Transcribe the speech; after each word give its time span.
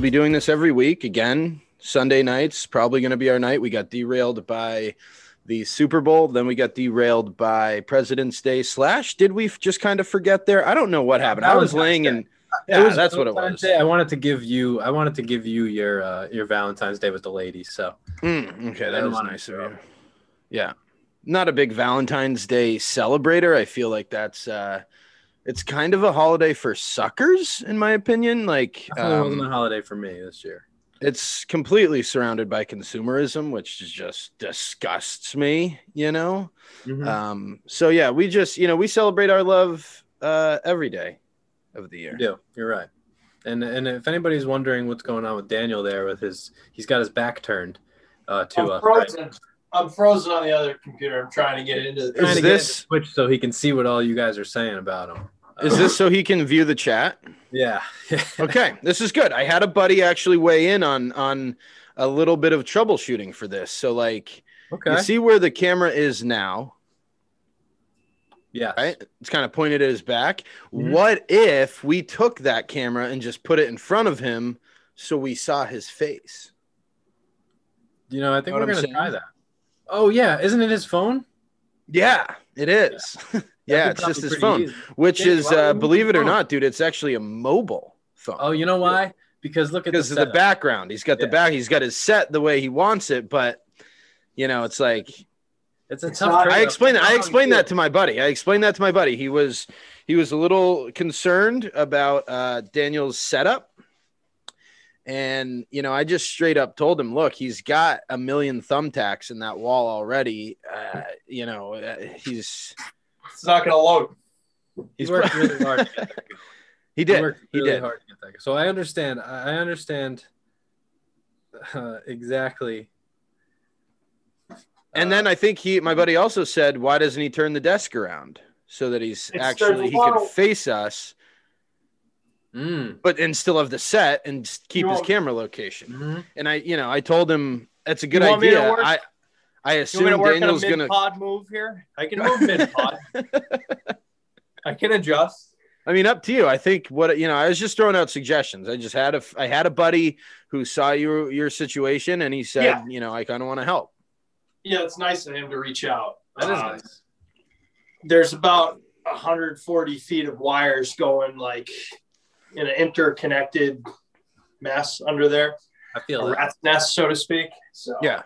we'll 0.00 0.06
be 0.06 0.10
doing 0.10 0.32
this 0.32 0.48
every 0.48 0.72
week 0.72 1.04
again. 1.04 1.60
Sunday 1.78 2.22
nights, 2.22 2.64
probably 2.64 3.02
going 3.02 3.10
to 3.10 3.18
be 3.18 3.28
our 3.28 3.38
night. 3.38 3.60
We 3.60 3.68
got 3.68 3.90
derailed 3.90 4.46
by 4.46 4.94
the 5.44 5.62
Super 5.64 6.00
Bowl, 6.00 6.26
then 6.26 6.46
we 6.46 6.54
got 6.54 6.74
derailed 6.74 7.36
by 7.36 7.80
President's 7.80 8.40
Day. 8.40 8.62
Slash, 8.62 9.16
did 9.16 9.30
we 9.30 9.48
just 9.48 9.82
kind 9.82 10.00
of 10.00 10.08
forget 10.08 10.46
there? 10.46 10.66
I 10.66 10.72
don't 10.72 10.90
know 10.90 11.02
what 11.02 11.20
happened. 11.20 11.44
I 11.44 11.54
was 11.56 11.74
laying 11.74 12.06
in. 12.06 12.26
Yeah, 12.66 12.82
was 12.82 12.96
that's 12.96 13.14
what 13.14 13.26
it 13.26 13.34
was. 13.34 13.60
Day. 13.60 13.76
I 13.76 13.82
wanted 13.82 14.08
to 14.08 14.16
give 14.16 14.42
you. 14.42 14.80
I 14.80 14.88
wanted 14.88 15.14
to 15.16 15.22
give 15.22 15.46
you 15.46 15.64
your 15.64 16.02
uh, 16.02 16.28
your 16.32 16.46
Valentine's 16.46 16.98
Day 16.98 17.10
with 17.10 17.22
the 17.22 17.30
ladies. 17.30 17.70
So 17.70 17.94
Mm, 18.22 18.70
okay, 18.70 18.90
that 18.90 19.10
want 19.10 19.30
nice 19.30 19.48
of 19.48 19.54
you. 19.54 19.78
Yeah, 20.48 20.72
not 21.26 21.46
a 21.46 21.52
big 21.52 21.72
Valentine's 21.72 22.46
Day 22.46 22.76
celebrator. 22.76 23.54
I 23.54 23.66
feel 23.66 23.90
like 23.90 24.08
that's 24.08 24.48
uh, 24.48 24.82
it's 25.50 25.62
kind 25.64 25.94
of 25.94 26.04
a 26.04 26.12
holiday 26.12 26.52
for 26.54 26.74
suckers, 26.74 27.62
in 27.66 27.76
my 27.76 27.90
opinion. 27.92 28.46
Like, 28.46 28.88
definitely 28.94 29.20
wasn't 29.22 29.40
a 29.42 29.44
um, 29.46 29.50
holiday 29.50 29.80
for 29.82 29.96
me 29.96 30.20
this 30.20 30.44
year. 30.44 30.66
it's 31.00 31.44
completely 31.46 32.02
surrounded 32.02 32.48
by 32.48 32.64
consumerism, 32.64 33.50
which 33.50 33.78
just 33.78 34.36
disgusts 34.38 35.34
me. 35.34 35.80
You 35.94 36.12
know. 36.12 36.50
Mhm. 36.84 37.06
Um, 37.06 37.60
so 37.66 37.88
yeah, 37.88 38.10
we 38.10 38.28
just 38.28 38.58
you 38.58 38.68
know 38.68 38.76
we 38.76 38.86
celebrate 38.86 39.30
our 39.30 39.42
love 39.42 40.04
uh, 40.22 40.58
every 40.64 40.88
day 40.90 41.18
of 41.74 41.90
the 41.90 41.98
year. 41.98 42.12
You 42.12 42.18
do. 42.18 42.38
You're 42.54 42.68
right. 42.68 42.88
And 43.44 43.64
and 43.64 43.88
if 43.88 44.06
anybody's 44.06 44.46
wondering 44.46 44.86
what's 44.86 45.02
going 45.02 45.24
on 45.24 45.34
with 45.36 45.48
Daniel 45.48 45.82
there 45.82 46.04
with 46.06 46.20
his, 46.20 46.52
he's 46.72 46.86
got 46.86 47.00
his 47.00 47.08
back 47.10 47.42
turned 47.42 47.78
uh, 48.28 48.44
to 48.44 48.60
I'm 48.60 48.70
us. 48.70 48.80
frozen. 48.82 49.30
I'm 49.72 49.88
frozen 49.88 50.32
on 50.32 50.42
the 50.44 50.50
other 50.52 50.74
computer. 50.82 51.22
I'm 51.24 51.30
trying 51.30 51.56
to 51.58 51.64
get 51.64 51.86
into 51.86 52.12
Trying 52.12 52.36
to 52.36 52.42
this- 52.42 52.66
get 52.68 52.76
into 52.76 52.86
Twitch 52.88 53.08
so 53.14 53.28
he 53.28 53.38
can 53.38 53.52
see 53.52 53.72
what 53.72 53.86
all 53.86 54.02
you 54.02 54.14
guys 54.16 54.36
are 54.36 54.44
saying 54.44 54.76
about 54.76 55.16
him. 55.16 55.28
Is 55.62 55.76
this 55.78 55.96
so 55.96 56.08
he 56.08 56.22
can 56.22 56.44
view 56.44 56.64
the 56.64 56.74
chat? 56.74 57.18
Yeah. 57.52 57.80
okay 58.40 58.76
this 58.82 59.00
is 59.00 59.10
good 59.10 59.32
i 59.32 59.42
had 59.44 59.62
a 59.64 59.66
buddy 59.66 60.02
actually 60.02 60.36
weigh 60.36 60.70
in 60.70 60.82
on 60.84 61.10
on 61.12 61.56
a 61.96 62.06
little 62.06 62.36
bit 62.36 62.52
of 62.52 62.64
troubleshooting 62.64 63.34
for 63.34 63.48
this 63.48 63.70
so 63.72 63.92
like 63.92 64.44
okay. 64.72 64.92
you 64.92 64.98
see 64.98 65.18
where 65.18 65.38
the 65.40 65.50
camera 65.50 65.90
is 65.90 66.22
now 66.22 66.74
Yeah. 68.52 68.72
right 68.76 68.96
it's 69.20 69.30
kind 69.30 69.44
of 69.44 69.52
pointed 69.52 69.82
at 69.82 69.88
his 69.90 70.00
back 70.02 70.42
Mhm. 70.72 70.90
what 70.92 71.24
if 71.28 71.82
we 71.84 72.02
took 72.02 72.38
that 72.40 72.68
camera 72.68 73.06
and 73.08 73.20
just 73.20 73.42
put 73.42 73.58
it 73.58 73.68
in 73.68 73.76
front 73.76 74.06
of 74.08 74.20
him 74.20 74.58
so 74.94 75.16
we 75.16 75.34
saw 75.34 75.64
his 75.64 75.88
face 75.90 76.52
You 78.10 78.20
know, 78.20 78.32
I 78.32 78.40
think 78.42 78.54
Know 78.56 78.64
we're 78.66 78.74
gonna 78.74 78.86
try 78.88 79.10
that. 79.10 79.22
Oh 79.88 80.08
yeah, 80.08 80.40
isn't 80.40 80.60
it 80.62 80.70
his 80.70 80.84
phone? 80.84 81.24
yeah 81.92 82.26
it 82.56 82.68
is 82.68 83.16
yeah, 83.32 83.40
That'd 83.70 83.98
it's 83.98 84.06
just 84.06 84.22
his 84.22 84.36
phone 84.36 84.62
easy. 84.62 84.74
which 84.96 85.18
Dave, 85.18 85.38
is 85.38 85.52
uh, 85.52 85.74
believe 85.74 86.08
it 86.08 86.16
or 86.16 86.20
phone? 86.20 86.26
not 86.26 86.48
dude 86.48 86.64
it's 86.64 86.80
actually 86.80 87.14
a 87.14 87.20
mobile 87.20 87.96
phone 88.14 88.36
Oh, 88.38 88.50
you 88.52 88.66
know 88.66 88.78
why? 88.78 89.14
Because 89.40 89.72
look 89.72 89.86
at 89.86 89.92
because 89.92 90.08
the, 90.08 90.24
the 90.24 90.26
background 90.26 90.90
he's 90.90 91.04
got 91.04 91.18
the 91.18 91.26
back 91.26 91.52
he's 91.52 91.68
got 91.68 91.82
his 91.82 91.96
set 91.96 92.30
the 92.30 92.40
way 92.40 92.60
he 92.60 92.68
wants 92.68 93.10
it 93.10 93.28
but 93.28 93.64
you 94.34 94.48
know 94.48 94.64
it's 94.64 94.78
like 94.80 95.08
It's 95.88 96.04
a 96.04 96.08
It's 96.08 96.18
tough. 96.20 96.46
I 96.46 96.60
explained 96.60 96.96
It's 96.96 97.06
I 97.06 97.14
explained 97.14 97.52
that 97.52 97.66
to 97.68 97.74
my 97.74 97.88
buddy. 97.88 98.20
I 98.20 98.26
explained 98.26 98.62
that 98.64 98.74
to 98.76 98.82
my 98.82 98.92
buddy. 98.92 99.16
He 99.16 99.28
was 99.28 99.66
he 100.06 100.14
was 100.16 100.30
a 100.32 100.36
little 100.36 100.90
concerned 100.92 101.70
about 101.74 102.24
uh, 102.28 102.60
Daniel's 102.62 103.18
setup, 103.18 103.70
and 105.06 105.66
you 105.70 105.82
know 105.82 105.92
I 105.92 106.04
just 106.04 106.26
straight 106.30 106.56
up 106.56 106.76
told 106.76 107.00
him, 107.00 107.12
look, 107.14 107.32
he's 107.32 107.62
got 107.62 108.00
a 108.08 108.16
million 108.16 108.62
thumbtacks 108.62 109.30
in 109.30 109.40
that 109.40 109.58
wall 109.58 109.88
already. 109.88 110.58
Uh, 110.72 111.02
you 111.26 111.46
know 111.46 111.74
uh, 111.74 111.96
he's 112.16 112.74
It's 113.40 113.46
not 113.46 113.64
going 113.64 113.70
to 113.72 113.76
load. 113.78 114.08
He 114.76 114.82
he's 114.98 115.10
worked 115.10 115.34
really 115.34 115.58
hard. 115.64 115.78
to 115.78 115.84
get 115.84 115.96
that 115.96 116.08
going. 116.28 116.38
he 116.96 117.04
did. 117.06 117.22
worked 117.22 117.40
He 117.52 117.58
really 117.60 117.70
did. 117.72 117.80
hard 117.82 118.00
to 118.00 118.06
get 118.06 118.20
that. 118.20 118.42
So 118.42 118.52
I 118.52 118.68
understand. 118.68 119.18
I 119.18 119.52
I 119.52 119.54
understand 119.54 120.24
uh, 121.72 122.00
exactly. 122.06 122.88
And 124.92 125.10
then 125.10 125.26
I 125.26 125.34
think 125.36 125.58
he, 125.58 125.80
my 125.80 125.94
buddy, 125.94 126.16
also 126.16 126.42
said, 126.44 126.76
why 126.76 126.98
doesn't 126.98 127.20
he 127.22 127.30
turn 127.30 127.52
the 127.52 127.60
desk 127.60 127.94
around 127.96 128.40
so 128.66 128.90
that 128.90 129.00
he's 129.00 129.30
actually 129.38 129.88
he 129.90 129.94
a 129.96 129.98
lot 129.98 130.18
could 130.18 130.28
face 130.28 130.66
us, 130.68 131.14
Mm, 132.52 132.98
but 133.00 133.20
and 133.20 133.36
still 133.36 133.58
have 133.58 133.70
the 133.70 133.78
set 133.78 134.22
and 134.26 134.44
keep 134.68 134.80
You 134.82 134.88
his 134.88 134.96
want- 134.96 135.06
camera 135.06 135.32
location. 135.32 135.92
mhm. 135.92 136.24
And 136.34 136.48
I, 136.48 136.54
you 136.56 136.76
know, 136.76 136.90
I 136.90 136.98
told 137.00 137.30
him 137.30 137.68
that's 137.86 138.02
a 138.02 138.08
good 138.08 138.22
want 138.22 138.40
me 138.42 138.50
to 138.50 138.56
idea. 138.58 138.70
work- 138.70 138.80
I, 139.64 139.72
I 139.72 139.74
You 139.74 139.78
want 139.78 139.78
me 139.78 139.82
assume 139.82 140.10
to 140.10 140.18
work 140.18 140.32
Daniel's 140.40 140.64
on 140.64 140.68
a 140.72 140.76
gonna. 140.76 140.88
pod 140.88 141.18
move 141.18 141.46
here? 141.50 141.86
I 141.98 142.06
can 142.06 142.18
move 142.18 142.40
mid 142.40 142.72
pod. 142.72 142.98
I 144.64 144.74
can 144.74 144.92
adjust. 144.92 145.54
I 145.86 145.92
mean, 145.92 146.06
up 146.06 146.22
to 146.24 146.32
you. 146.32 146.46
I 146.46 146.58
think 146.58 146.88
what 146.88 147.18
you 147.18 147.26
know. 147.26 147.34
I 147.34 147.48
was 147.48 147.58
just 147.58 147.76
throwing 147.76 147.96
out 147.96 148.10
suggestions. 148.10 148.68
I 148.68 148.76
just 148.76 148.94
had 148.94 149.14
a, 149.14 149.22
I 149.38 149.46
had 149.46 149.66
a 149.66 149.70
buddy 149.70 150.18
who 150.50 150.64
saw 150.64 150.92
your 150.92 151.32
your 151.32 151.50
situation, 151.50 152.22
and 152.22 152.32
he 152.34 152.42
said, 152.44 152.64
Yeah. 152.64 152.84
you 152.86 153.00
know, 153.00 153.12
I 153.12 153.24
kind 153.24 153.42
of 153.42 153.46
want 153.48 153.60
to 153.60 153.64
help. 153.64 153.90
Yeah, 154.62 154.82
it's 154.82 154.98
nice 154.98 155.26
of 155.26 155.34
him 155.34 155.48
to 155.50 155.58
reach 155.58 155.84
out. 155.84 156.16
That 156.36 156.50
is 156.50 156.58
Um, 156.58 156.66
nice. 156.72 157.00
There's 158.04 158.32
about 158.34 158.80
140 159.04 159.98
feet 159.98 160.28
of 160.28 160.38
wires 160.38 160.94
going 160.96 161.38
like 161.38 161.68
in 162.54 162.66
an 162.66 162.74
interconnected 162.74 163.82
mess 164.60 165.00
under 165.06 165.28
there, 165.28 165.54
I 165.96 166.00
feel 166.00 166.26
a 166.28 166.32
rat's 166.32 166.56
nest, 166.62 166.94
so 166.94 167.08
to 167.08 167.16
speak. 167.16 167.48
So 167.72 167.94
Yeah, 168.02 168.22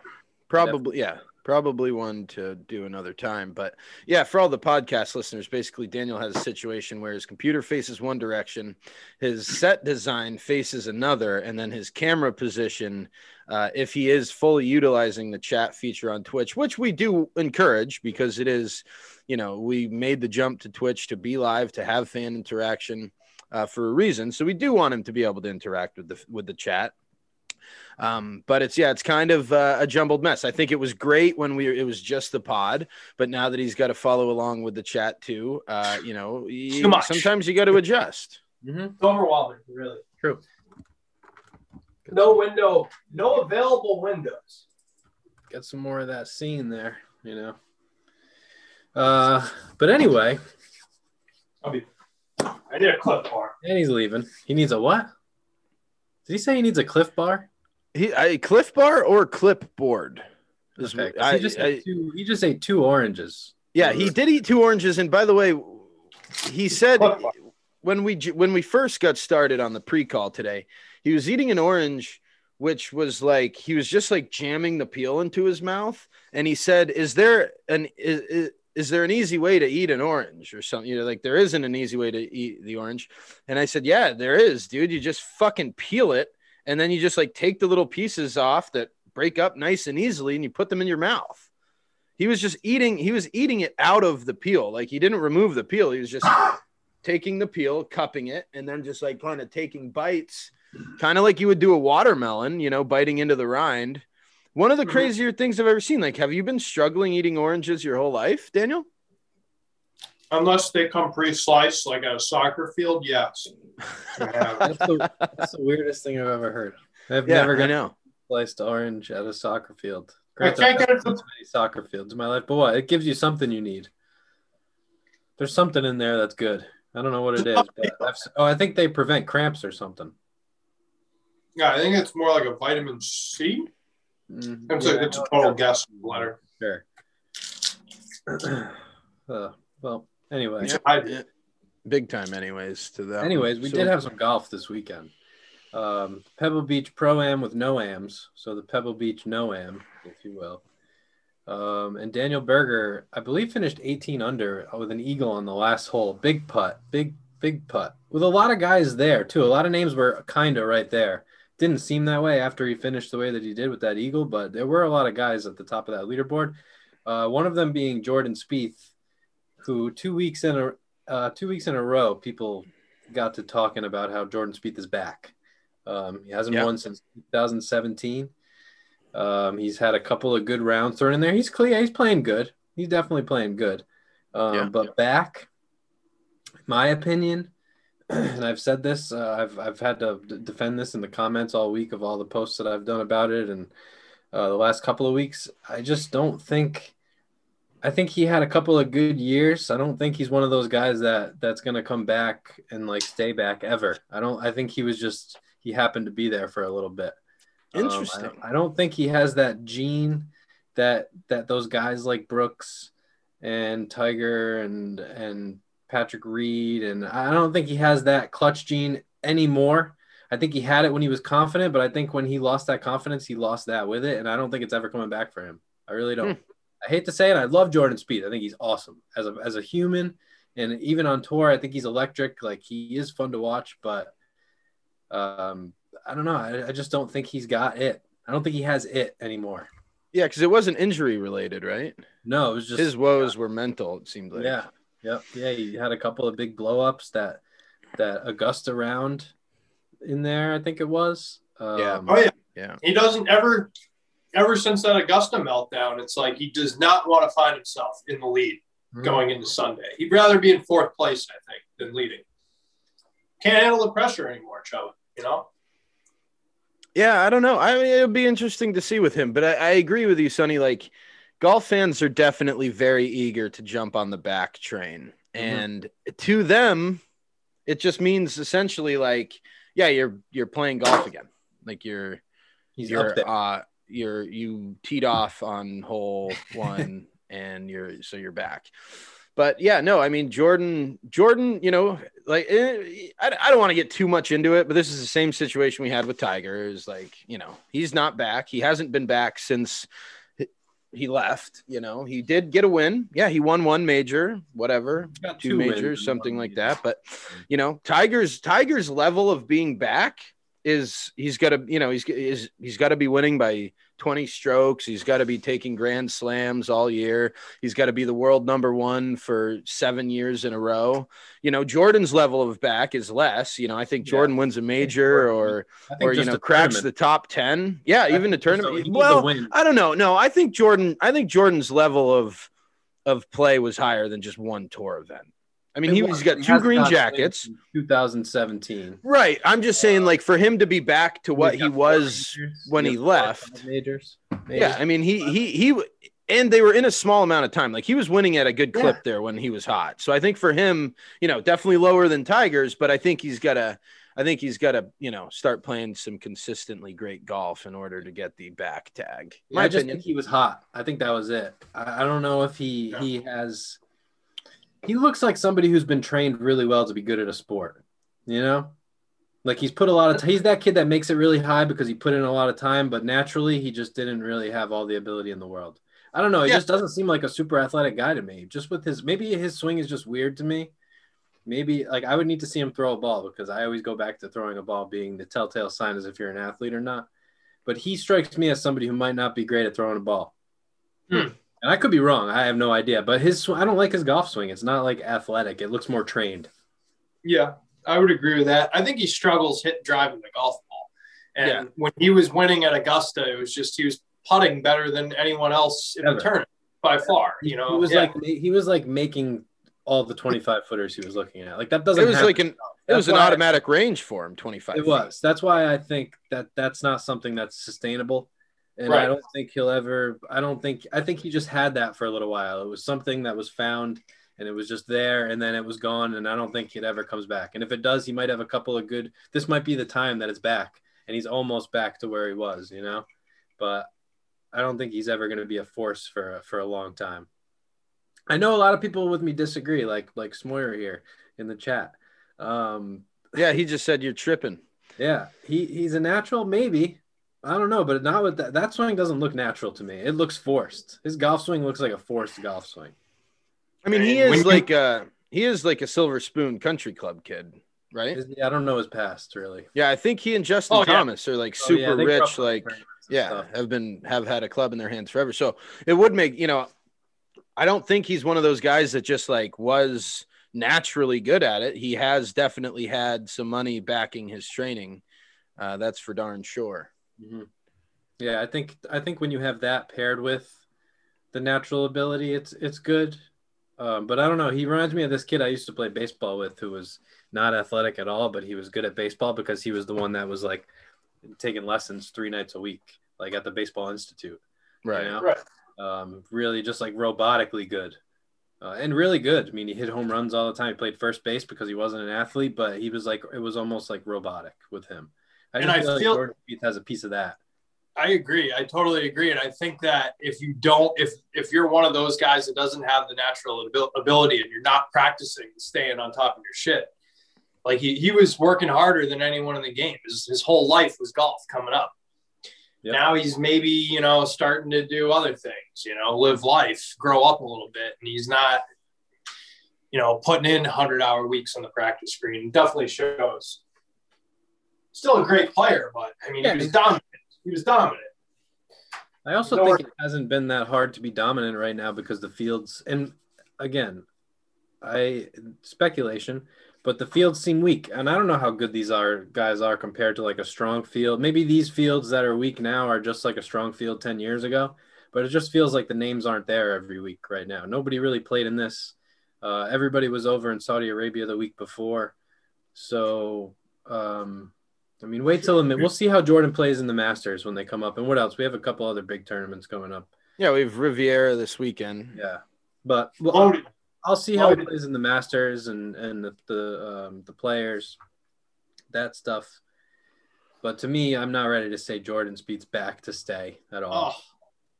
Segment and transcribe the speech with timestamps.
[0.48, 0.98] probably.
[0.98, 3.52] Yeah, probably one to do another time.
[3.52, 3.74] But
[4.06, 8.00] yeah, for all the podcast listeners, basically, Daniel has a situation where his computer faces
[8.00, 8.74] one direction,
[9.20, 13.08] his set design faces another, and then his camera position.
[13.46, 18.00] Uh, if he is fully utilizing the chat feature on Twitch, which we do encourage
[18.00, 18.84] because it is,
[19.26, 23.12] you know, we made the jump to Twitch to be live to have fan interaction
[23.52, 24.32] uh, for a reason.
[24.32, 26.94] So we do want him to be able to interact with the with the chat.
[27.98, 30.44] Um, but it's yeah, it's kind of uh, a jumbled mess.
[30.44, 33.60] I think it was great when we it was just the pod, but now that
[33.60, 37.06] he's got to follow along with the chat too, uh, you know, you- much.
[37.06, 38.40] sometimes you got to adjust.
[38.66, 38.80] Mm-hmm.
[38.80, 39.98] it's overwhelming, really.
[40.18, 40.40] True.
[42.10, 44.66] No window, no available windows.
[45.50, 46.96] Get some more of that scene there.
[47.22, 47.54] You know.
[48.94, 49.46] Uh,
[49.78, 50.38] but anyway,
[51.62, 51.84] I'll be.
[52.40, 53.52] I did a cliff bar.
[53.62, 54.26] and he's leaving.
[54.46, 55.08] He needs a what?
[56.26, 57.50] Did he say he needs a Cliff Bar?
[57.94, 60.22] He a Cliff Bar or Clipboard?
[60.78, 62.12] Is- Okay, 'cause I- he just I- ate two.
[62.14, 63.54] He just ate two oranges.
[63.72, 65.54] yeah, he did eat two oranges, and by the way,
[66.50, 67.00] he said
[67.82, 70.66] when we when we first got started on the pre-call today,
[71.04, 72.20] he was eating an orange,
[72.58, 76.56] which was like he was just like jamming the peel into his mouth, and he
[76.56, 80.52] said, "Is there an is, is, is there an easy way to eat an orange
[80.54, 80.90] or something?
[80.90, 83.08] You know, like there isn't an easy way to eat the orange."
[83.46, 84.90] And I said, "Yeah, there is, dude.
[84.90, 86.34] You just fucking peel it,
[86.66, 89.98] and then you just like take the little pieces off that break up nice and
[89.98, 91.50] easily, and you put them in your mouth."
[92.16, 92.96] He was just eating.
[92.96, 94.72] He was eating it out of the peel.
[94.72, 95.90] Like he didn't remove the peel.
[95.90, 96.26] He was just
[97.02, 100.50] taking the peel, cupping it, and then just like kind of taking bites,
[101.00, 104.02] kind of like you would do a watermelon, you know, biting into the rind.
[104.52, 104.90] One of the Mhm.
[104.90, 106.00] crazier things I've ever seen.
[106.00, 108.84] Like, have you been struggling eating oranges your whole life, Daniel?
[110.30, 113.46] Unless they come pre-sliced, like at a soccer field, yes.
[114.18, 114.24] I.
[114.58, 116.74] That's the, that's the weirdest thing I've ever heard.
[117.10, 117.94] I've Yeah, never I got
[118.28, 120.14] sliced orange at a soccer field.
[120.36, 122.76] Granted, can't I've get it been many soccer fields in my life, but what?
[122.76, 123.88] It gives you something you need.
[125.38, 126.64] There's something in there that's good.
[126.94, 129.72] I don't know what it is, but I've, oh, I think they prevent cramps or
[129.72, 130.12] something.
[131.56, 133.64] Yeah, I think it's more like a vitamin C.
[134.30, 136.40] Mm, It's, yeah, a, it's a I know total it's guess letter.
[136.60, 136.84] Sure.
[139.26, 139.48] Uh,
[139.80, 140.66] well, anyway.
[140.68, 141.22] Yeah, I- yeah.
[141.86, 142.90] Big time, anyways.
[142.92, 143.24] To that.
[143.24, 145.10] Anyways, we So- did have some golf this weekend.
[145.74, 150.24] Um, Pebble Beach Pro Am with no ams, so the Pebble Beach no am, if
[150.24, 150.62] you will.
[151.46, 155.88] Um, and Daniel Berger, I believe, finished 18 under with an eagle on the last
[155.88, 156.14] hole.
[156.14, 159.44] Big putt, big big putt, with a lot of guys there too.
[159.44, 161.24] A lot of names were kind of right there.
[161.58, 164.24] Didn't seem that way after he finished the way that he did with that eagle,
[164.24, 166.54] but there were a lot of guys at the top of that leaderboard.
[167.04, 168.90] Uh, one of them being Jordan Spieth,
[169.64, 170.72] who two weeks in a
[171.06, 172.64] uh, two weeks in a row, people
[173.12, 175.34] got to talking about how Jordan Spieth is back.
[175.86, 176.64] Um, he hasn't Yeah.
[176.64, 177.02] won since
[177.32, 178.30] 2017.
[179.14, 181.32] Um, he's had a couple of good rounds thrown in there.
[181.34, 181.78] He's clear.
[181.80, 182.52] He's playing good.
[182.74, 183.84] He's definitely playing good.
[184.32, 184.64] Um, Yeah.
[184.70, 185.48] But back,
[186.66, 187.50] my opinion,
[188.08, 189.12] and I've said this.
[189.12, 192.18] Uh, I've I've had to d- defend this in the comments all week of all
[192.18, 193.66] the posts that I've done about it, and
[194.32, 195.48] uh, the last couple of weeks.
[195.68, 196.93] I just don't think.
[197.84, 199.70] I think he had a couple of good years.
[199.70, 203.02] I don't think he's one of those guys that that's gonna come back and like
[203.02, 203.98] stay back ever.
[204.10, 204.44] I don't.
[204.44, 207.12] I think he was just he happened to be there for a little bit.
[207.74, 208.30] Um, I- Interesting.
[208.42, 210.28] I, don't think he has that gene
[210.76, 212.90] that that those guys like Brooks
[213.42, 215.58] and Tiger and and
[215.90, 219.94] Patrick Reed and I don't think he has that clutch gene anymore.
[220.30, 222.66] I think he had it when he was confident, but I think when he lost
[222.68, 225.32] that confidence, he lost that with it, and I don't think it's ever coming back
[225.32, 225.60] for him.
[225.86, 226.38] I really don't.
[226.84, 228.26] I hate to say it, I love Jordan Spieth.
[228.26, 230.14] I think he's awesome as a as a human,
[230.56, 232.42] and even on tour, I think he's electric.
[232.42, 234.14] Like he is fun to watch, but
[235.10, 235.72] um,
[236.06, 236.36] I don't know.
[236.36, 238.02] I, I just don't think he's got it.
[238.26, 239.68] I don't think he has it anymore.
[240.12, 241.94] Yeah, because it wasn't injury related, right?
[242.24, 243.98] No, it was just His woes were mental.
[243.98, 244.44] It seemed like.
[244.44, 244.66] Yeah,
[245.02, 245.50] yep, yeah.
[245.52, 247.40] He had a couple of big blow ups that
[247.96, 249.26] that Augusta round
[250.06, 250.54] in there.
[250.54, 251.40] I think it was.
[251.58, 252.00] Um, Yeah.
[252.06, 252.76] Oh yeah, Yeah.
[252.82, 253.70] he doesn't ever,
[254.34, 256.00] ever since that Augusta meltdown.
[256.00, 258.60] It's like he does not want to find himself in the lead
[258.94, 259.04] mhm.
[259.04, 259.88] going into Sunday.
[259.98, 262.20] He'd rather be in fourth place, I think, than leading.
[263.42, 264.90] Can't handle the pressure anymore, Chubb.
[265.16, 265.48] You know.
[266.94, 267.58] Yeah, I don't know.
[267.58, 270.30] I mean, it'll be interesting to see with him, but I, I agree with you,
[270.30, 270.58] Sonny.
[270.58, 270.90] Like,
[271.40, 275.88] golf fans are definitely very eager to jump on the back train, and
[276.18, 277.00] to them,
[277.66, 279.40] it just means essentially like,
[279.74, 281.28] yeah, you're you're playing golf again.
[281.64, 282.20] Like you're
[282.72, 283.28] He's you're up there.
[283.28, 288.66] uh you're you teed off on hole one, and you're so you're back.
[289.36, 290.98] But yeah, no, I mean Jordan.
[291.08, 294.68] Jordan, you know, like eh, I, I don't want to get too much into it,
[294.68, 296.66] but this is the same situation we had with Tiger.
[296.66, 298.48] Is like you know he's not back.
[298.48, 299.86] He hasn't been back since
[300.92, 301.64] he- left.
[301.66, 303.08] You know, he did get a win.
[303.12, 306.80] Yeah, he won one major, whatever, two, two majors, something like that.
[306.84, 306.98] But
[307.48, 310.18] you know, Tiger's Tiger's level of being back
[310.64, 314.26] is he's got to you know he's is he's got to be winning by 20
[314.26, 314.84] strokes.
[314.84, 317.34] He's got to be taking grand slams all year.
[317.60, 321.06] He's got to be the world number one for seven years in a row.
[321.42, 323.58] You know, Jordan's level of back is less.
[323.58, 324.12] You know, I think Yeah.
[324.12, 325.66] Jordan wins a major or
[326.00, 326.82] or you know cracks tournament.
[326.96, 327.82] the top 10.
[327.84, 328.88] Yeah, I even the think just a- tournament.
[328.88, 329.46] a well.
[329.52, 329.94] I don't know.
[329.94, 330.96] No, I think Jordan.
[331.00, 332.50] I think Jordan's level of
[333.06, 335.26] of play was higher than just one tour event.
[335.76, 336.18] I mean, It he, was.
[336.18, 337.48] he's got He two green jackets.
[337.74, 338.98] 2017.
[339.02, 339.40] Right.
[339.44, 342.66] I'm just saying, uh, like, for him to be back to what he was majors.
[342.68, 343.64] when has he four or five left.
[343.64, 344.16] Majors.
[344.46, 344.60] maybe.
[344.60, 345.82] Yeah, I mean, he he he,
[346.28, 347.72] and they were in a small amount of time.
[347.72, 348.80] Like he was winning at a good Yeah.
[348.82, 350.00] clip there when he was hot.
[350.00, 353.38] So I think for him, you know, definitely lower than Tigers, but I think he's
[353.38, 353.78] got to,
[354.16, 358.00] I think he's got to, you know, start playing some consistently great golf in order
[358.02, 359.34] to get the back tag.
[359.50, 359.96] Yeah, My I just opinion.
[359.96, 360.62] think he was hot.
[360.72, 361.52] I think that was it.
[361.74, 363.00] I, I don't know if he Yeah.
[363.00, 363.78] he has.
[364.86, 367.84] He looks like somebody who's been trained really well to be good at a sport.
[368.26, 368.68] You know,
[369.44, 370.20] like he's put a lot of.
[370.22, 372.48] T- he's that kid that makes it really high because he put in a lot
[372.48, 375.78] of time, but naturally he just didn't really have all the ability in the world.
[376.12, 376.42] I don't know.
[376.44, 376.56] He Yeah.
[376.56, 378.46] just doesn't seem like a super athletic guy to me.
[378.46, 380.70] Just with his maybe his swing is just weird to me.
[381.44, 383.94] Maybe like I would need to see him throw a ball because I always go
[383.96, 386.80] back to throwing a ball being the telltale sign as if you're an athlete or
[386.80, 387.08] not.
[387.66, 390.34] But he strikes me as somebody who might not be great at throwing a ball.
[391.10, 391.28] Hmm.
[391.64, 392.28] And I could be wrong.
[392.28, 393.00] I have no idea.
[393.00, 394.50] But his sw- I don't like his golf swing.
[394.50, 395.62] It's not like athletic.
[395.62, 396.50] It looks more trained.
[397.24, 397.54] Yeah,
[397.86, 398.68] I would agree with that.
[398.74, 400.90] I think he struggles hit driving the golf ball.
[401.34, 401.64] And Yeah.
[401.76, 405.52] when he was winning at Augusta, it was just he was putting better than anyone
[405.52, 406.16] else in Ever.
[406.16, 406.48] the tournament
[406.82, 407.36] by far.
[407.40, 408.00] You know, he was Yeah.
[408.00, 409.46] like he was like making
[409.86, 411.56] all the 25 footers he was looking at.
[411.56, 412.26] Like that doesn't It was happen.
[412.26, 412.54] like an,
[412.88, 414.76] it was an why I- automatic range for him, 25.
[414.76, 414.86] It feet.
[414.86, 415.18] was.
[415.22, 418.28] That's why I think that that's not something that's sustainable.
[418.76, 420.18] And I don't think he'll ever.
[420.28, 420.86] I don't think.
[420.92, 422.62] I think he just had that for a little while.
[422.62, 424.00] It was something that was found,
[424.38, 426.14] and it was just there, and then it was gone.
[426.14, 427.54] And I don't think it ever comes back.
[427.54, 429.12] And if it does, he might have a couple of good.
[429.32, 432.34] This might be the time that it's back, and he's almost back to where he
[432.34, 432.72] was.
[432.72, 433.06] You know,
[433.58, 433.86] but
[434.52, 437.28] I don't think he's ever going to be a force for for a long time.
[438.28, 441.04] I know a lot of people with me disagree, like like Smoyer here
[441.38, 441.92] in the chat.
[442.40, 443.04] Um,
[443.36, 444.58] Yeah, he just said you're tripping.
[444.98, 446.98] yeah, he he's a natural, maybe.
[447.44, 448.52] I don't know, but not with that.
[448.54, 449.96] That swing doesn't look natural to me.
[449.96, 450.98] It looks forced.
[451.04, 452.92] His golf swing looks like a forced golf swing.
[453.84, 456.58] I mean, he And when is you- like a he is like a Silver Spoon
[456.60, 457.60] Country Club kid,
[457.92, 458.16] right?
[458.16, 459.66] Is- I don't know his past really.
[459.74, 460.84] Yeah, I think he and Justin Oh, yeah.
[460.86, 462.66] Thomas are like Oh, super yeah, they grew up rich, like
[463.10, 463.46] yeah, stuff.
[463.54, 465.32] have been have had a club in their hands forever.
[465.32, 466.68] So it would make you know,
[467.56, 470.24] I don't think he's one of those guys that just like was
[470.54, 471.76] naturally good at it.
[471.76, 475.02] He has definitely had some money backing his training.
[475.58, 476.90] Uh, that's for darn sure.
[477.22, 477.48] Mhm.
[478.18, 480.48] Yeah, I think I think when you have that paired with
[481.32, 483.16] the natural ability, it's it's good.
[483.76, 484.50] Um, but I don't know.
[484.50, 487.00] He reminds me of this kid I used to play baseball with, who was
[487.32, 490.12] not athletic at all, but he was good at baseball because he was the one
[490.12, 490.68] that was like
[491.38, 492.82] taking lessons three nights a week,
[493.18, 494.40] like at the baseball institute.
[494.84, 495.04] you Right.
[495.06, 495.20] know?
[495.20, 495.38] Right.
[495.76, 497.96] um, really just like robotically good
[498.62, 499.48] uh, and really good.
[499.48, 500.68] I mean, he hit home runs all the time.
[500.68, 503.56] He played first base because he wasn't an athlete, but he was like, it was
[503.56, 505.10] almost like robotic with him.
[505.54, 507.36] I And I feel, feel- like Jordan Spieth has a piece of that.
[507.96, 508.52] I agree.
[508.52, 511.94] I totally agree, and I think that if you don't, if if you're one of
[511.94, 516.10] those guys that doesn't have the natural abil- ability and you're not practicing, staying on
[516.10, 516.86] top of your shit,
[517.64, 519.96] like he he was working harder than anyone in the game.
[520.04, 521.92] His his whole life was golf coming up.
[522.82, 522.92] Yep.
[522.92, 527.22] Now he's maybe you know starting to do other things, you know, live life, grow
[527.22, 528.62] up a little bit, and he's not,
[529.92, 532.50] you know, putting in hundred hour weeks on the practice screen.
[532.50, 533.60] Definitely shows.
[534.94, 537.02] Still a great player, but I mean, Yeah, he was dominant.
[537.42, 538.00] He was dominant.
[539.26, 542.20] I also No think it hasn't been that hard to be dominant right now because
[542.20, 543.12] the fields, and
[543.58, 544.04] again,
[544.80, 545.30] I
[545.62, 546.42] speculation,
[546.84, 549.76] but the fields seem weak, and I don't know how good these are guys are
[549.76, 551.20] compared to like a strong field.
[551.20, 554.44] Maybe these fields that are weak now are just like a strong field ten years
[554.44, 554.76] ago,
[555.12, 557.64] but it just feels like the names aren't there every week right now.
[557.64, 558.94] Nobody really played in this.
[559.42, 562.14] Uh, everybody was over in Saudi Arabia the week before,
[562.74, 564.52] so um,
[565.04, 567.64] I mean, wait till the, we'll see how Jordan plays in the Masters when they
[567.64, 568.38] come up, and what else?
[568.38, 570.08] We have a couple other big tournaments coming up.
[570.38, 572.16] Yeah, we have Riviera this weekend.
[572.16, 572.38] Yeah,
[572.84, 573.52] but well, I'll,
[574.04, 577.98] I'll see how he plays in the Masters and and the the, um, the players,
[578.92, 579.60] that stuff.
[580.62, 584.14] But to me, I'm not ready to say Jordan Spieth's back to stay at all.
[584.16, 584.22] Oh,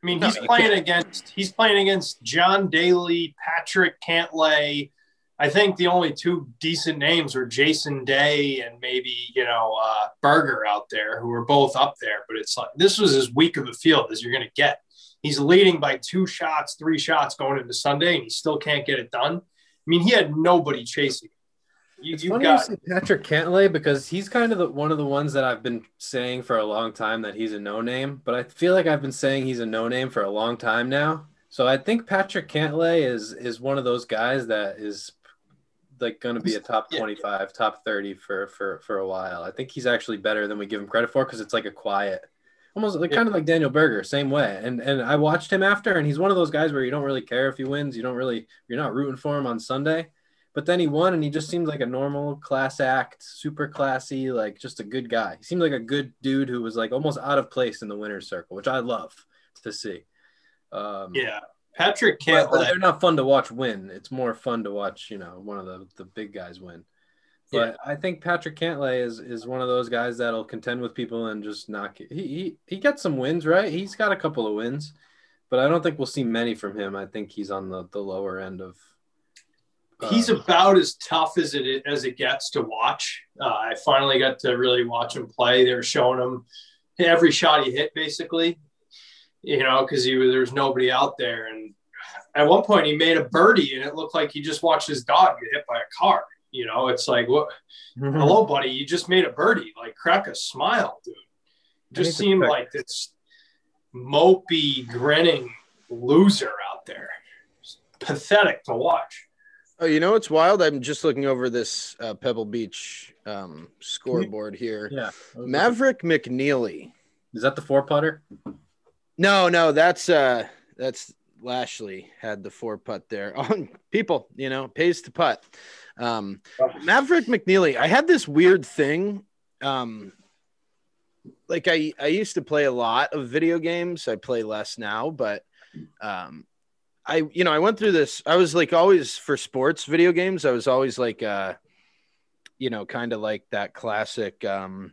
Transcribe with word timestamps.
I 0.03 0.07
mean, 0.07 0.23
he's 0.23 0.39
playing 0.39 0.79
against 0.79 1.29
he's 1.29 1.53
playing 1.53 1.87
against 1.87 2.23
John 2.23 2.71
Daly, 2.71 3.35
Patrick 3.45 4.01
Cantlay. 4.01 4.91
I 5.39 5.49
think 5.49 5.77
the 5.77 5.89
only 5.89 6.13
two 6.13 6.49
decent 6.61 6.99
names 6.99 7.35
were 7.35 7.47
Jason 7.47 8.05
Day 8.05 8.61
and 8.61 8.79
maybe 8.81 9.15
you 9.35 9.45
know 9.45 9.77
uh, 9.83 10.09
Berger 10.23 10.65
out 10.67 10.89
there, 10.91 11.21
who 11.21 11.29
were 11.29 11.45
both 11.45 11.77
up 11.77 11.95
there. 12.01 12.25
But 12.29 12.37
it's 12.37 12.57
like 12.57 12.69
this 12.77 12.99
was 12.99 13.15
as 13.15 13.33
weak 13.33 13.57
of 13.57 13.69
a 13.69 13.73
field 13.73 14.13
as 14.13 14.23
you're 14.23 14.33
going 14.33 14.45
to 14.45 14.53
get. 14.55 14.81
He's 15.23 15.41
leading 15.41 15.81
by 15.81 15.99
two 16.03 16.27
shots, 16.27 16.75
three 16.75 16.99
shots 16.99 17.35
going 17.35 17.59
into 17.59 17.73
Sunday, 17.73 18.15
and 18.15 18.25
he 18.25 18.31
still 18.31 18.59
can't 18.59 18.87
get 18.87 18.99
it 18.99 19.11
done. 19.11 19.37
I 19.37 19.87
mean, 19.87 20.03
he 20.03 20.11
had 20.11 20.37
nobody 20.37 20.85
chasing. 20.85 21.29
him. 21.29 21.31
You, 22.05 22.15
It's 22.15 22.25
funny 22.25 22.45
got 22.45 22.69
you 22.69 22.77
say 22.77 22.81
Patrick 22.93 23.25
Cantlay 23.25 23.73
because 23.73 24.09
he's 24.09 24.29
kind 24.29 24.53
of 24.53 24.59
the, 24.59 24.69
one 24.69 24.93
of 24.93 24.99
the 24.99 25.07
ones 25.07 25.33
that 25.33 25.45
I've 25.45 25.63
been 25.63 25.85
saying 25.97 26.43
for 26.43 26.59
a 26.59 26.65
long 26.65 26.93
time 26.93 27.23
that 27.23 27.35
he's 27.35 27.55
a 27.55 27.59
no 27.59 27.81
name, 27.81 28.21
but 28.25 28.35
I 28.35 28.43
feel 28.43 28.75
like 28.75 28.87
I've 28.87 29.01
been 29.01 29.13
saying 29.13 29.47
he's 29.47 29.61
a 29.61 29.67
no 29.67 29.89
name 29.89 30.11
for 30.11 30.23
a 30.23 30.31
long 30.31 30.59
time 30.59 30.91
now. 30.91 31.27
So 31.49 31.67
I 31.67 31.79
think 31.79 32.07
Patrick 32.07 32.49
Cantlay 32.49 33.07
is 33.07 33.33
is 33.33 33.61
one 33.61 33.79
of 33.79 33.85
those 33.85 34.05
guys 34.05 34.49
that 34.49 34.77
is 34.79 35.13
like 36.01 36.21
going 36.21 36.35
to 36.37 36.41
be 36.41 36.55
a 36.55 36.61
top 36.61 36.89
Yeah. 36.91 36.99
25, 37.01 37.53
top 37.53 37.85
30 37.85 38.15
for 38.15 38.47
for 38.49 38.81
for 38.81 38.99
a 38.99 39.07
while. 39.07 39.43
I 39.43 39.51
think 39.51 39.71
he's 39.71 39.87
actually 39.87 40.17
better 40.19 40.47
than 40.47 40.59
we 40.59 40.67
give 40.67 40.81
him 40.81 40.87
credit 40.89 41.11
for 41.11 41.25
because 41.25 41.41
it's 41.41 41.55
like 41.55 41.65
a 41.67 41.71
quiet 41.71 42.23
almost 42.77 42.97
like 42.99 43.11
Yeah. 43.13 43.19
kind 43.19 43.29
of 43.29 43.35
like 43.35 43.45
Daniel 43.45 43.71
Berger, 43.71 44.03
same 44.03 44.31
way. 44.31 44.61
And 44.63 44.81
and 44.81 45.01
I 45.01 45.15
watched 45.17 45.53
him 45.53 45.63
after 45.63 45.95
and 45.95 46.07
he's 46.07 46.19
one 46.19 46.31
of 46.31 46.37
those 46.37 46.51
guys 46.51 46.73
where 46.73 46.83
you 46.85 46.91
don't 46.91 47.05
really 47.05 47.23
care 47.23 47.49
if 47.49 47.57
he 47.57 47.65
wins, 47.65 47.97
you 47.97 48.03
don't 48.03 48.17
really 48.17 48.49
you're 48.69 48.79
not 48.79 48.95
rooting 48.95 49.17
for 49.17 49.39
him 49.39 49.47
on 49.47 49.61
Sunday. 49.61 50.09
But 50.55 50.67
then 50.67 50.79
he 50.79 50.87
won 50.87 51.15
and 51.15 51.23
he 51.25 51.31
just 51.31 51.49
seemed 51.49 51.67
like 51.67 51.81
a 51.81 51.87
normal 51.87 52.37
class 52.37 52.79
act, 52.81 53.23
super 53.25 53.67
classy, 53.69 54.31
like 54.31 54.59
just 54.59 54.79
a 54.81 54.85
good 54.85 55.09
guy. 55.11 55.37
He 55.39 55.45
seemed 55.45 55.61
like 55.63 55.73
a 55.73 55.81
good 55.81 56.13
dude 56.23 56.49
who 56.49 56.63
was 56.63 56.77
like 56.77 56.93
almost 56.93 57.19
out 57.19 57.39
of 57.39 57.51
place 57.51 57.83
in 57.83 57.89
the 57.89 57.97
winner's 57.97 58.29
circle, 58.29 58.57
which 58.57 58.69
I 58.69 58.79
love 58.79 59.13
to 59.65 59.73
see. 59.73 60.05
Um, 60.71 61.13
yeah, 61.15 61.41
Patrick 61.77 62.21
but 62.25 62.51
Cantlay. 62.51 62.67
they're 62.67 62.79
not 62.79 63.01
fun 63.01 63.17
to 63.17 63.25
watch 63.25 63.51
win. 63.51 63.91
It's 63.91 64.11
more 64.11 64.35
fun 64.35 64.65
to 64.65 64.71
watch, 64.71 65.11
you 65.11 65.19
know, 65.19 65.41
one 65.43 65.59
of 65.59 65.67
the, 65.67 65.87
the 65.97 66.05
big 66.05 66.33
guys 66.33 66.61
win. 66.61 66.85
But 67.53 67.77
I 67.85 67.95
think 67.95 68.21
Patrick 68.21 68.57
Cantlay 68.57 69.05
is 69.05 69.21
is 69.21 69.47
one 69.47 69.61
of 69.61 69.69
those 69.69 69.89
guys 69.89 70.19
that'll 70.19 70.45
contend 70.45 70.81
with 70.81 70.95
people 70.95 71.29
and 71.29 71.45
just 71.45 71.69
knock 71.69 72.01
it. 72.01 72.11
He, 72.11 72.27
he 72.27 72.57
he 72.67 72.77
gets 72.79 73.03
some 73.03 73.17
wins, 73.17 73.47
right? 73.47 73.71
He's 73.71 73.95
got 73.95 74.11
a 74.11 74.17
couple 74.17 74.47
of 74.47 74.55
wins, 74.55 74.93
but 75.51 75.61
I 75.61 75.69
don't 75.69 75.83
think 75.83 75.99
we'll 75.99 76.07
see 76.07 76.25
many 76.25 76.57
from 76.57 76.77
him. 76.79 76.97
I 76.97 77.07
think 77.07 77.31
he's 77.31 77.53
on 77.53 77.69
the, 77.69 77.89
the 77.93 78.01
lower 78.01 78.41
end 78.41 78.61
of. 78.61 78.77
he's 80.11 80.31
uh, 80.31 80.37
about 80.37 80.77
as 80.77 80.95
tough 80.97 81.39
as 81.39 81.55
it 81.55 81.85
as 81.87 82.05
it 82.05 82.17
gets 82.17 82.51
to 82.51 82.63
watch. 82.63 83.23
Uh, 83.41 83.47
I 83.47 83.75
finally 83.85 84.19
got 84.19 84.41
to 84.41 84.55
really 84.57 84.85
watch 84.85 85.15
him 85.15 85.29
play. 85.29 85.65
They 85.65 85.75
were 85.75 85.83
showing 85.83 86.21
him 86.21 86.45
every 86.99 87.31
shot 87.31 87.65
he 87.65 87.73
hit, 87.73 87.95
basically, 87.95 88.59
you 89.45 89.63
know, 89.63 89.83
because 89.83 90.05
he 90.05 90.17
was 90.17 90.31
there 90.31 90.41
was 90.41 90.53
nobody 90.53 90.91
out 90.91 91.17
there. 91.19 91.49
And 91.49 91.75
at 92.35 92.49
one 92.49 92.63
point, 92.63 92.87
he 92.87 92.97
made 92.97 93.17
a 93.17 93.25
birdie, 93.25 93.77
and 93.77 93.85
it 93.85 93.95
looked 93.95 94.15
like 94.15 94.31
he 94.33 94.41
just 94.41 94.63
watched 94.63 94.89
his 94.89 95.05
dog 95.05 95.39
get 95.41 95.51
hit 95.53 95.67
by 95.69 95.77
a 95.77 95.97
car. 95.97 96.25
You 96.51 96.67
know, 96.67 96.89
it's 96.89 97.09
like, 97.09 97.29
what? 97.29 97.49
Hello, 97.99 98.45
buddy, 98.45 98.71
you 98.71 98.87
just 98.87 99.09
made 99.09 99.25
a 99.25 99.31
birdie. 99.31 99.73
Like, 99.77 99.97
crack 99.97 100.27
a 100.27 100.35
smile, 100.35 101.01
dude. 101.05 101.15
Just 101.93 102.17
seemed 102.17 102.43
check. 102.43 102.51
like 102.51 102.71
this 102.73 103.13
mopey, 103.95 104.87
grinning 104.89 105.53
loser 105.89 106.53
out 106.73 106.87
there. 106.87 107.11
Pathetic 108.01 108.65
to 108.65 108.75
watch. 108.75 109.29
Oh, 109.81 109.87
you 109.87 110.01
know 110.01 110.15
it's 110.15 110.31
wild? 110.31 110.63
I'm 110.63 110.81
just 110.81 111.05
looking 111.05 111.27
over 111.27 111.51
this 111.51 111.97
uh, 112.01 112.15
Pebble 112.15 112.45
Beach 112.45 113.15
um, 113.27 113.69
scoreboard 113.81 114.55
here. 114.55 114.89
Yeah. 114.93 115.11
Maverick 115.37 116.03
McNeely. 116.03 116.93
Is 117.33 117.43
that 117.43 117.57
the 117.57 117.63
four 117.63 117.83
putter? 117.83 118.23
No, 119.17 119.49
no, 119.49 119.73
that's 119.73 120.09
uh 120.09 120.47
that's 120.77 121.13
Lashley 121.41 122.11
had 122.21 122.43
the 122.43 122.51
four 122.51 122.79
putt 122.79 123.09
there. 123.09 123.37
On 123.39 123.69
people, 123.91 124.29
you 124.37 124.49
know, 124.51 124.69
pays 124.69 125.03
to 125.03 125.13
putt. 125.13 125.45
Um 125.99 126.41
Maverick 126.83 127.27
McNeely, 127.27 127.77
I 127.77 127.87
had 127.87 128.07
this 128.07 128.27
weird 128.27 128.67
thing. 128.67 129.25
Um 129.63 130.13
like 131.49 131.69
I 131.69 131.93
I 131.99 132.09
used 132.09 132.35
to 132.35 132.43
play 132.43 132.65
a 132.65 132.73
lot 132.73 133.13
of 133.13 133.29
video 133.29 133.59
games. 133.59 134.09
I 134.09 134.17
play 134.17 134.43
less 134.43 134.79
now, 134.79 135.11
but 135.11 135.45
um 136.01 136.47
I 137.07 137.23
you 137.33 137.45
know, 137.45 137.53
I 137.53 137.61
went 137.61 137.79
through 137.79 137.93
this 137.93 138.23
I 138.27 138.37
was 138.37 138.55
like 138.55 138.73
always 138.73 139.17
for 139.17 139.37
sports 139.37 139.85
video 139.85 140.11
games, 140.13 140.45
I 140.45 140.51
was 140.51 140.67
always 140.67 140.99
like 140.99 141.23
uh 141.23 141.55
you 142.59 142.71
know, 142.71 142.87
kind 142.87 143.13
of 143.13 143.21
like 143.21 143.45
that 143.51 143.75
classic 143.75 144.45
um 144.45 144.93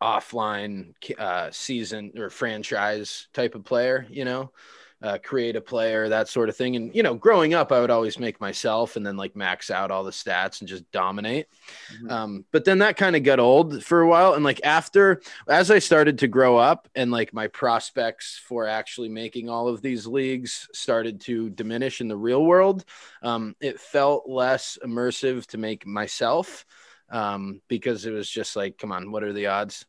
offline 0.00 0.94
uh 1.18 1.50
season 1.50 2.12
or 2.16 2.30
franchise 2.30 3.28
type 3.32 3.54
of 3.54 3.64
player, 3.64 4.06
you 4.08 4.24
know 4.24 4.52
uh, 5.00 5.18
create 5.22 5.54
a 5.54 5.60
player, 5.60 6.08
that 6.08 6.28
sort 6.28 6.48
of 6.48 6.56
thing. 6.56 6.74
And 6.74 6.94
you 6.94 7.02
know, 7.02 7.14
growing 7.14 7.54
up, 7.54 7.70
I 7.70 7.80
would 7.80 7.90
always 7.90 8.18
make 8.18 8.40
myself 8.40 8.96
and 8.96 9.06
then 9.06 9.16
like 9.16 9.36
max 9.36 9.70
out 9.70 9.90
all 9.90 10.02
the 10.02 10.10
stats 10.10 10.60
and 10.60 10.68
just 10.68 10.90
dominate. 10.90 11.46
Mm-hmm. 11.94 12.10
Um, 12.10 12.44
but 12.50 12.64
then 12.64 12.78
that 12.78 12.96
kind 12.96 13.14
of 13.14 13.22
got 13.22 13.38
old 13.38 13.84
for 13.84 14.00
a 14.00 14.08
while. 14.08 14.34
And 14.34 14.44
like 14.44 14.60
after, 14.64 15.22
as 15.46 15.70
I 15.70 15.78
started 15.78 16.18
to 16.18 16.28
grow 16.28 16.56
up 16.56 16.88
and 16.94 17.10
like 17.10 17.32
my 17.32 17.46
prospects 17.46 18.40
for 18.44 18.66
actually 18.66 19.08
making 19.08 19.48
all 19.48 19.68
of 19.68 19.82
these 19.82 20.06
leagues 20.06 20.68
started 20.72 21.20
to 21.22 21.50
diminish 21.50 22.00
in 22.00 22.08
the 22.08 22.16
real 22.16 22.44
world, 22.44 22.84
um, 23.22 23.54
it 23.60 23.78
felt 23.78 24.28
less 24.28 24.78
immersive 24.84 25.46
to 25.46 25.58
make 25.58 25.86
myself 25.86 26.66
um, 27.10 27.60
because 27.68 28.06
it 28.06 28.12
was 28.12 28.28
just 28.28 28.56
like, 28.56 28.78
come 28.78 28.92
on, 28.92 29.10
what 29.10 29.22
are 29.22 29.32
the 29.32 29.46
odds? 29.46 29.86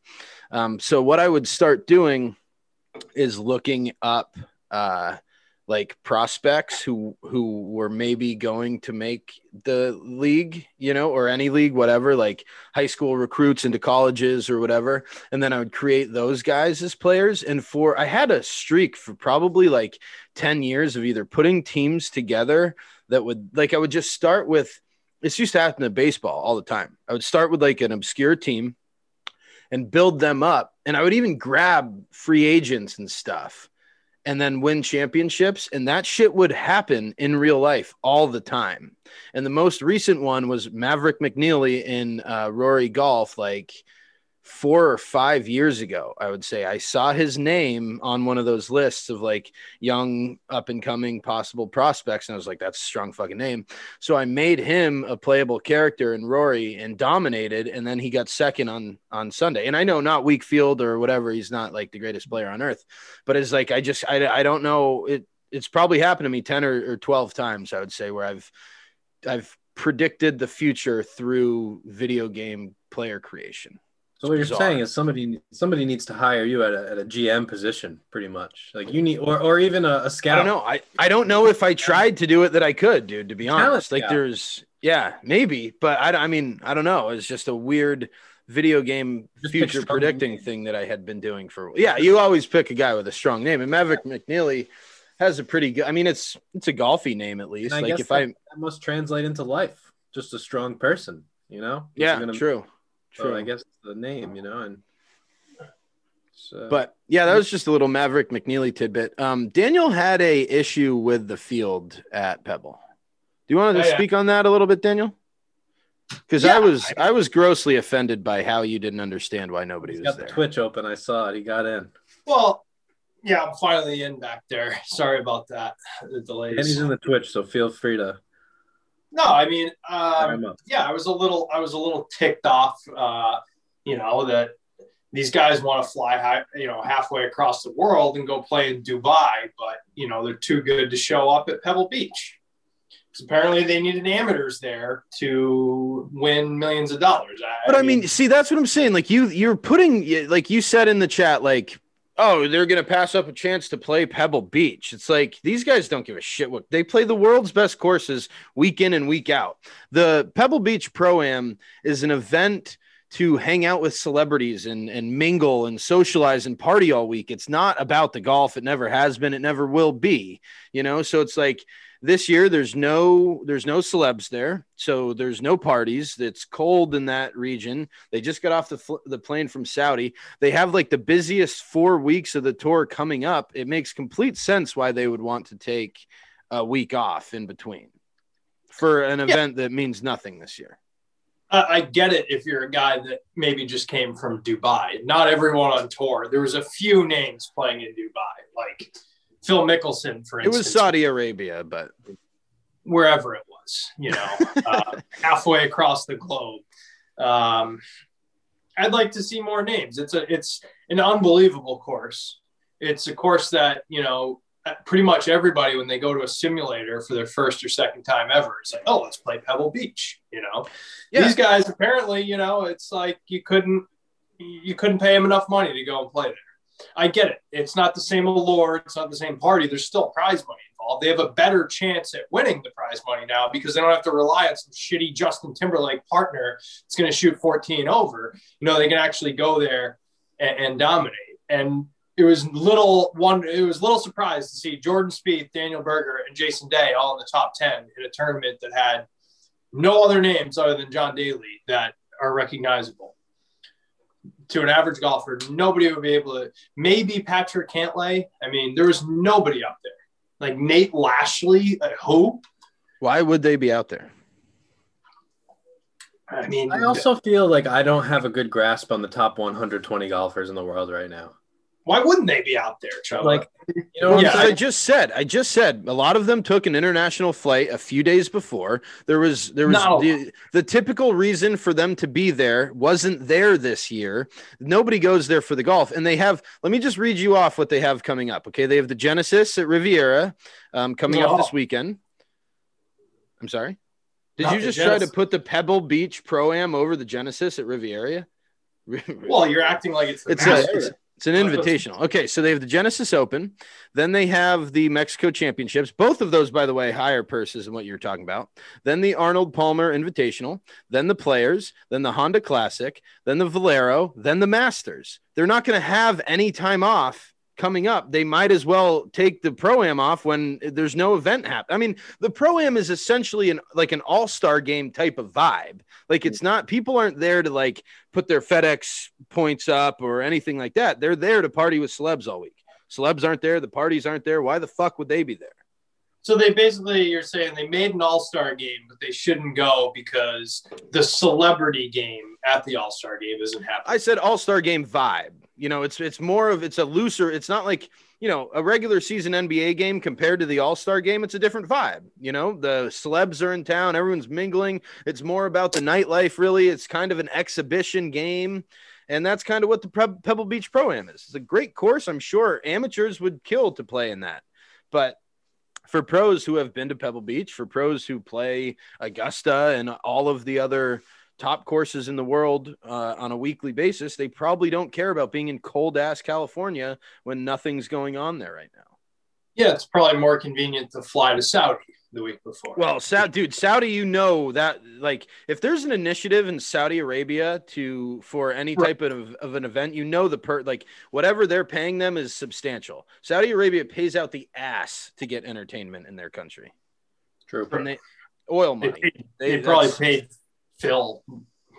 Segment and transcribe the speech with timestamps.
[0.50, 2.36] Um, so what I would start doing
[3.14, 4.36] is looking up
[4.70, 5.16] uh,
[5.70, 11.48] like prospects who who were maybe going to make the league, you know, or any
[11.48, 15.04] league, whatever, like high school recruits into colleges or whatever.
[15.30, 17.44] And then I would create those guys as players.
[17.44, 19.96] And for I had a streak for probably like
[20.34, 22.74] 10 years of either putting teams together
[23.08, 24.80] that would like I would just start with
[25.20, 26.96] this used to happen in baseball all the time.
[27.08, 28.76] I would start with like an obscure team
[29.70, 30.74] and build them up.
[30.86, 33.68] And I would even grab free agents and stuff
[34.24, 35.68] and then win championships.
[35.72, 38.96] And that shit would happen in real life all the time.
[39.34, 43.72] And the most recent one was Maverick McNeely in uh, Rory Golf, like
[44.42, 46.64] four or five years ago, I would say.
[46.64, 51.20] I saw his name on one of those lists of like young up and coming
[51.20, 52.28] possible prospects.
[52.28, 53.66] And I was like, that's a strong fucking name.
[54.00, 57.68] So I made him a playable character in Rory and dominated.
[57.68, 59.66] And then he got second on on Sunday.
[59.66, 62.62] And I know not weak field or whatever, he's not like the greatest player on
[62.62, 62.84] earth,
[63.26, 65.06] but it's like I just I, I don't know.
[65.06, 68.24] It it's probably happened to me 10 or, or 12 times, I would say, where
[68.24, 68.50] I've
[69.26, 73.78] I've predicted the future through video game player creation.
[74.20, 77.04] So what you're saying is somebody somebody needs to hire you at a, at a
[77.06, 78.70] GM position, pretty much.
[78.74, 80.38] Like you need, or or even a, a scout.
[80.38, 80.60] I don't know.
[80.60, 83.30] I I don't know if I tried to do it that I could, dude.
[83.30, 87.08] To be honest, like there's yeah maybe, but I I mean I don't know.
[87.08, 88.10] It's just a weird
[88.46, 90.40] video game just future predicting name.
[90.40, 91.96] thing that I had been doing for yeah.
[91.96, 94.68] You always pick a guy with a strong name, and Maverick McNeely
[95.18, 95.84] has a pretty good.
[95.84, 97.72] I mean, it's it's a golfy name at least.
[97.72, 101.86] Like if that, I that must translate into life, just a strong person, you know.
[101.96, 102.66] Yeah, gonna, true.
[103.12, 103.30] True.
[103.30, 104.78] So I guess the name, you know, and
[106.32, 106.68] so.
[106.70, 109.18] But yeah, that was just a little Maverick McNeely tidbit.
[109.20, 112.80] Um, Daniel had a issue with the field at Pebble.
[113.46, 114.18] Do you want to oh, speak yeah.
[114.18, 115.14] on that a little bit, Daniel?
[116.08, 119.64] Because yeah, I was I, I, was grossly offended by how you didn't understand why
[119.64, 120.26] nobody was got there.
[120.26, 121.36] The Twitch open, I saw it.
[121.36, 121.88] He got in.
[122.26, 122.64] Well,
[123.22, 124.80] yeah, I'm finally in back there.
[124.86, 125.76] Sorry about that.
[126.02, 126.56] The delays.
[126.56, 128.18] And he's in the Twitch, so feel free to
[129.12, 132.80] no, I mean, um, yeah, I was a little, I was a little ticked off,
[132.96, 133.36] uh,
[133.84, 134.50] you know, that
[135.12, 138.74] these guys want to fly high, you know, halfway across the world and go play
[138.74, 142.38] in Dubai, but you know they're too good to show up at Pebble Beach.
[143.10, 147.40] Because apparently they needed amateurs there to win millions of dollars.
[147.44, 148.92] I, but I mean, mean, see, that's what I'm saying.
[148.92, 151.80] Like you, you're putting, like you said in the chat, like
[152.20, 154.92] oh, they're going to pass up a chance to play Pebble Beach.
[154.92, 158.28] It's like these guys don't give a shit what they play the world's best courses
[158.54, 159.56] week in and week out.
[159.90, 162.76] The Pebble Beach Pro Am is an event
[163.10, 167.30] to hang out with celebrities and, and mingle and socialize and party all week.
[167.30, 168.56] It's not about the golf.
[168.56, 169.34] It never has been.
[169.34, 170.40] It never will be,
[170.72, 171.02] you know?
[171.02, 171.64] So it's like,
[172.02, 177.06] this year there's no there's no celebs there so there's no parties it's cold in
[177.06, 180.90] that region they just got off the, fl- the plane from saudi they have like
[180.90, 185.06] the busiest four weeks of the tour coming up it makes complete sense why they
[185.06, 186.06] would want to take
[186.50, 187.90] a week off in between
[188.70, 189.64] for an event yeah.
[189.64, 190.78] that means nothing this year
[191.52, 195.04] I get it if you're a guy that maybe just came from Dubai.
[195.04, 196.28] Not everyone on tour.
[196.30, 198.92] There was a few names playing in Dubai, like
[199.42, 200.44] Phil Mickelson, for instance.
[200.44, 201.90] It was Saudi Arabia, but
[202.84, 204.28] wherever it was, you know,
[204.66, 206.60] uh, halfway across the globe.
[207.18, 207.80] Um,
[208.78, 209.98] I'd like to see more names.
[209.98, 212.40] It's a it's an unbelievable course.
[212.80, 214.40] It's a course that you know
[214.84, 218.28] pretty much everybody when they go to a simulator for their first or second time
[218.32, 220.20] ever, it's like, oh, let's play Pebble Beach.
[220.30, 220.66] You know,
[221.10, 221.22] yeah.
[221.22, 223.86] these guys apparently, you know, it's like you couldn't
[224.38, 226.34] you couldn't pay them enough money to go and play there.
[226.96, 227.42] I get it.
[227.52, 228.76] It's not the same allure.
[228.76, 229.66] It's not the same party.
[229.66, 231.02] There's still prize money involved.
[231.02, 234.02] They have a better chance at winning the prize money now because they don't have
[234.04, 238.34] to rely on some shitty Justin Timberlake partner that's going to shoot 14 over.
[238.60, 239.98] You know, they can actually go there
[240.38, 241.16] and, and dominate.
[241.48, 241.86] And
[242.20, 243.46] it was little one.
[243.48, 247.18] It was little surprised to see Jordan Spieth, Daniel Berger, and Jason Day all in
[247.18, 249.06] the top 10 in a tournament that had
[249.72, 253.16] no other names other than John Daly that are recognizable
[254.48, 256.52] to an average golfer, nobody would be able to.
[256.76, 258.26] Maybe Patrick Cantlay.
[258.42, 259.92] I mean, there was nobody up there.
[260.40, 262.42] Like Nate Lashley, uh, who?
[262.98, 264.10] Why would they be out there?
[266.28, 269.38] I mean, I also feel like I don't have a good grasp on the top
[269.38, 271.32] 120 golfers in the world right now.
[271.90, 273.24] Why wouldn't they be out there, Chubb?
[273.24, 276.40] Like, you know, Yeah, I'm I just said, I just said, a lot of them
[276.40, 278.82] took an international flight a few days before.
[279.06, 282.72] There was, there was Not a the, the typical reason for them to be there
[282.74, 284.28] wasn't there this year.
[284.60, 286.44] Nobody goes there for the golf, and they have.
[286.62, 288.46] Let me just read you off what they have coming up.
[288.46, 290.36] Okay, they have the Genesis at Riviera
[290.72, 291.98] um, coming up this weekend.
[293.42, 293.78] I'm sorry.
[294.36, 297.58] Did Not you just try to put the Pebble Beach Pro Am over the Genesis
[297.58, 298.28] at Riviera?
[299.26, 302.00] well, you're acting like it's the It's a, it's, it's an invitational.
[302.00, 303.52] Okay, so they have the Genesis Open,
[303.92, 305.92] then they have the Mexico Championships.
[305.92, 308.48] Both of those, by the way, higher purses than what you're talking about.
[308.84, 314.14] Then the Arnold Palmer Invitational, then the Players, then the Honda Classic, then the Valero,
[314.16, 315.20] then the Masters.
[315.36, 318.10] They're not going to have any time off coming up.
[318.10, 321.74] They might as well take the Pro Am off when there's no event happening.
[321.74, 325.30] I mean, the Pro Am is essentially an like an All Star game type of
[325.30, 325.80] vibe.
[326.08, 330.56] Like it's not people aren't there to like put their FedEx points up or anything
[330.56, 331.00] like that.
[331.00, 332.56] They're there to party with celebs all week.
[332.90, 333.60] Celebs aren't there.
[333.60, 334.40] The parties aren't there.
[334.40, 335.50] Why the fuck would they be there?
[336.22, 339.92] So they basically, you're saying they made an All Star game, but they shouldn't go
[339.94, 343.94] because the celebrity game at the All Star game isn't happening.
[343.94, 345.32] I said All Star game vibe.
[345.60, 347.30] You know, it's it's more of it's a looser.
[347.30, 351.02] It's not like you know a regular season NBA game compared to the All Star
[351.02, 351.22] game.
[351.22, 352.00] It's a different vibe.
[352.18, 353.94] You know, the celebs are in town.
[353.94, 354.80] Everyone's mingling.
[355.04, 356.38] It's more about the nightlife.
[356.38, 358.64] Really, it's kind of an exhibition game.
[359.10, 359.88] And that's kind of what the
[360.22, 361.24] Pebble Beach Pro Am is.
[361.26, 362.08] It's a great course.
[362.08, 364.42] I'm sure amateurs would kill to play in that.
[364.90, 365.16] But
[365.88, 370.28] for pros who have been to Pebble Beach, for pros who play Augusta and all
[370.28, 371.02] of the other
[371.40, 375.32] top courses in the world uh, on a weekly basis, they probably don't care about
[375.32, 378.82] being in cold ass California when nothing's going on there right now.
[379.56, 381.80] yeah, it's probably more convenient to fly to Saudi
[382.12, 382.74] the week before.
[382.76, 387.60] Well, Sa- dude, Saudi, you know that like if there's an initiative in Saudi Arabia
[387.68, 388.98] to for any Right.
[388.98, 392.34] type of, of an event, you know the per like whatever they're paying them is
[392.34, 393.06] substantial.
[393.22, 396.72] Saudi Arabia pays out the ass to get entertainment in their country.
[397.46, 397.66] True.
[397.72, 397.98] And they
[398.50, 399.00] oil money.
[399.38, 400.28] They- they probably paid
[400.80, 401.22] Phil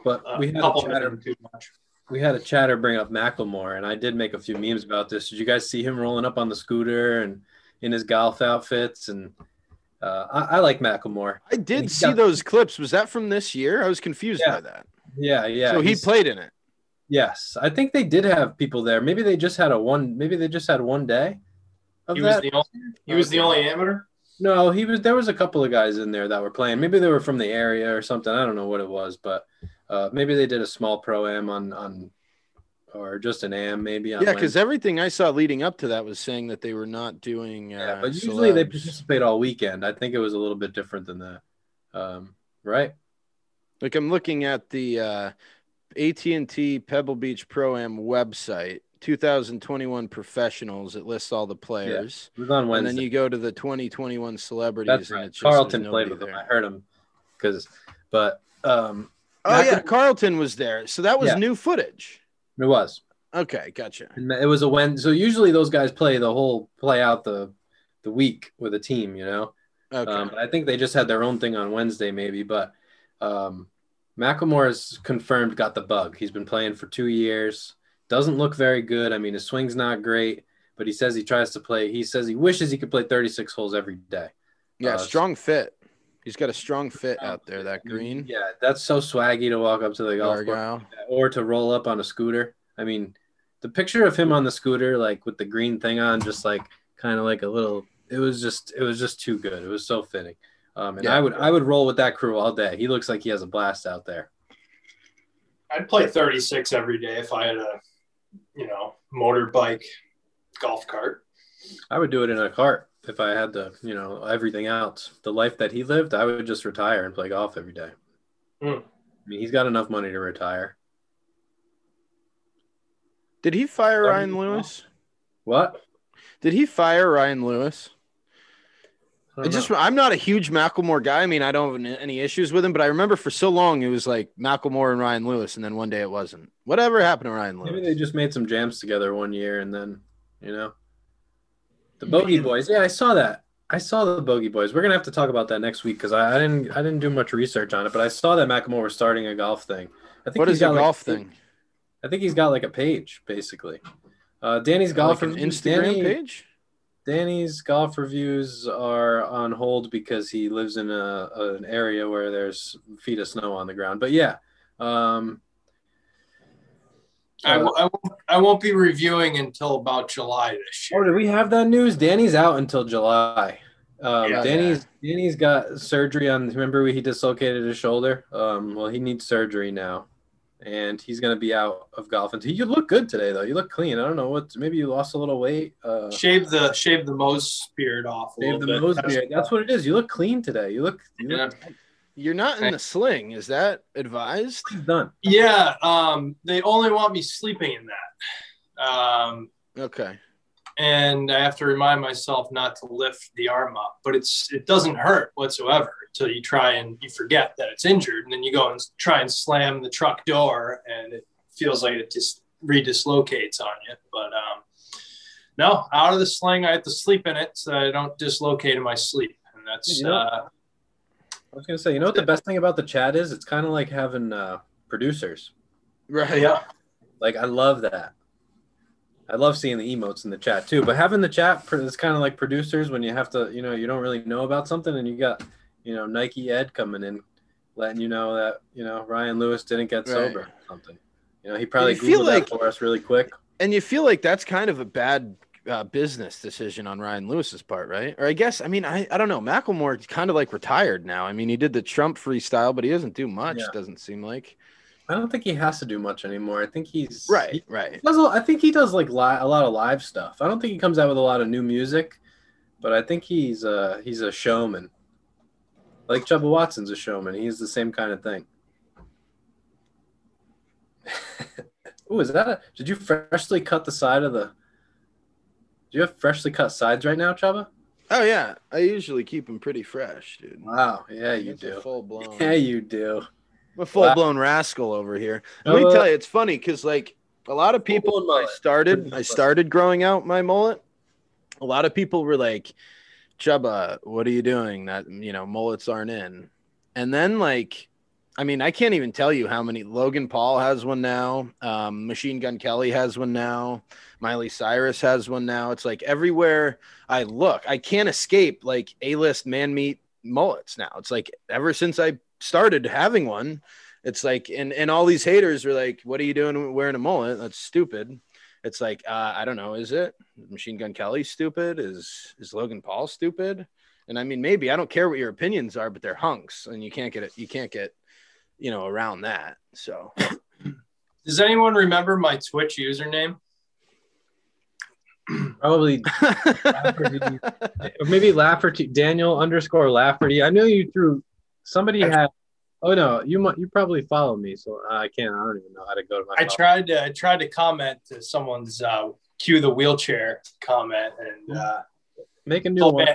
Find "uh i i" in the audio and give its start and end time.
10.02-10.60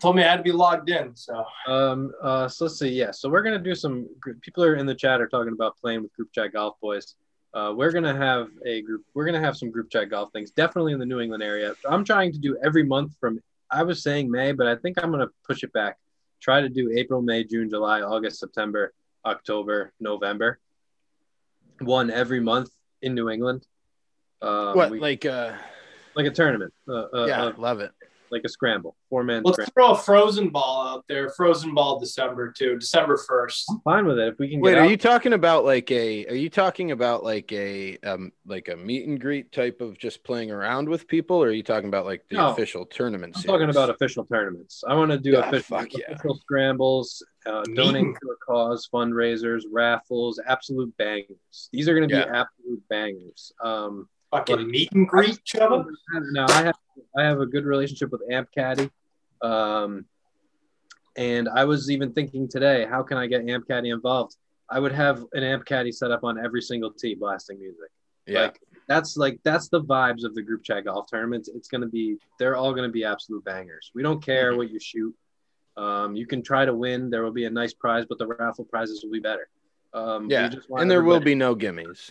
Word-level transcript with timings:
told 0.00 0.14
me 0.16 0.22
I 0.22 0.28
had 0.30 0.36
to 0.36 0.42
be 0.44 0.52
logged 0.52 0.88
in. 0.90 1.16
So 1.16 1.44
Um. 1.66 2.12
Uh. 2.22 2.48
So 2.48 2.66
let's 2.66 2.78
see. 2.78 2.90
Yeah. 2.90 3.10
So 3.10 3.28
we're 3.28 3.42
gonna 3.42 3.58
do 3.58 3.74
some. 3.74 4.06
People 4.40 4.62
are 4.64 4.76
in 4.76 4.86
the 4.86 4.94
chat 4.94 5.20
are 5.20 5.28
talking 5.28 5.52
about 5.52 5.76
playing 5.78 6.02
with 6.02 6.12
group 6.14 6.32
chat 6.32 6.52
golf 6.52 6.76
boys. 6.80 7.16
Uh, 7.54 7.72
we're 7.76 7.90
gonna 7.90 8.14
have 8.14 8.48
a 8.66 8.82
group. 8.82 9.02
We're 9.14 9.24
gonna 9.24 9.40
have 9.40 9.56
some 9.56 9.70
group 9.72 9.90
chat 9.90 10.10
golf 10.10 10.30
things. 10.32 10.52
Definitely 10.52 10.92
in 10.92 11.00
the 11.00 11.06
New 11.06 11.18
England 11.18 11.42
area. 11.42 11.74
I'm 11.88 12.04
trying 12.04 12.32
to 12.32 12.38
do 12.38 12.56
every 12.62 12.84
month 12.84 13.16
from. 13.18 13.40
I 13.70 13.82
was 13.82 14.02
saying 14.02 14.30
May, 14.30 14.52
but 14.52 14.66
I 14.68 14.76
think 14.76 15.02
I'm 15.02 15.10
gonna 15.10 15.28
push 15.44 15.64
it 15.64 15.72
back. 15.72 15.98
Try 16.40 16.60
to 16.60 16.68
do 16.68 16.92
April, 16.96 17.20
May, 17.20 17.42
June, 17.42 17.68
July, 17.68 18.00
August, 18.00 18.38
September, 18.38 18.92
October, 19.24 19.92
November. 20.00 20.58
One 21.80 22.10
every 22.10 22.40
month 22.40 22.70
in 23.02 23.14
New 23.14 23.28
England. 23.28 23.66
Um, 24.42 24.74
what 24.74 24.90
we- 24.90 25.00
like 25.00 25.24
uh 25.26 25.52
like 26.14 26.26
a 26.26 26.30
tournament? 26.30 26.72
Uh, 26.88 27.06
uh, 27.12 27.26
yeah, 27.26 27.42
uh, 27.44 27.52
love 27.56 27.80
it. 27.80 27.92
Like 28.30 28.42
a 28.44 28.48
scramble, 28.48 28.96
four 29.10 29.24
man. 29.24 29.42
let's 29.44 29.56
scramble. 29.56 29.72
throw 29.74 29.90
a 29.92 29.98
frozen 29.98 30.48
ball 30.50 30.86
out 30.88 31.04
there. 31.08 31.30
Frozen 31.30 31.74
ball 31.74 31.98
December 31.98 32.52
too. 32.56 32.78
December 32.78 33.16
first. 33.16 33.66
I'm 33.70 33.80
Fine 33.80 34.06
with 34.06 34.18
it 34.18 34.28
if 34.32 34.38
we 34.38 34.48
can. 34.48 34.58
Get. 34.58 34.64
Wait, 34.64 34.70
get 34.72 34.78
are 34.78 34.84
out- 34.84 34.90
you 34.90 34.96
talking 34.96 35.32
about 35.32 35.64
like 35.64 35.90
a? 35.90 36.26
Are 36.26 36.34
you 36.34 36.50
talking 36.50 36.90
about 36.90 37.24
like 37.24 37.50
a 37.52 37.96
um 37.98 38.32
like 38.46 38.68
a 38.68 38.76
meet 38.76 39.06
and 39.06 39.20
greet 39.20 39.52
type 39.52 39.80
of 39.80 39.98
just 39.98 40.22
playing 40.24 40.50
around 40.50 40.88
with 40.88 41.06
people, 41.08 41.36
or 41.42 41.48
are 41.48 41.52
you 41.52 41.62
talking 41.62 41.88
about 41.88 42.04
like 42.04 42.24
the 42.30 42.36
No. 42.36 42.50
official 42.50 42.86
tournament? 42.86 43.34
I'm 43.36 43.42
series? 43.42 43.52
talking 43.52 43.70
about 43.70 43.90
official 43.90 44.24
tournaments. 44.24 44.82
I 44.86 44.94
want 44.94 45.10
to 45.10 45.18
do 45.18 45.32
Yeah, 45.32 45.48
official, 45.48 45.78
fuck 45.78 45.88
yeah. 45.92 46.04
official 46.12 46.34
scrambles, 46.36 47.24
uh, 47.46 47.62
Meet 47.66 47.76
donate 47.76 48.14
to 48.22 48.28
a 48.30 48.36
cause, 48.44 48.88
fundraisers, 48.92 49.62
raffles, 49.70 50.40
absolute 50.46 50.94
bangers. 50.96 51.68
These 51.72 51.88
are 51.88 51.94
going 51.94 52.08
to 52.08 52.12
be 52.14 52.18
Yeah. 52.18 52.42
absolute 52.42 52.82
bangers. 52.88 53.52
Um, 53.62 54.08
Fucking 54.30 54.70
meet 54.70 54.92
and 54.92 55.08
greet, 55.08 55.38
Chubba. 55.44 55.86
now 56.32 56.46
I 56.48 56.62
have 56.62 56.76
I 57.16 57.22
have 57.24 57.40
a 57.40 57.46
good 57.46 57.64
relationship 57.64 58.12
with 58.12 58.20
Amp 58.30 58.48
Caddy, 58.54 58.90
um, 59.42 60.04
and 61.16 61.48
I 61.48 61.64
was 61.64 61.90
even 61.90 62.12
thinking 62.12 62.46
today, 62.48 62.86
how 62.88 63.02
can 63.02 63.16
I 63.16 63.26
get 63.26 63.48
Amp 63.48 63.66
Caddy 63.66 63.90
involved? 63.90 64.36
I 64.70 64.80
would 64.80 64.92
have 64.92 65.24
an 65.32 65.42
Amp 65.42 65.64
Caddy 65.64 65.92
set 65.92 66.10
up 66.10 66.24
on 66.24 66.38
every 66.44 66.60
single 66.60 66.92
tee, 66.92 67.14
blasting 67.14 67.58
music. 67.58 67.90
Yeah, 68.26 68.42
Like 68.42 68.60
that's 68.86 69.16
like 69.16 69.40
that's 69.44 69.68
the 69.68 69.82
vibes 69.82 70.24
of 70.24 70.34
the 70.34 70.42
group 70.42 70.62
chat 70.62 70.84
golf 70.84 71.10
tournaments. 71.10 71.48
It's 71.54 71.68
gonna 71.68 71.86
be 71.86 72.18
they're 72.38 72.56
all 72.56 72.74
gonna 72.74 72.90
be 72.90 73.04
absolute 73.04 73.44
bangers. 73.44 73.90
We 73.94 74.02
don't 74.02 74.22
care 74.22 74.56
what 74.56 74.70
you 74.70 74.78
shoot. 74.78 75.14
Um, 75.78 76.16
you 76.16 76.26
can 76.26 76.42
try 76.42 76.66
to 76.66 76.74
win. 76.74 77.08
There 77.08 77.22
will 77.22 77.32
be 77.32 77.44
a 77.46 77.50
nice 77.50 77.72
prize, 77.72 78.04
but 78.06 78.18
the 78.18 78.26
raffle 78.26 78.64
prizes 78.64 79.02
will 79.02 79.12
be 79.12 79.20
better. 79.20 79.48
Um, 79.94 80.28
yeah, 80.28 80.48
just 80.48 80.68
and 80.76 80.90
there 80.90 81.02
will 81.02 81.20
be 81.20 81.34
no 81.34 81.56
gimmies. 81.56 82.10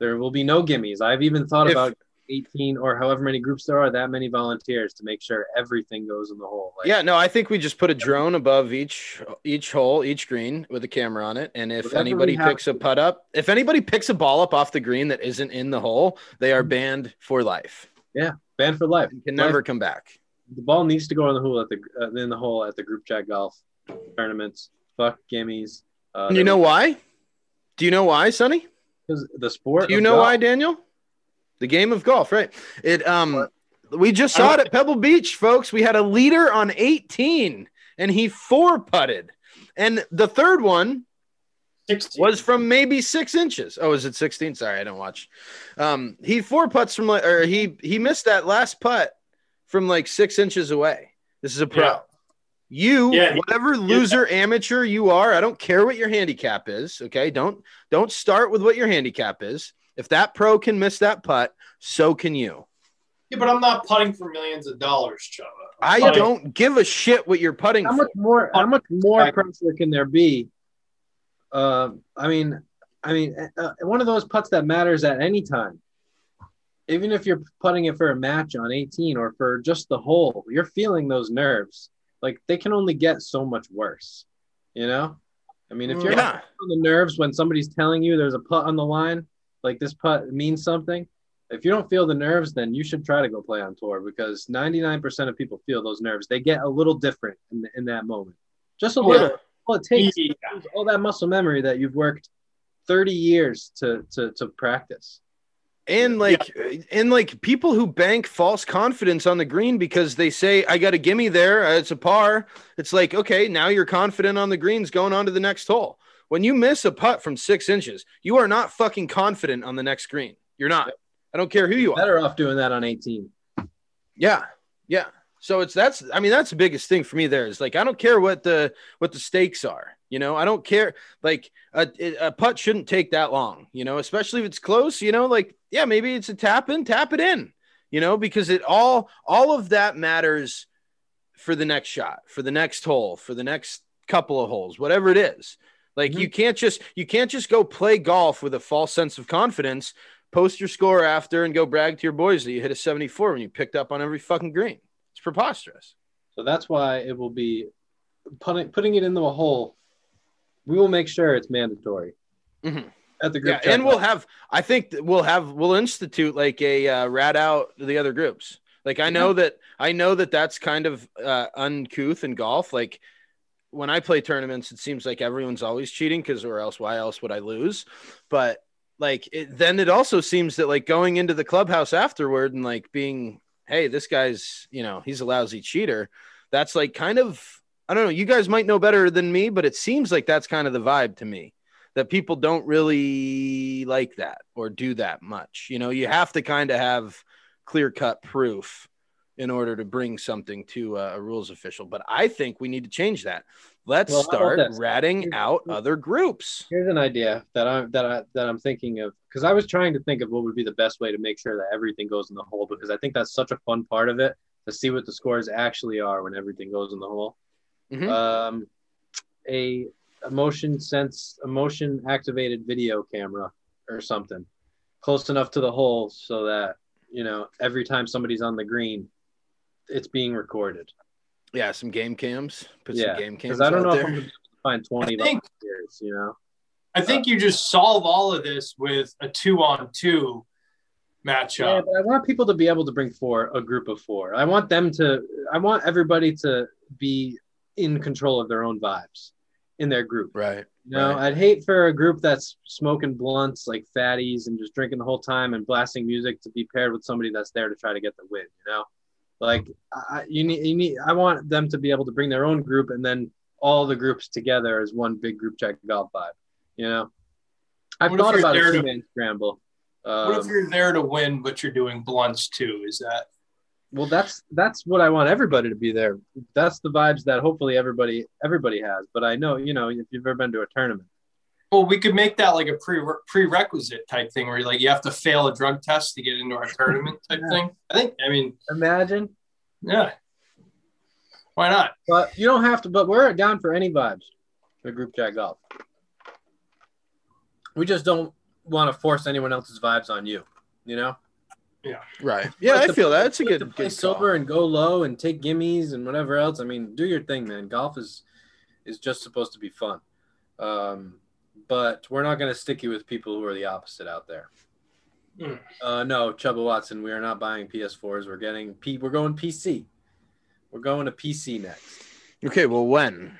There 0.00 0.16
will 0.16 0.30
be 0.30 0.42
no 0.42 0.62
gimmies. 0.62 1.00
I've 1.00 1.22
even 1.22 1.46
thought 1.46 1.66
If- 1.68 1.72
about 1.72 1.96
18 2.32 2.76
or 2.76 2.96
however 2.96 3.22
many 3.22 3.40
groups 3.40 3.64
there 3.64 3.78
are, 3.80 3.90
that 3.90 4.08
many 4.08 4.28
volunteers 4.28 4.94
to 4.94 5.04
make 5.04 5.20
sure 5.20 5.46
everything 5.56 6.06
goes 6.06 6.30
in 6.30 6.38
the 6.38 6.46
hole. 6.46 6.74
Like, 6.78 6.86
Yeah, 6.86 7.02
no, 7.02 7.16
I 7.16 7.26
think 7.26 7.50
we 7.50 7.58
just 7.58 7.76
put 7.76 7.90
a 7.90 7.94
drone 7.94 8.36
above 8.36 8.72
each 8.72 9.20
each 9.42 9.72
hole, 9.72 10.04
each 10.04 10.28
green 10.28 10.64
with 10.70 10.84
a 10.84 10.88
camera 10.88 11.24
on 11.24 11.36
it. 11.36 11.50
And 11.56 11.72
if 11.72 11.92
anybody 11.92 12.36
picks 12.36 12.68
a 12.68 12.74
putt 12.74 12.98
up, 13.00 13.26
if 13.34 13.48
anybody 13.48 13.80
picks 13.80 14.08
a 14.10 14.14
ball 14.14 14.42
up 14.42 14.54
off 14.54 14.70
the 14.70 14.78
green 14.80 15.08
that 15.08 15.20
isn't 15.22 15.50
in 15.50 15.70
the 15.70 15.80
hole, 15.80 16.18
they 16.38 16.52
are 16.52 16.62
banned 16.62 17.12
for 17.18 17.42
life. 17.42 17.90
Yeah, 18.14 18.32
banned 18.56 18.78
for 18.78 18.86
life. 18.86 19.10
And 19.10 19.24
can 19.24 19.34
never 19.34 19.62
come 19.62 19.80
back. 19.80 20.20
The 20.54 20.62
ball 20.62 20.84
needs 20.84 21.08
to 21.08 21.14
go 21.16 21.28
in 21.28 21.34
the 21.34 21.40
hole 21.40 21.60
at 21.60 21.68
the 21.68 21.80
uh, 22.00 22.10
in 22.10 22.28
the 22.28 22.36
hole 22.36 22.64
at 22.64 22.76
the 22.76 22.82
group 22.84 23.04
chat 23.06 23.28
golf 23.28 23.60
tournaments. 24.16 24.70
Fuck 24.96 25.18
gimmies. 25.32 25.82
Uh, 26.14 26.30
you 26.32 26.44
know 26.44 26.58
why? 26.58 26.96
Do 27.76 27.84
you 27.84 27.90
know 27.90 28.04
why, 28.04 28.30
Sonny? 28.30 28.66
Because 29.10 29.28
the 29.36 29.50
sport. 29.50 29.88
Do 29.88 29.94
you 29.94 30.00
know 30.00 30.16
golf- 30.16 30.26
why, 30.26 30.36
Daniel? 30.36 30.78
The 31.58 31.66
game 31.66 31.92
of 31.92 32.04
golf, 32.04 32.32
right? 32.32 32.52
It 32.82 33.06
um 33.06 33.48
we 33.90 34.12
just 34.12 34.34
saw 34.34 34.54
it 34.54 34.60
at 34.60 34.72
Pebble 34.72 34.96
Beach, 34.96 35.34
folks. 35.34 35.72
We 35.72 35.82
had 35.82 35.96
a 35.96 36.02
leader 36.02 36.52
on 36.52 36.72
18 36.74 37.68
and 37.98 38.10
he 38.10 38.28
four 38.28 38.78
putted. 38.78 39.30
And 39.76 40.06
the 40.12 40.28
third 40.28 40.62
one 40.62 41.04
16. 41.88 42.22
was 42.22 42.40
from 42.40 42.68
maybe 42.68 43.00
six 43.00 43.34
inches. 43.34 43.78
Oh, 43.80 43.92
is 43.92 44.04
it 44.04 44.14
16? 44.14 44.54
Sorry, 44.54 44.78
I 44.80 44.84
don't 44.84 44.96
watch. 44.96 45.28
Um, 45.76 46.16
he 46.22 46.40
four 46.40 46.68
putts 46.68 46.94
from 46.94 47.08
like 47.08 47.24
or 47.24 47.44
he 47.44 47.76
he 47.82 47.98
missed 47.98 48.26
that 48.26 48.46
last 48.46 48.80
putt 48.80 49.12
from 49.66 49.88
like 49.88 50.06
six 50.06 50.38
inches 50.38 50.70
away. 50.70 51.10
This 51.42 51.54
is 51.54 51.60
a 51.60 51.66
pro. 51.66 51.84
Yeah. 51.84 51.98
You, 52.72 53.12
Yeah, 53.12 53.34
whatever 53.34 53.76
loser 53.76 54.28
amateur 54.28 54.84
you 54.84 55.10
are, 55.10 55.34
I 55.34 55.40
don't 55.40 55.58
care 55.58 55.84
what 55.84 55.96
your 55.96 56.08
handicap 56.08 56.68
is. 56.68 57.00
Okay, 57.02 57.30
don't 57.32 57.62
don't 57.90 58.12
start 58.12 58.52
with 58.52 58.62
what 58.62 58.76
your 58.76 58.86
handicap 58.86 59.42
is. 59.42 59.72
If 59.96 60.08
that 60.10 60.34
pro 60.34 60.58
can 60.58 60.78
miss 60.78 61.00
that 61.00 61.24
putt, 61.24 61.52
so 61.80 62.14
can 62.14 62.36
you. 62.36 62.66
Yeah, 63.28 63.38
but 63.38 63.48
I'm 63.48 63.60
not 63.60 63.86
putting 63.86 64.12
for 64.12 64.30
millions 64.30 64.68
of 64.68 64.78
dollars, 64.78 65.28
Chubba. 65.30 65.46
I'm 65.82 66.00
putting- 66.00 66.14
don't 66.14 66.54
give 66.54 66.76
a 66.76 66.84
shit 66.84 67.26
what 67.26 67.40
you're 67.40 67.52
putting 67.52 67.84
How 67.84 67.90
for. 67.90 67.96
much 67.96 68.12
more? 68.14 68.50
How 68.54 68.66
much 68.66 68.84
more 68.88 69.32
pressure 69.32 69.74
can 69.76 69.90
there 69.90 70.04
be? 70.04 70.48
Um, 71.52 72.02
I 72.16 72.28
mean, 72.28 72.62
I 73.02 73.12
mean, 73.12 73.34
uh, 73.58 73.72
one 73.82 74.00
of 74.00 74.06
those 74.06 74.24
putts 74.24 74.50
that 74.50 74.64
matters 74.64 75.02
at 75.02 75.20
any 75.20 75.42
time. 75.42 75.80
Even 76.86 77.10
if 77.12 77.26
you're 77.26 77.42
putting 77.60 77.86
it 77.86 77.96
for 77.96 78.10
a 78.10 78.16
match 78.16 78.54
on 78.54 78.70
18 78.72 79.16
or 79.16 79.32
for 79.32 79.58
just 79.58 79.88
the 79.88 79.98
hole, 79.98 80.44
you're 80.48 80.64
feeling 80.64 81.08
those 81.08 81.30
nerves. 81.30 81.88
Like 82.22 82.40
they 82.48 82.56
can 82.56 82.72
only 82.72 82.94
get 82.94 83.22
so 83.22 83.44
much 83.44 83.66
worse. 83.70 84.24
You 84.74 84.86
know? 84.86 85.16
I 85.70 85.74
mean, 85.74 85.90
if 85.90 85.98
mm, 85.98 86.04
you're 86.04 86.16
not 86.16 86.34
Yeah. 86.36 86.40
feeling 86.58 86.82
the 86.82 86.88
nerves 86.88 87.18
when 87.18 87.32
somebody's 87.32 87.68
telling 87.74 88.02
you 88.02 88.16
there's 88.16 88.34
a 88.34 88.38
putt 88.40 88.66
on 88.66 88.76
the 88.76 88.84
line, 88.84 89.26
like 89.62 89.78
this 89.78 89.94
putt 89.94 90.32
means 90.32 90.62
something. 90.62 91.06
If 91.50 91.64
you 91.64 91.70
don't 91.72 91.90
feel 91.90 92.06
the 92.06 92.14
nerves, 92.14 92.52
then 92.52 92.74
you 92.74 92.84
should 92.84 93.04
try 93.04 93.22
to 93.22 93.28
go 93.28 93.42
play 93.42 93.60
on 93.60 93.74
tour 93.74 94.00
because 94.00 94.46
99% 94.46 95.28
of 95.28 95.36
people 95.36 95.60
feel 95.66 95.82
those 95.82 96.00
nerves. 96.00 96.28
They 96.28 96.38
get 96.40 96.60
a 96.62 96.68
little 96.68 96.94
different 96.94 97.38
in, 97.50 97.64
in 97.74 97.84
that 97.86 98.06
moment. 98.06 98.36
Just 98.78 98.96
a 98.96 99.00
little. 99.00 99.32
All 99.66 99.74
it 99.76 99.82
takes 99.82 100.16
Yeah. 100.16 100.32
all 100.74 100.84
that 100.86 101.00
muscle 101.00 101.28
memory 101.28 101.60
that 101.62 101.78
you've 101.78 101.94
worked 101.94 102.28
30 102.88 103.12
years 103.12 103.70
to 103.76 104.04
to, 104.12 104.32
to 104.32 104.46
practice. 104.48 105.20
And 105.90 106.18
like, 106.20 106.48
and 106.92 107.10
like 107.10 107.40
people 107.40 107.74
who 107.74 107.86
bank 107.86 108.26
false 108.26 108.64
confidence 108.64 109.26
on 109.26 109.38
the 109.38 109.44
green 109.44 109.76
because 109.76 110.14
they 110.14 110.30
say, 110.30 110.64
I 110.64 110.78
got 110.78 110.94
a 110.94 110.98
gimme 110.98 111.28
there. 111.28 111.66
uh, 111.66 111.72
It's 111.72 111.90
a 111.90 111.96
par. 111.96 112.46
It's 112.78 112.92
like, 112.92 113.12
okay, 113.12 113.48
now 113.48 113.68
you're 113.68 113.84
confident 113.84 114.38
on 114.38 114.48
the 114.50 114.56
greens 114.56 114.90
going 114.90 115.12
on 115.12 115.26
to 115.26 115.32
the 115.32 115.40
next 115.40 115.66
hole. 115.66 115.98
When 116.28 116.44
you 116.44 116.54
miss 116.54 116.84
a 116.84 116.92
putt 116.92 117.24
from 117.24 117.36
six 117.36 117.68
inches, 117.68 118.04
you 118.22 118.36
are 118.36 118.46
not 118.46 118.72
fucking 118.72 119.08
confident 119.08 119.64
on 119.64 119.74
the 119.74 119.82
next 119.82 120.06
green. 120.06 120.36
You're 120.58 120.68
not. 120.68 120.92
I 121.34 121.38
don't 121.38 121.50
care 121.50 121.66
who 121.66 121.74
you 121.74 121.92
are. 121.92 121.96
Better 121.96 122.20
off 122.20 122.36
doing 122.36 122.58
that 122.58 122.70
on 122.70 122.84
18. 122.84 123.28
Yeah. 124.16 124.44
Yeah. 124.86 125.06
So 125.40 125.60
it's 125.60 125.72
that's 125.74 126.04
I 126.12 126.20
mean 126.20 126.30
that's 126.30 126.50
the 126.50 126.56
biggest 126.56 126.88
thing 126.88 127.02
for 127.02 127.16
me 127.16 127.26
there 127.26 127.46
is 127.46 127.60
like 127.60 127.74
I 127.74 127.82
don't 127.82 127.98
care 127.98 128.20
what 128.20 128.42
the 128.42 128.74
what 128.98 129.10
the 129.10 129.18
stakes 129.18 129.64
are. 129.64 129.96
You 130.10 130.18
know, 130.18 130.36
I 130.36 130.44
don't 130.44 130.64
care 130.64 130.94
like 131.22 131.50
a, 131.72 131.88
a 132.20 132.30
putt 132.32 132.58
shouldn't 132.58 132.88
take 132.88 133.12
that 133.12 133.32
long, 133.32 133.68
you 133.72 133.84
know, 133.84 133.98
especially 133.98 134.40
if 134.40 134.46
it's 134.46 134.58
close, 134.58 135.00
you 135.00 135.12
know, 135.12 135.26
like 135.26 135.56
yeah, 135.70 135.84
maybe 135.84 136.14
it's 136.14 136.28
a 136.28 136.34
tap 136.34 136.68
in, 136.70 136.84
tap 136.84 137.12
it 137.12 137.20
in. 137.20 137.52
You 137.90 138.00
know, 138.00 138.16
because 138.16 138.50
it 138.50 138.62
all 138.62 139.08
all 139.26 139.52
of 139.52 139.70
that 139.70 139.96
matters 139.96 140.66
for 141.36 141.54
the 141.56 141.64
next 141.64 141.88
shot, 141.88 142.20
for 142.26 142.42
the 142.42 142.50
next 142.52 142.84
hole, 142.84 143.16
for 143.16 143.34
the 143.34 143.42
next 143.44 143.82
couple 144.06 144.40
of 144.40 144.48
holes, 144.48 144.78
whatever 144.78 145.08
it 145.10 145.16
is. 145.16 145.56
Like 145.96 146.12
Mhm. 146.12 146.20
you 146.20 146.30
can't 146.30 146.56
just 146.56 146.82
you 146.94 147.04
can't 147.06 147.30
just 147.30 147.48
go 147.48 147.64
play 147.64 147.98
golf 147.98 148.42
with 148.42 148.54
a 148.54 148.60
false 148.60 148.92
sense 148.92 149.18
of 149.18 149.26
confidence, 149.26 149.92
post 150.30 150.60
your 150.60 150.68
score 150.68 151.04
after 151.04 151.44
and 151.44 151.52
go 151.52 151.66
brag 151.66 151.98
to 151.98 152.02
your 152.04 152.12
boys 152.12 152.44
that 152.44 152.52
you 152.52 152.60
hit 152.60 152.70
a 152.70 152.76
74 152.76 153.32
when 153.32 153.42
you 153.42 153.48
picked 153.48 153.74
up 153.74 153.90
on 153.90 154.00
every 154.00 154.20
fucking 154.20 154.52
green. 154.52 154.78
It's 155.12 155.20
preposterous. 155.20 155.96
So 156.36 156.44
that's 156.44 156.68
why 156.68 156.98
it 156.98 157.18
will 157.18 157.30
be 157.30 157.66
putting 158.38 158.68
putting 158.68 158.94
it 158.94 159.02
into 159.02 159.22
a 159.24 159.32
hole. 159.32 159.76
We 160.64 160.76
will 160.76 160.88
make 160.88 161.08
sure 161.08 161.34
it's 161.34 161.50
mandatory 161.50 162.12
Mhm. 162.62 162.92
At 163.22 163.32
the 163.32 163.40
group 163.40 163.60
Yeah, 163.64 163.72
and 163.72 163.84
we'll 163.84 163.98
have. 163.98 164.26
I 164.50 164.62
think 164.62 164.88
we'll 164.92 165.22
have. 165.22 165.52
We'll 165.52 165.74
institute 165.74 166.34
like 166.34 166.60
a 166.62 166.88
uh, 166.88 167.06
rat 167.06 167.36
out 167.36 167.72
the 167.78 167.98
other 167.98 168.12
groups. 168.12 168.58
Like 168.84 169.00
I 169.00 169.10
know 169.10 169.32
that 169.34 169.56
I 169.78 169.92
know 169.92 170.14
that 170.14 170.30
that's 170.30 170.58
kind 170.58 170.86
of 170.86 171.06
uh, 171.22 171.46
uncouth 171.54 172.24
in 172.24 172.34
golf. 172.34 172.72
Like 172.72 173.00
when 173.70 173.90
I 173.90 174.00
play 174.00 174.20
tournaments, 174.20 174.72
it 174.72 174.78
seems 174.78 175.04
like 175.04 175.20
everyone's 175.20 175.62
always 175.62 175.90
cheating 175.90 176.20
because, 176.20 176.44
or 176.44 176.58
else, 176.58 176.80
why 176.80 176.96
else 176.96 177.20
would 177.22 177.32
I 177.32 177.40
lose? 177.40 177.84
But 178.28 178.58
like 178.98 179.28
it, 179.32 179.56
then 179.56 179.80
it 179.80 179.88
also 179.88 180.20
seems 180.20 180.56
that 180.56 180.68
like 180.68 180.86
going 180.86 181.16
into 181.16 181.34
the 181.34 181.44
clubhouse 181.44 181.92
afterward 181.92 182.54
and 182.54 182.64
like 182.64 182.90
being, 182.90 183.40
hey, 183.66 183.88
this 183.88 184.06
guy's 184.06 184.66
you 184.70 184.82
know 184.82 185.02
he's 185.04 185.20
a 185.20 185.26
lousy 185.26 185.60
cheater. 185.60 186.08
That's 186.50 186.74
like 186.74 186.94
kind 186.94 187.18
of 187.18 187.44
I 187.86 187.94
don't 187.94 188.04
know. 188.04 188.10
You 188.10 188.24
guys 188.24 188.48
might 188.48 188.66
know 188.66 188.78
better 188.78 189.10
than 189.10 189.30
me, 189.30 189.50
but 189.50 189.66
it 189.66 189.76
seems 189.76 190.10
like 190.10 190.24
that's 190.24 190.46
kind 190.46 190.66
of 190.66 190.72
the 190.72 190.80
vibe 190.80 191.16
to 191.16 191.24
me 191.24 191.52
that 191.94 192.08
people 192.08 192.36
don't 192.36 192.66
really 192.66 193.84
like 193.84 194.16
that 194.16 194.42
or 194.54 194.70
do 194.70 194.94
that 194.94 195.22
much. 195.22 195.68
You 195.70 195.78
know, 195.78 195.90
you 195.90 196.06
have 196.06 196.32
to 196.32 196.42
kind 196.42 196.70
of 196.70 196.78
have 196.78 197.22
clear 197.64 197.90
cut 197.90 198.22
proof 198.22 198.88
in 199.38 199.50
order 199.50 199.74
to 199.74 199.84
bring 199.84 200.18
something 200.18 200.64
to 200.64 200.98
a, 200.98 201.16
a 201.16 201.20
rules 201.20 201.50
official. 201.50 201.86
But 201.86 202.02
I 202.06 202.28
think 202.28 202.60
we 202.60 202.68
need 202.68 202.84
to 202.84 202.90
change 202.90 203.24
that. 203.24 203.44
Let's 203.86 204.12
Well, 204.12 204.22
start 204.22 204.60
ratting 204.72 205.32
out 205.32 205.62
other 205.68 205.96
groups. 205.96 206.66
Here's 206.68 206.88
an 206.88 206.98
idea 206.98 207.44
that 207.54 207.66
I'm 207.66 207.90
that 207.92 208.04
I 208.04 208.22
that 208.34 208.48
I'm 208.48 208.58
thinking 208.58 209.00
of 209.00 209.14
because 209.28 209.42
I 209.42 209.52
was 209.52 209.66
trying 209.66 209.94
to 209.94 210.00
think 210.00 210.20
of 210.22 210.30
what 210.30 210.44
would 210.44 210.54
be 210.54 210.62
the 210.62 210.72
best 210.72 211.00
way 211.00 211.10
to 211.10 211.18
make 211.18 211.38
sure 211.38 211.56
that 211.56 211.74
everything 211.74 212.06
goes 212.06 212.30
in 212.30 212.36
the 212.36 212.42
hole 212.42 212.66
because 212.68 212.90
I 212.90 212.98
think 212.98 213.14
that's 213.14 213.32
such 213.32 213.50
a 213.50 213.56
fun 213.64 213.84
part 213.84 214.08
of 214.08 214.20
it 214.20 214.34
to 214.66 214.72
see 214.72 214.90
what 214.90 215.06
the 215.06 215.12
scores 215.12 215.48
actually 215.48 216.00
are 216.00 216.22
when 216.22 216.36
everything 216.36 216.70
goes 216.70 216.92
in 216.92 217.00
the 217.00 217.08
hole. 217.08 217.36
Mhm. 217.90 218.08
Um, 218.08 218.66
a 219.48 219.86
emotion 220.28 220.78
sense 220.78 221.38
emotion 221.44 222.02
activated 222.08 222.64
video 222.66 223.02
camera 223.02 223.50
or 223.88 224.00
something 224.00 224.44
close 225.00 225.30
enough 225.30 225.50
to 225.50 225.60
the 225.60 225.72
hole 225.72 226.10
so 226.10 226.44
that 226.44 226.76
you 227.10 227.24
know 227.24 227.46
every 227.60 227.84
time 227.84 228.06
somebody's 228.06 228.42
on 228.42 228.54
the 228.56 228.64
green, 228.64 229.08
it's 229.88 230.08
being 230.08 230.34
recorded. 230.34 230.88
Yeah, 231.52 231.72
some 231.72 231.90
game 231.90 232.14
cams. 232.14 232.66
Put 232.84 232.94
Yeah, 232.96 233.14
some 233.14 233.16
game 233.18 233.36
cams. 233.36 233.58
Because 233.58 233.60
I 233.60 233.70
don't 233.70 233.80
out 233.86 233.94
know 233.94 233.98
if. 234.00 234.06
I'm 234.06 234.12
going 234.12 234.24
to 234.26 234.30
find 234.62 234.84
20 234.84 235.20
I 235.20 235.24
think- 235.24 235.42
volunteers, 235.42 235.98
you 236.00 236.14
know. 236.14 236.36
I 236.94 237.00
think 237.02 237.26
you 237.28 237.38
just 237.38 237.70
solve 237.70 238.04
all 238.04 238.32
of 238.32 238.42
this 238.42 238.74
with 238.76 239.14
a 239.20 239.28
two 239.28 239.58
on 239.62 239.90
two 239.92 240.44
Yeah, 241.24 241.44
matchup. 241.44 241.84
but 241.86 241.96
I 241.98 242.02
want 242.02 242.24
people 242.26 242.46
to 242.46 242.54
be 242.54 242.66
able 242.66 242.84
to 242.84 242.90
bring 242.92 243.10
four, 243.10 243.50
a 243.54 243.60
group 243.60 243.86
of 243.88 244.00
four. 244.00 244.34
I 244.34 244.44
want 244.44 244.68
them 244.68 244.90
to, 244.92 245.22
I 245.52 245.58
want 245.58 245.84
everybody 245.86 246.34
to 246.36 246.66
be 246.98 247.38
in 247.76 248.00
control 248.00 248.40
of 248.40 248.48
their 248.48 248.64
own 248.64 248.80
vibes 248.80 249.30
in 249.80 249.88
their 249.88 250.04
group. 250.04 250.30
Right. 250.34 250.64
You 250.84 250.96
know, 250.96 251.10
Right. 251.10 251.22
I'd 251.32 251.36
hate 251.36 251.64
for 251.64 251.86
a 251.88 251.92
group 251.92 252.20
that's 252.20 252.56
smoking 252.64 253.14
blunts 253.14 253.66
like 253.66 253.84
fatties 253.96 254.46
and 254.46 254.58
just 254.58 254.74
drinking 254.74 254.98
the 254.98 255.04
whole 255.04 255.18
time 255.18 255.54
and 255.54 255.66
blasting 255.66 256.06
music 256.06 256.40
to 256.42 256.50
be 256.50 256.68
paired 256.72 256.92
with 256.92 257.02
somebody 257.02 257.30
that's 257.32 257.50
there 257.50 257.68
to 257.68 257.74
try 257.74 257.92
to 257.92 258.00
get 258.00 258.16
the 258.16 258.24
win. 258.30 258.44
You 258.66 258.72
know, 258.72 258.84
like 259.40 259.66
I, 259.92 260.24
you 260.28 260.44
need, 260.44 260.64
you 260.66 260.76
need. 260.76 260.96
I 261.04 261.12
want 261.14 261.48
them 261.48 261.68
to 261.70 261.78
be 261.78 261.90
able 261.90 262.04
to 262.04 262.12
bring 262.12 262.30
their 262.30 262.44
own 262.44 262.62
group 262.62 262.90
and 262.90 263.04
then 263.04 263.30
all 263.60 263.86
the 263.86 263.96
groups 263.96 264.28
together 264.28 264.80
as 264.80 264.92
one 264.92 265.16
big 265.16 265.38
group 265.38 265.58
check 265.58 265.76
golf 265.86 266.10
vibe. 266.14 266.30
You 266.76 266.88
know, 266.88 267.10
I've 268.00 268.10
What 268.10 268.20
if 268.20 268.24
thought 268.26 268.30
you're 268.32 268.40
about 268.40 268.56
a 268.56 268.60
there 268.60 268.72
to- 268.72 268.80
two 268.80 268.86
man 268.86 269.02
scramble. 269.10 269.60
Um, 270.04 270.28
what 270.28 270.38
if 270.40 270.46
you're 270.46 270.68
there 270.70 270.92
to 270.92 271.02
win, 271.02 271.42
but 271.42 271.62
you're 271.62 271.72
doing 271.72 272.02
blunts 272.02 272.48
too? 272.48 272.84
Is 272.86 272.98
that 272.98 273.26
Well, 273.92 274.06
that's 274.06 274.42
that's 274.52 274.86
what 274.86 275.00
I 275.00 275.08
want 275.10 275.28
everybody 275.28 275.68
to 275.68 275.74
be 275.74 275.90
there. 275.92 276.18
That's 276.54 276.78
the 276.78 276.90
vibes 276.90 277.24
that 277.24 277.40
hopefully 277.40 277.76
everybody 277.76 278.24
everybody 278.44 278.80
has. 278.80 279.06
But 279.12 279.24
I 279.24 279.34
know, 279.36 279.56
you 279.56 279.74
know, 279.74 279.88
if 279.88 280.06
you've 280.10 280.24
ever 280.26 280.34
been 280.36 280.52
to 280.52 280.62
a 280.62 280.66
tournament, 280.76 281.08
well? 281.72 281.86
We 281.86 281.98
could 281.98 282.14
make 282.14 282.36
that 282.36 282.50
like 282.50 282.68
a 282.68 282.74
pre 282.74 283.00
prerequisite 283.26 284.06
type 284.08 284.30
thing, 284.32 284.46
where 284.46 284.62
like 284.62 284.80
you 284.80 284.88
have 284.90 285.00
to 285.02 285.10
fail 285.10 285.48
a 285.48 285.54
drug 285.54 285.82
test 285.82 286.14
to 286.14 286.22
get 286.22 286.38
into 286.38 286.54
our 286.56 286.66
tournament 286.66 287.18
type 287.28 287.40
Yeah. 287.42 287.48
thing. 287.50 287.70
I 287.90 287.94
think. 287.94 288.14
I 288.24 288.28
mean, 288.28 288.54
imagine. 288.70 289.30
yeah. 289.82 290.12
Why 291.54 291.68
not? 291.68 291.92
But 292.06 292.38
you 292.38 292.46
don't 292.46 292.62
have 292.64 292.82
to. 292.82 292.88
But 292.88 293.08
we're 293.08 293.32
down 293.34 293.58
for 293.58 293.74
any 293.74 293.90
vibes 293.90 294.22
for 294.82 294.92
group 294.92 295.14
chat 295.16 295.34
golf. 295.34 295.58
We 297.74 297.86
just 297.86 298.04
don't 298.04 298.32
want 298.64 298.92
to 298.92 298.98
force 299.00 299.26
anyone 299.26 299.52
else's 299.52 299.80
vibes 299.80 300.10
on 300.10 300.26
you. 300.26 300.44
You 300.84 300.96
know, 300.96 301.16
Right. 302.22 302.50
Yeah, 302.60 302.74
Like 302.74 302.82
I 302.82 302.86
to- 302.88 302.92
feel 302.92 303.10
that. 303.10 303.26
It's 303.26 303.40
a 303.40 303.44
good, 303.44 303.60
to 303.60 303.66
play 303.66 303.86
good 303.86 303.92
sober 303.92 304.18
call. 304.28 304.36
and 304.36 304.46
go 304.46 304.64
low 304.64 305.02
and 305.04 305.18
take 305.18 305.40
gimmies 305.40 305.92
and 305.94 306.04
whatever 306.04 306.36
else. 306.36 306.60
I 306.60 306.64
mean, 306.64 306.94
do 306.94 307.06
your 307.06 307.22
thing, 307.22 307.46
man. 307.48 307.68
Golf 307.68 307.96
is 307.96 308.22
is 308.84 308.98
just 308.98 309.22
supposed 309.22 309.52
to 309.52 309.58
be 309.58 309.68
fun. 309.68 310.00
Um, 310.58 311.20
but 311.68 312.06
we're 312.10 312.22
not 312.22 312.36
going 312.36 312.52
to 312.52 312.58
stick 312.58 312.82
you 312.82 312.90
with 312.90 313.06
people 313.06 313.34
who 313.38 313.44
are 313.44 313.54
the 313.54 313.64
opposite 313.66 314.08
out 314.08 314.26
there. 314.26 314.48
Hmm. 315.38 315.54
Uh, 315.80 316.04
no, 316.04 316.32
Chubba 316.32 316.62
Watson, 316.64 317.02
we 317.02 317.12
are 317.12 317.20
not 317.20 317.38
buying 317.38 317.66
PS4s. 317.68 318.26
We're 318.26 318.36
getting 318.36 318.74
P. 318.74 318.98
We're 318.98 319.10
going 319.10 319.34
PC. 319.34 319.84
We're 320.70 320.80
going 320.80 321.06
to 321.06 321.12
PC 321.12 321.62
next. 321.62 322.02
Okay, 322.44 322.66
well, 322.66 322.86
when? 322.86 323.36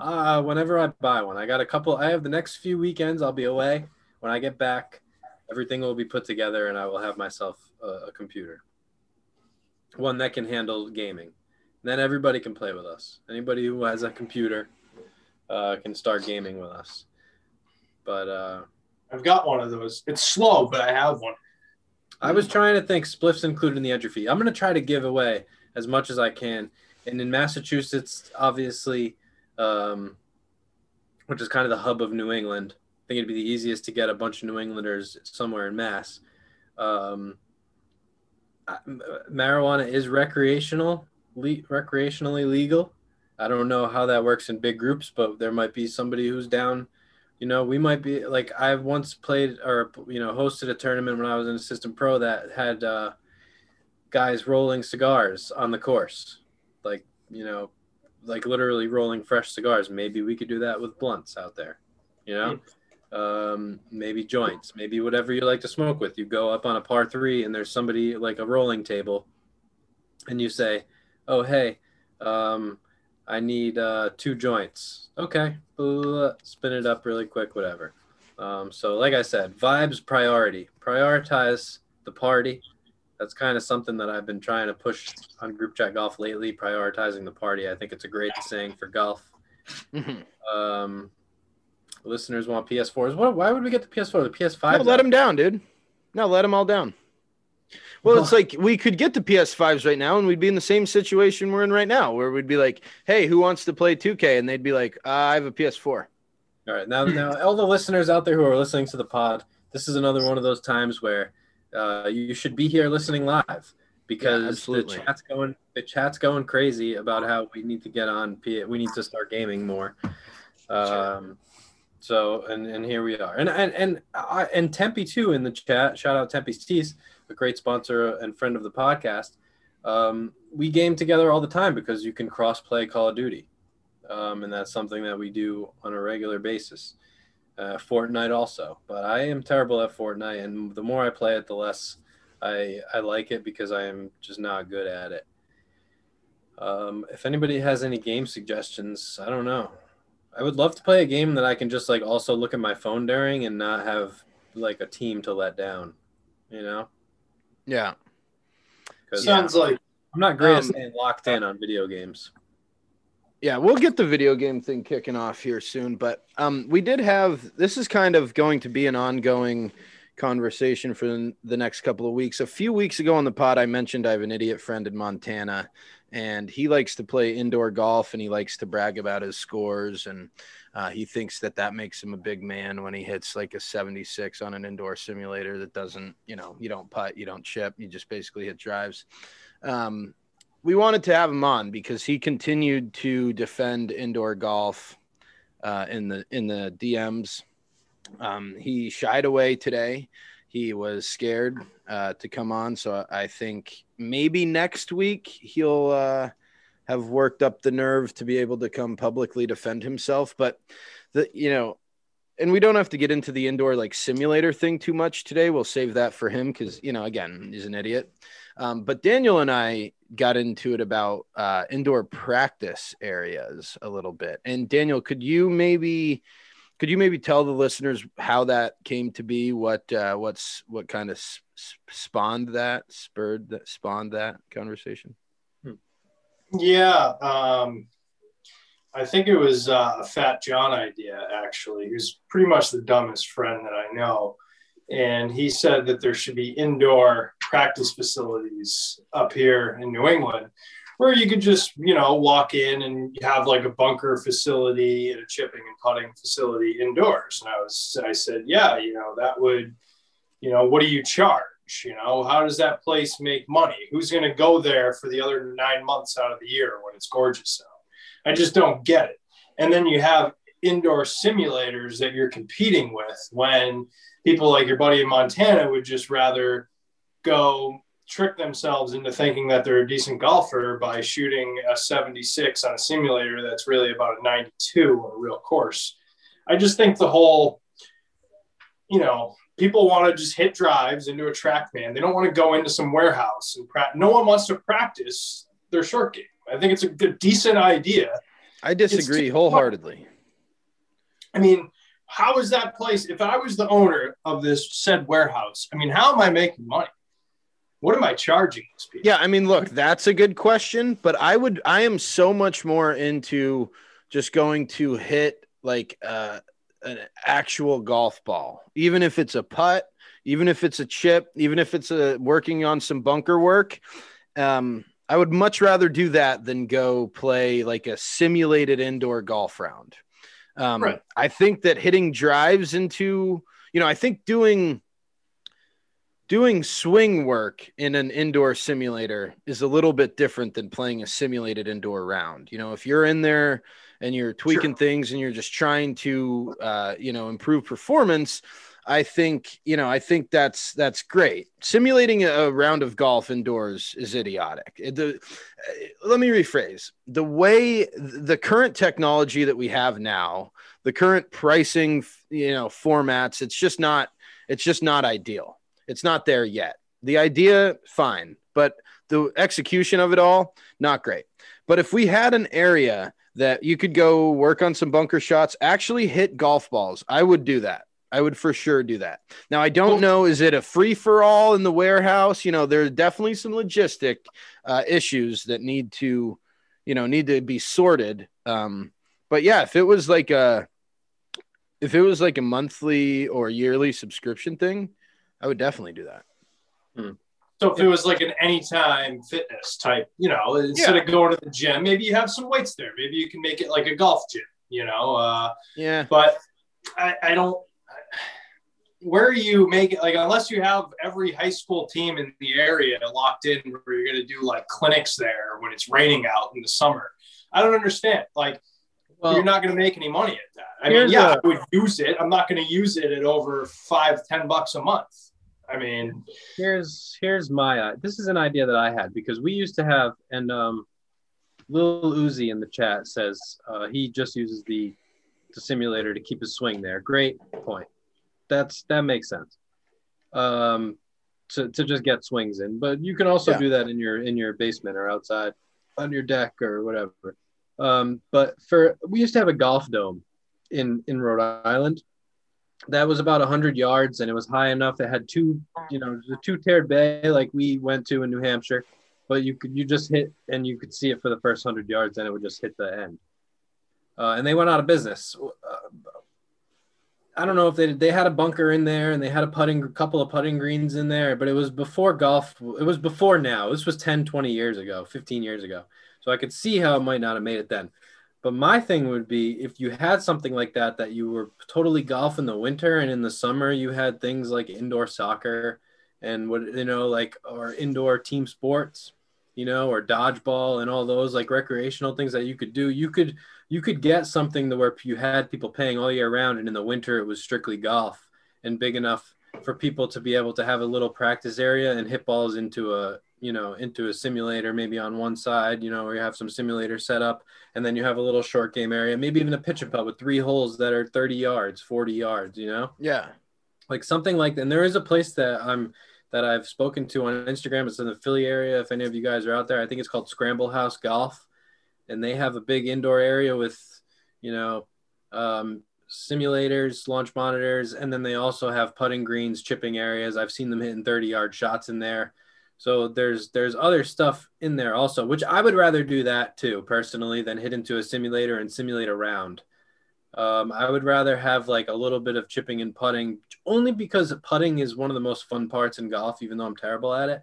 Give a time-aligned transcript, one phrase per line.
[0.00, 1.96] Uh, whenever I buy one, I got a couple.
[1.96, 3.22] I have the next few weekends.
[3.22, 3.86] I'll be away.
[4.20, 5.00] When I get back,
[5.50, 8.62] everything will be put together, and I will have myself a, a computer,
[9.96, 11.30] one that can handle gaming.
[11.82, 13.20] Then everybody can play with us.
[13.28, 14.68] Anybody who has a computer
[15.50, 17.04] uh, can start gaming with us.
[18.04, 18.62] But uh,
[19.12, 20.02] I've got one of those.
[20.06, 21.34] It's slow, but I have one.
[22.20, 24.28] I was trying to think spliffs included in the entry fee.
[24.28, 25.44] I'm going to try to give away
[25.76, 26.70] as much as I can.
[27.06, 29.16] And in Massachusetts, obviously,
[29.58, 30.16] um,
[31.26, 32.74] which is kind of the hub of New England,
[33.04, 35.76] I think it'd be the easiest to get a bunch of New Englanders somewhere in
[35.76, 36.20] Mass.
[36.78, 37.36] Um,
[39.30, 42.92] marijuana is recreational, le- recreationally legal.
[43.38, 46.46] I don't know how that works in big groups, but there might be somebody who's
[46.46, 46.86] down
[47.44, 51.18] you know, we might be like I once played or you know hosted a tournament
[51.18, 53.12] when I was an assistant pro that had uh,
[54.10, 56.38] guys rolling cigars on the course,
[56.84, 57.70] like you know,
[58.24, 59.90] like literally rolling fresh cigars.
[59.90, 61.80] Maybe we could do that with blunts out there,
[62.24, 62.60] you know.
[63.14, 66.18] Um, maybe joints, maybe whatever you like to smoke with.
[66.18, 69.26] You go up on a par three and there's somebody like a rolling table,
[70.26, 70.82] and you say,
[71.28, 71.78] "Oh hey,
[72.20, 72.78] um,
[73.28, 75.08] I need uh, two joints.
[75.16, 75.56] Okay,
[76.42, 77.94] spin it up really quick, whatever.
[78.38, 80.68] Um, so, like I said, vibes priority.
[80.80, 82.60] Prioritize the party.
[83.20, 85.08] That's kind of something that I've been trying to push
[85.40, 86.52] on group chat golf lately.
[86.52, 87.70] Prioritizing the party.
[87.70, 89.22] I think it's a great saying for golf.
[89.94, 90.24] Mhm.
[90.52, 91.10] Um,
[92.04, 93.14] listeners want PS4s.
[93.14, 93.34] What?
[93.34, 94.24] Why would we get the PS4?
[94.24, 94.78] The PS5.
[94.78, 95.60] No, let them down, dude.
[96.14, 96.94] No, let them all down.
[98.02, 100.60] Well, it's like we could get the PS5s right now, and we'd be in the
[100.60, 103.96] same situation we're in right now, where we'd be like, "Hey, who wants to play
[103.96, 106.06] 2K?" And they'd be like, uh, "I have a PS4."
[106.66, 109.44] All right, now, now, all the listeners out there who are listening to the pod,
[109.72, 111.32] this is another one of those times where
[111.74, 113.74] uh, you should be here listening live
[114.06, 118.36] because the chat's going, the chat's going crazy about how we need to get on.
[118.36, 119.96] P- we need to start gaming more.
[120.68, 121.38] Um,
[122.04, 125.50] so, and and here we are, and and and I, and Tempe too in the
[125.50, 125.98] chat.
[125.98, 126.96] Shout out Tempe's Tees,
[127.30, 129.36] a great sponsor and friend of the podcast.
[129.84, 133.46] Um, we game together all the time because you can cross play Call of Duty
[134.10, 136.94] um, and that's something that we do on a regular basis.
[137.56, 141.46] Uh, Fortnite also, but I am terrible at Fortnite, and the more I play it,
[141.46, 141.98] the less
[142.42, 145.26] I I like it because I am just not good at it.
[146.58, 149.70] Um, if anybody has any game suggestions, I don't know.
[150.38, 152.60] I would love to play a game that I can just like also look at
[152.60, 154.22] my phone during and not have
[154.54, 155.94] like a team to let down.
[156.50, 156.88] You know,
[157.66, 157.94] Yeah.
[159.14, 159.78] Sounds like
[160.12, 162.32] I'm not great at Um, staying locked in on video games.
[163.40, 166.98] Yeah, we'll get the video game thing kicking off here soon, but um, we did
[167.00, 169.70] have this is kind of going to be an ongoing
[170.16, 172.40] conversation for the- the next couple of weeks.
[172.40, 174.96] A few weeks ago on the pod, I mentioned I have an idiot friend in
[174.96, 175.68] Montana,
[176.14, 180.06] and he likes to play indoor golf and he likes to brag about his scores,
[180.06, 180.30] and
[180.72, 183.60] uh, he thinks that that makes him a big man when he hits like a
[183.60, 187.74] 76 on an indoor simulator that doesn't, you know, you don't putt, you don't chip,
[187.78, 189.06] you just basically hit drives.
[189.64, 190.14] Um,
[190.62, 194.96] we wanted to have him on because he continued to defend indoor golf
[195.64, 197.42] uh, in the in the DMs.
[198.20, 200.08] Um, he shied away today.
[200.54, 206.30] He was scared uh, to come on, so I think maybe next week he'll uh,
[206.84, 210.36] have worked up the nerve to be able to come publicly defend himself.
[210.38, 210.60] But
[211.12, 211.78] the you know,
[212.38, 215.50] and we don't have to get into the indoor like simulator thing too much today.
[215.50, 218.12] We'll save that for him because you know, again, he's an idiot.
[218.56, 224.12] Um, but Daniel and I got into it about uh, indoor practice areas a little
[224.12, 224.40] bit.
[224.44, 226.22] And Daniel, could you maybe
[226.78, 229.52] could you maybe tell the listeners how that came to be?
[229.52, 235.14] What uh, what's what kind of s- s- spawned that, spurred that, spawned that conversation?
[236.52, 237.86] Yeah, um,
[238.92, 241.88] I think it was uh, a Fat John idea, actually.
[241.88, 244.36] Who's pretty much the dumbest friend that I know.
[244.90, 250.48] And he said that there should be indoor practice facilities up here in New England
[250.98, 255.20] where you could just, you know, walk in and have like a bunker facility and
[255.20, 257.42] a chipping and putting facility indoors.
[257.44, 259.74] And I was, I said, yeah, you know, that would,
[260.40, 261.82] you know, what do you charge?
[261.84, 263.88] You know, how does that place make money?
[263.90, 266.94] Who's going to go there for the other nine months out of the year when
[266.94, 268.30] it's gorgeous out?
[268.30, 269.20] I just don't get it.
[269.58, 270.32] And then you have
[270.62, 273.86] indoor simulators that you're competing with when
[274.24, 276.68] people like your buddy in Montana would just rather
[277.22, 282.74] go trick themselves into thinking that they're a decent golfer by shooting a 76 on
[282.74, 285.96] a simulator that's really about a 92 on a real course.
[286.48, 287.60] I just think the whole,
[288.90, 291.94] you know, people want to just hit drives into a TrackMan.
[291.94, 293.98] They don't want to go into some warehouse and practice.
[293.98, 296.24] No one wants to practice their short game.
[296.52, 298.10] I think it's a good, decent idea.
[298.62, 300.06] I disagree wholeheartedly.
[301.32, 301.70] I mean,
[302.06, 303.06] how is that place?
[303.06, 306.66] If I was the owner of this said warehouse, I mean, how am I making
[306.66, 306.88] money?
[307.84, 309.06] What am I charging these people?
[309.06, 312.64] Yeah, I mean, look, that's a good question, but I would, I am so much
[312.64, 313.70] more into
[314.08, 316.40] just going to hit like uh,
[316.82, 319.86] an actual golf ball, even if it's a putt,
[320.24, 323.78] even if it's a chip, even if it's a working on some bunker work.
[324.34, 329.60] Um, I would much rather do that than go play like a simulated indoor golf
[329.60, 329.94] round.
[330.56, 331.00] Um, Right.
[331.14, 333.42] I think that hitting drives into,
[333.74, 334.80] you know, I think doing
[336.28, 341.06] doing swing work in an indoor simulator is a little bit different than playing a
[341.06, 342.50] simulated indoor round.
[342.50, 343.62] You know, if you're in there
[344.00, 344.76] and you're tweaking Sure.
[344.76, 348.42] things and you're just trying to, uh, you know, improve performance,
[348.86, 351.48] I think, you know, I think that's that's great.
[351.60, 354.74] Simulating a, round of golf indoors is idiotic.
[354.76, 356.92] The, uh, let me rephrase.
[357.06, 360.52] The way the current technology that we have now,
[360.82, 364.10] the current pricing, you know, formats, it's just not
[364.48, 365.58] it's just not ideal.
[365.86, 366.76] It's not there yet.
[367.02, 368.74] The idea fine, but
[369.08, 371.24] the execution of it all not great.
[371.66, 375.56] But if we had an area that you could go work on some bunker shots,
[375.60, 377.84] actually hit golf balls, I would do that.
[378.12, 379.20] I would for sure do that.
[379.50, 382.44] Now I don't know is it a free for all in the warehouse?
[382.44, 384.18] You know, there's definitely some logistic
[384.64, 386.38] uh, issues that need to,
[386.86, 388.28] you know, need to be sorted.
[388.46, 388.92] Um,
[389.30, 390.68] but yeah, if it was like a,
[391.80, 394.90] if it was like a monthly or yearly subscription thing,
[395.44, 396.24] I would definitely do that.
[397.60, 401.38] So if it was like an anytime fitness type, you know, instead of going to
[401.42, 402.90] the gym, maybe you have some weights there.
[402.96, 405.14] Maybe you can make it like a golf gym, you know.
[405.16, 406.04] Uh, Yeah.
[406.08, 406.38] but
[406.96, 407.58] I, I don't.
[409.00, 412.98] Where you make it like unless you have every high school team in the area
[413.12, 416.62] locked in, where you're going to do like clinics there when it's raining out in
[416.62, 417.10] the summer.
[417.52, 418.24] I don't understand.
[418.34, 418.62] Like
[419.18, 420.64] Well, you're not going to make any money at that.
[420.82, 422.16] I mean, yeah, a- I would use it.
[422.18, 425.06] I'm not going to use it at over five, ten bucks a month.
[425.74, 426.24] I mean,
[426.56, 429.84] here's here's my uh, this is an idea that I had because we used to
[429.84, 430.86] have and um,
[431.68, 434.94] Lil Uzi in the chat says uh, he just uses the
[435.54, 437.00] the simulator to keep his swing there.
[437.00, 437.88] Great point.
[438.48, 439.58] That's that makes sense.
[440.32, 440.96] Um,
[441.50, 443.58] to, to just get swings in, but you can also Yeah.
[443.58, 445.52] do that in your in your basement or outside
[445.98, 447.36] on your deck or whatever.
[447.78, 450.22] Um, but for we used to have a golf dome
[450.70, 452.02] in in Rhode Island
[452.88, 455.00] that was about 100 yards and it was high enough.
[455.00, 455.60] It had two
[455.90, 458.84] you know the two tiered bay like we went to in new hampshire
[459.28, 461.88] but you could you just hit and you could see it for the first 100
[461.88, 463.18] yards and it would just hit the end.
[464.16, 465.34] Uh, and they went out of business.
[465.40, 465.76] Uh,
[467.36, 469.48] i don't know if they they had a bunker in there and they had a
[469.48, 473.38] putting couple of putting greens in there but it was before golf it was before
[473.38, 473.70] now.
[473.70, 475.84] This was 10 20 years ago 15 years ago.
[476.20, 477.90] So i could see how it might not have made it then
[478.44, 482.02] but my thing would be if you had something like that, that you were totally
[482.02, 485.80] golf in the winter and in the summer you had things like indoor soccer
[486.20, 489.14] and what you know, like or indoor team sports,
[489.54, 492.90] you know, or dodgeball and all those like recreational things that you could do.
[492.90, 493.34] You could
[493.70, 496.74] you could get something to where you had people paying all year round, and in
[496.74, 498.28] the winter it was strictly golf
[498.62, 502.06] and big enough for people to be able to have a little practice area and
[502.06, 506.02] hit balls into a you know into a simulator maybe on one side you know
[506.04, 508.92] where you have some simulator set up and then you have a little short game
[508.92, 512.12] area, maybe even a pitch and putt with three holes that are 30 yards, 40
[512.12, 513.26] yards, you know, Yeah.
[513.88, 514.62] like something like that.
[514.62, 515.92] And there is a place that I'm
[516.30, 517.86] that I've spoken to on Instagram.
[517.88, 518.80] It's in the Philly area.
[518.80, 521.46] If any of you guys are out there, I think it's called Scramble House Golf,
[522.08, 523.76] and they have a big indoor area with,
[524.40, 524.86] you know,
[525.32, 530.36] um, simulators, launch monitors, and then they also have putting greens, chipping areas.
[530.36, 532.34] I've seen them hitting 30 yard shots in there.
[532.84, 536.82] So there's there's other stuff in there also, which I would rather do that too
[536.82, 539.62] personally than hit into a simulator and simulate a round.
[540.34, 544.34] Um, I would rather have like a little bit of chipping and putting, only because
[544.42, 547.30] putting is one of the most fun parts in golf, even though I'm terrible at
[547.30, 547.42] it.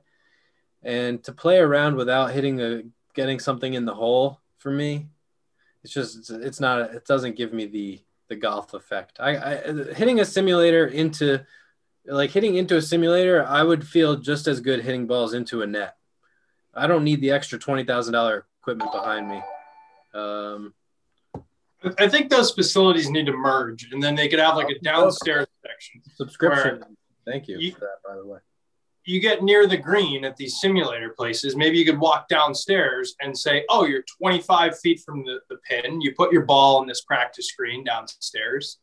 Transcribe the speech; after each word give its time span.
And 0.84 1.24
to 1.24 1.32
play 1.32 1.58
around 1.58 1.96
without 1.96 2.34
hitting 2.34 2.62
a 2.62 2.84
getting 3.16 3.40
something 3.40 3.74
in 3.74 3.86
the 3.86 3.96
hole 3.96 4.42
for 4.60 4.70
me, 4.70 5.08
it's 5.84 5.92
just 5.92 6.20
it's, 6.20 6.30
it's 6.30 6.60
not 6.60 6.94
it 6.94 7.08
doesn't 7.08 7.36
give 7.36 7.52
me 7.52 7.66
the 7.66 8.00
the 8.28 8.36
golf 8.36 8.76
effect. 8.76 9.18
I, 9.20 9.38
I 9.38 9.56
hitting 9.96 10.20
a 10.20 10.26
simulator 10.26 10.86
into 10.86 11.44
like 12.06 12.32
hitting 12.32 12.56
into 12.56 12.78
a 12.78 12.82
simulator, 12.82 13.46
I 13.46 13.64
would 13.64 13.88
feel 13.88 14.16
just 14.18 14.48
as 14.48 14.60
good 14.60 14.82
hitting 14.84 15.08
balls 15.08 15.34
into 15.34 15.62
a 15.62 15.68
net. 15.68 15.96
I 16.74 16.88
don't 16.88 17.04
need 17.04 17.22
the 17.22 17.32
extra 17.32 17.60
twenty 17.60 17.84
thousand 17.84 18.14
dollar 18.14 18.46
equipment 18.62 18.92
behind 18.92 19.30
me. 19.30 19.42
Um, 20.14 20.74
I 21.98 22.08
think 22.08 22.30
those 22.30 22.52
facilities 22.52 23.10
need 23.10 23.26
to 23.26 23.34
merge, 23.34 23.92
and 23.92 24.02
then 24.02 24.16
they 24.16 24.28
could 24.28 24.40
have 24.40 24.56
like 24.56 24.70
a 24.70 24.80
downstairs 24.80 25.48
section. 25.66 26.02
subscription. 26.16 26.84
Thank 27.26 27.48
you 27.48 27.58
You- 27.60 27.72
for 27.74 27.80
that, 27.82 27.98
by 28.08 28.16
the 28.16 28.26
way. 28.26 28.40
you 29.06 29.20
get 29.20 29.42
near 29.44 29.66
the 29.68 29.78
green 29.78 30.24
at 30.24 30.38
these 30.38 30.60
simulator 30.62 31.10
places, 31.10 31.56
maybe 31.56 31.78
you 31.78 31.86
could 31.86 32.00
walk 32.00 32.28
downstairs 32.28 33.16
and 33.20 33.36
say, 33.36 33.66
oh, 33.70 33.86
you're 33.86 34.04
25 34.20 34.78
feet 34.80 35.00
from 35.04 35.24
the, 35.26 35.40
the 35.50 35.58
pin. 35.68 36.02
You 36.02 36.14
put 36.16 36.32
your 36.32 36.46
ball 36.46 36.78
on 36.80 36.86
this 36.88 37.02
practice 37.02 37.48
screen 37.48 37.84
downstairs. 37.84 38.78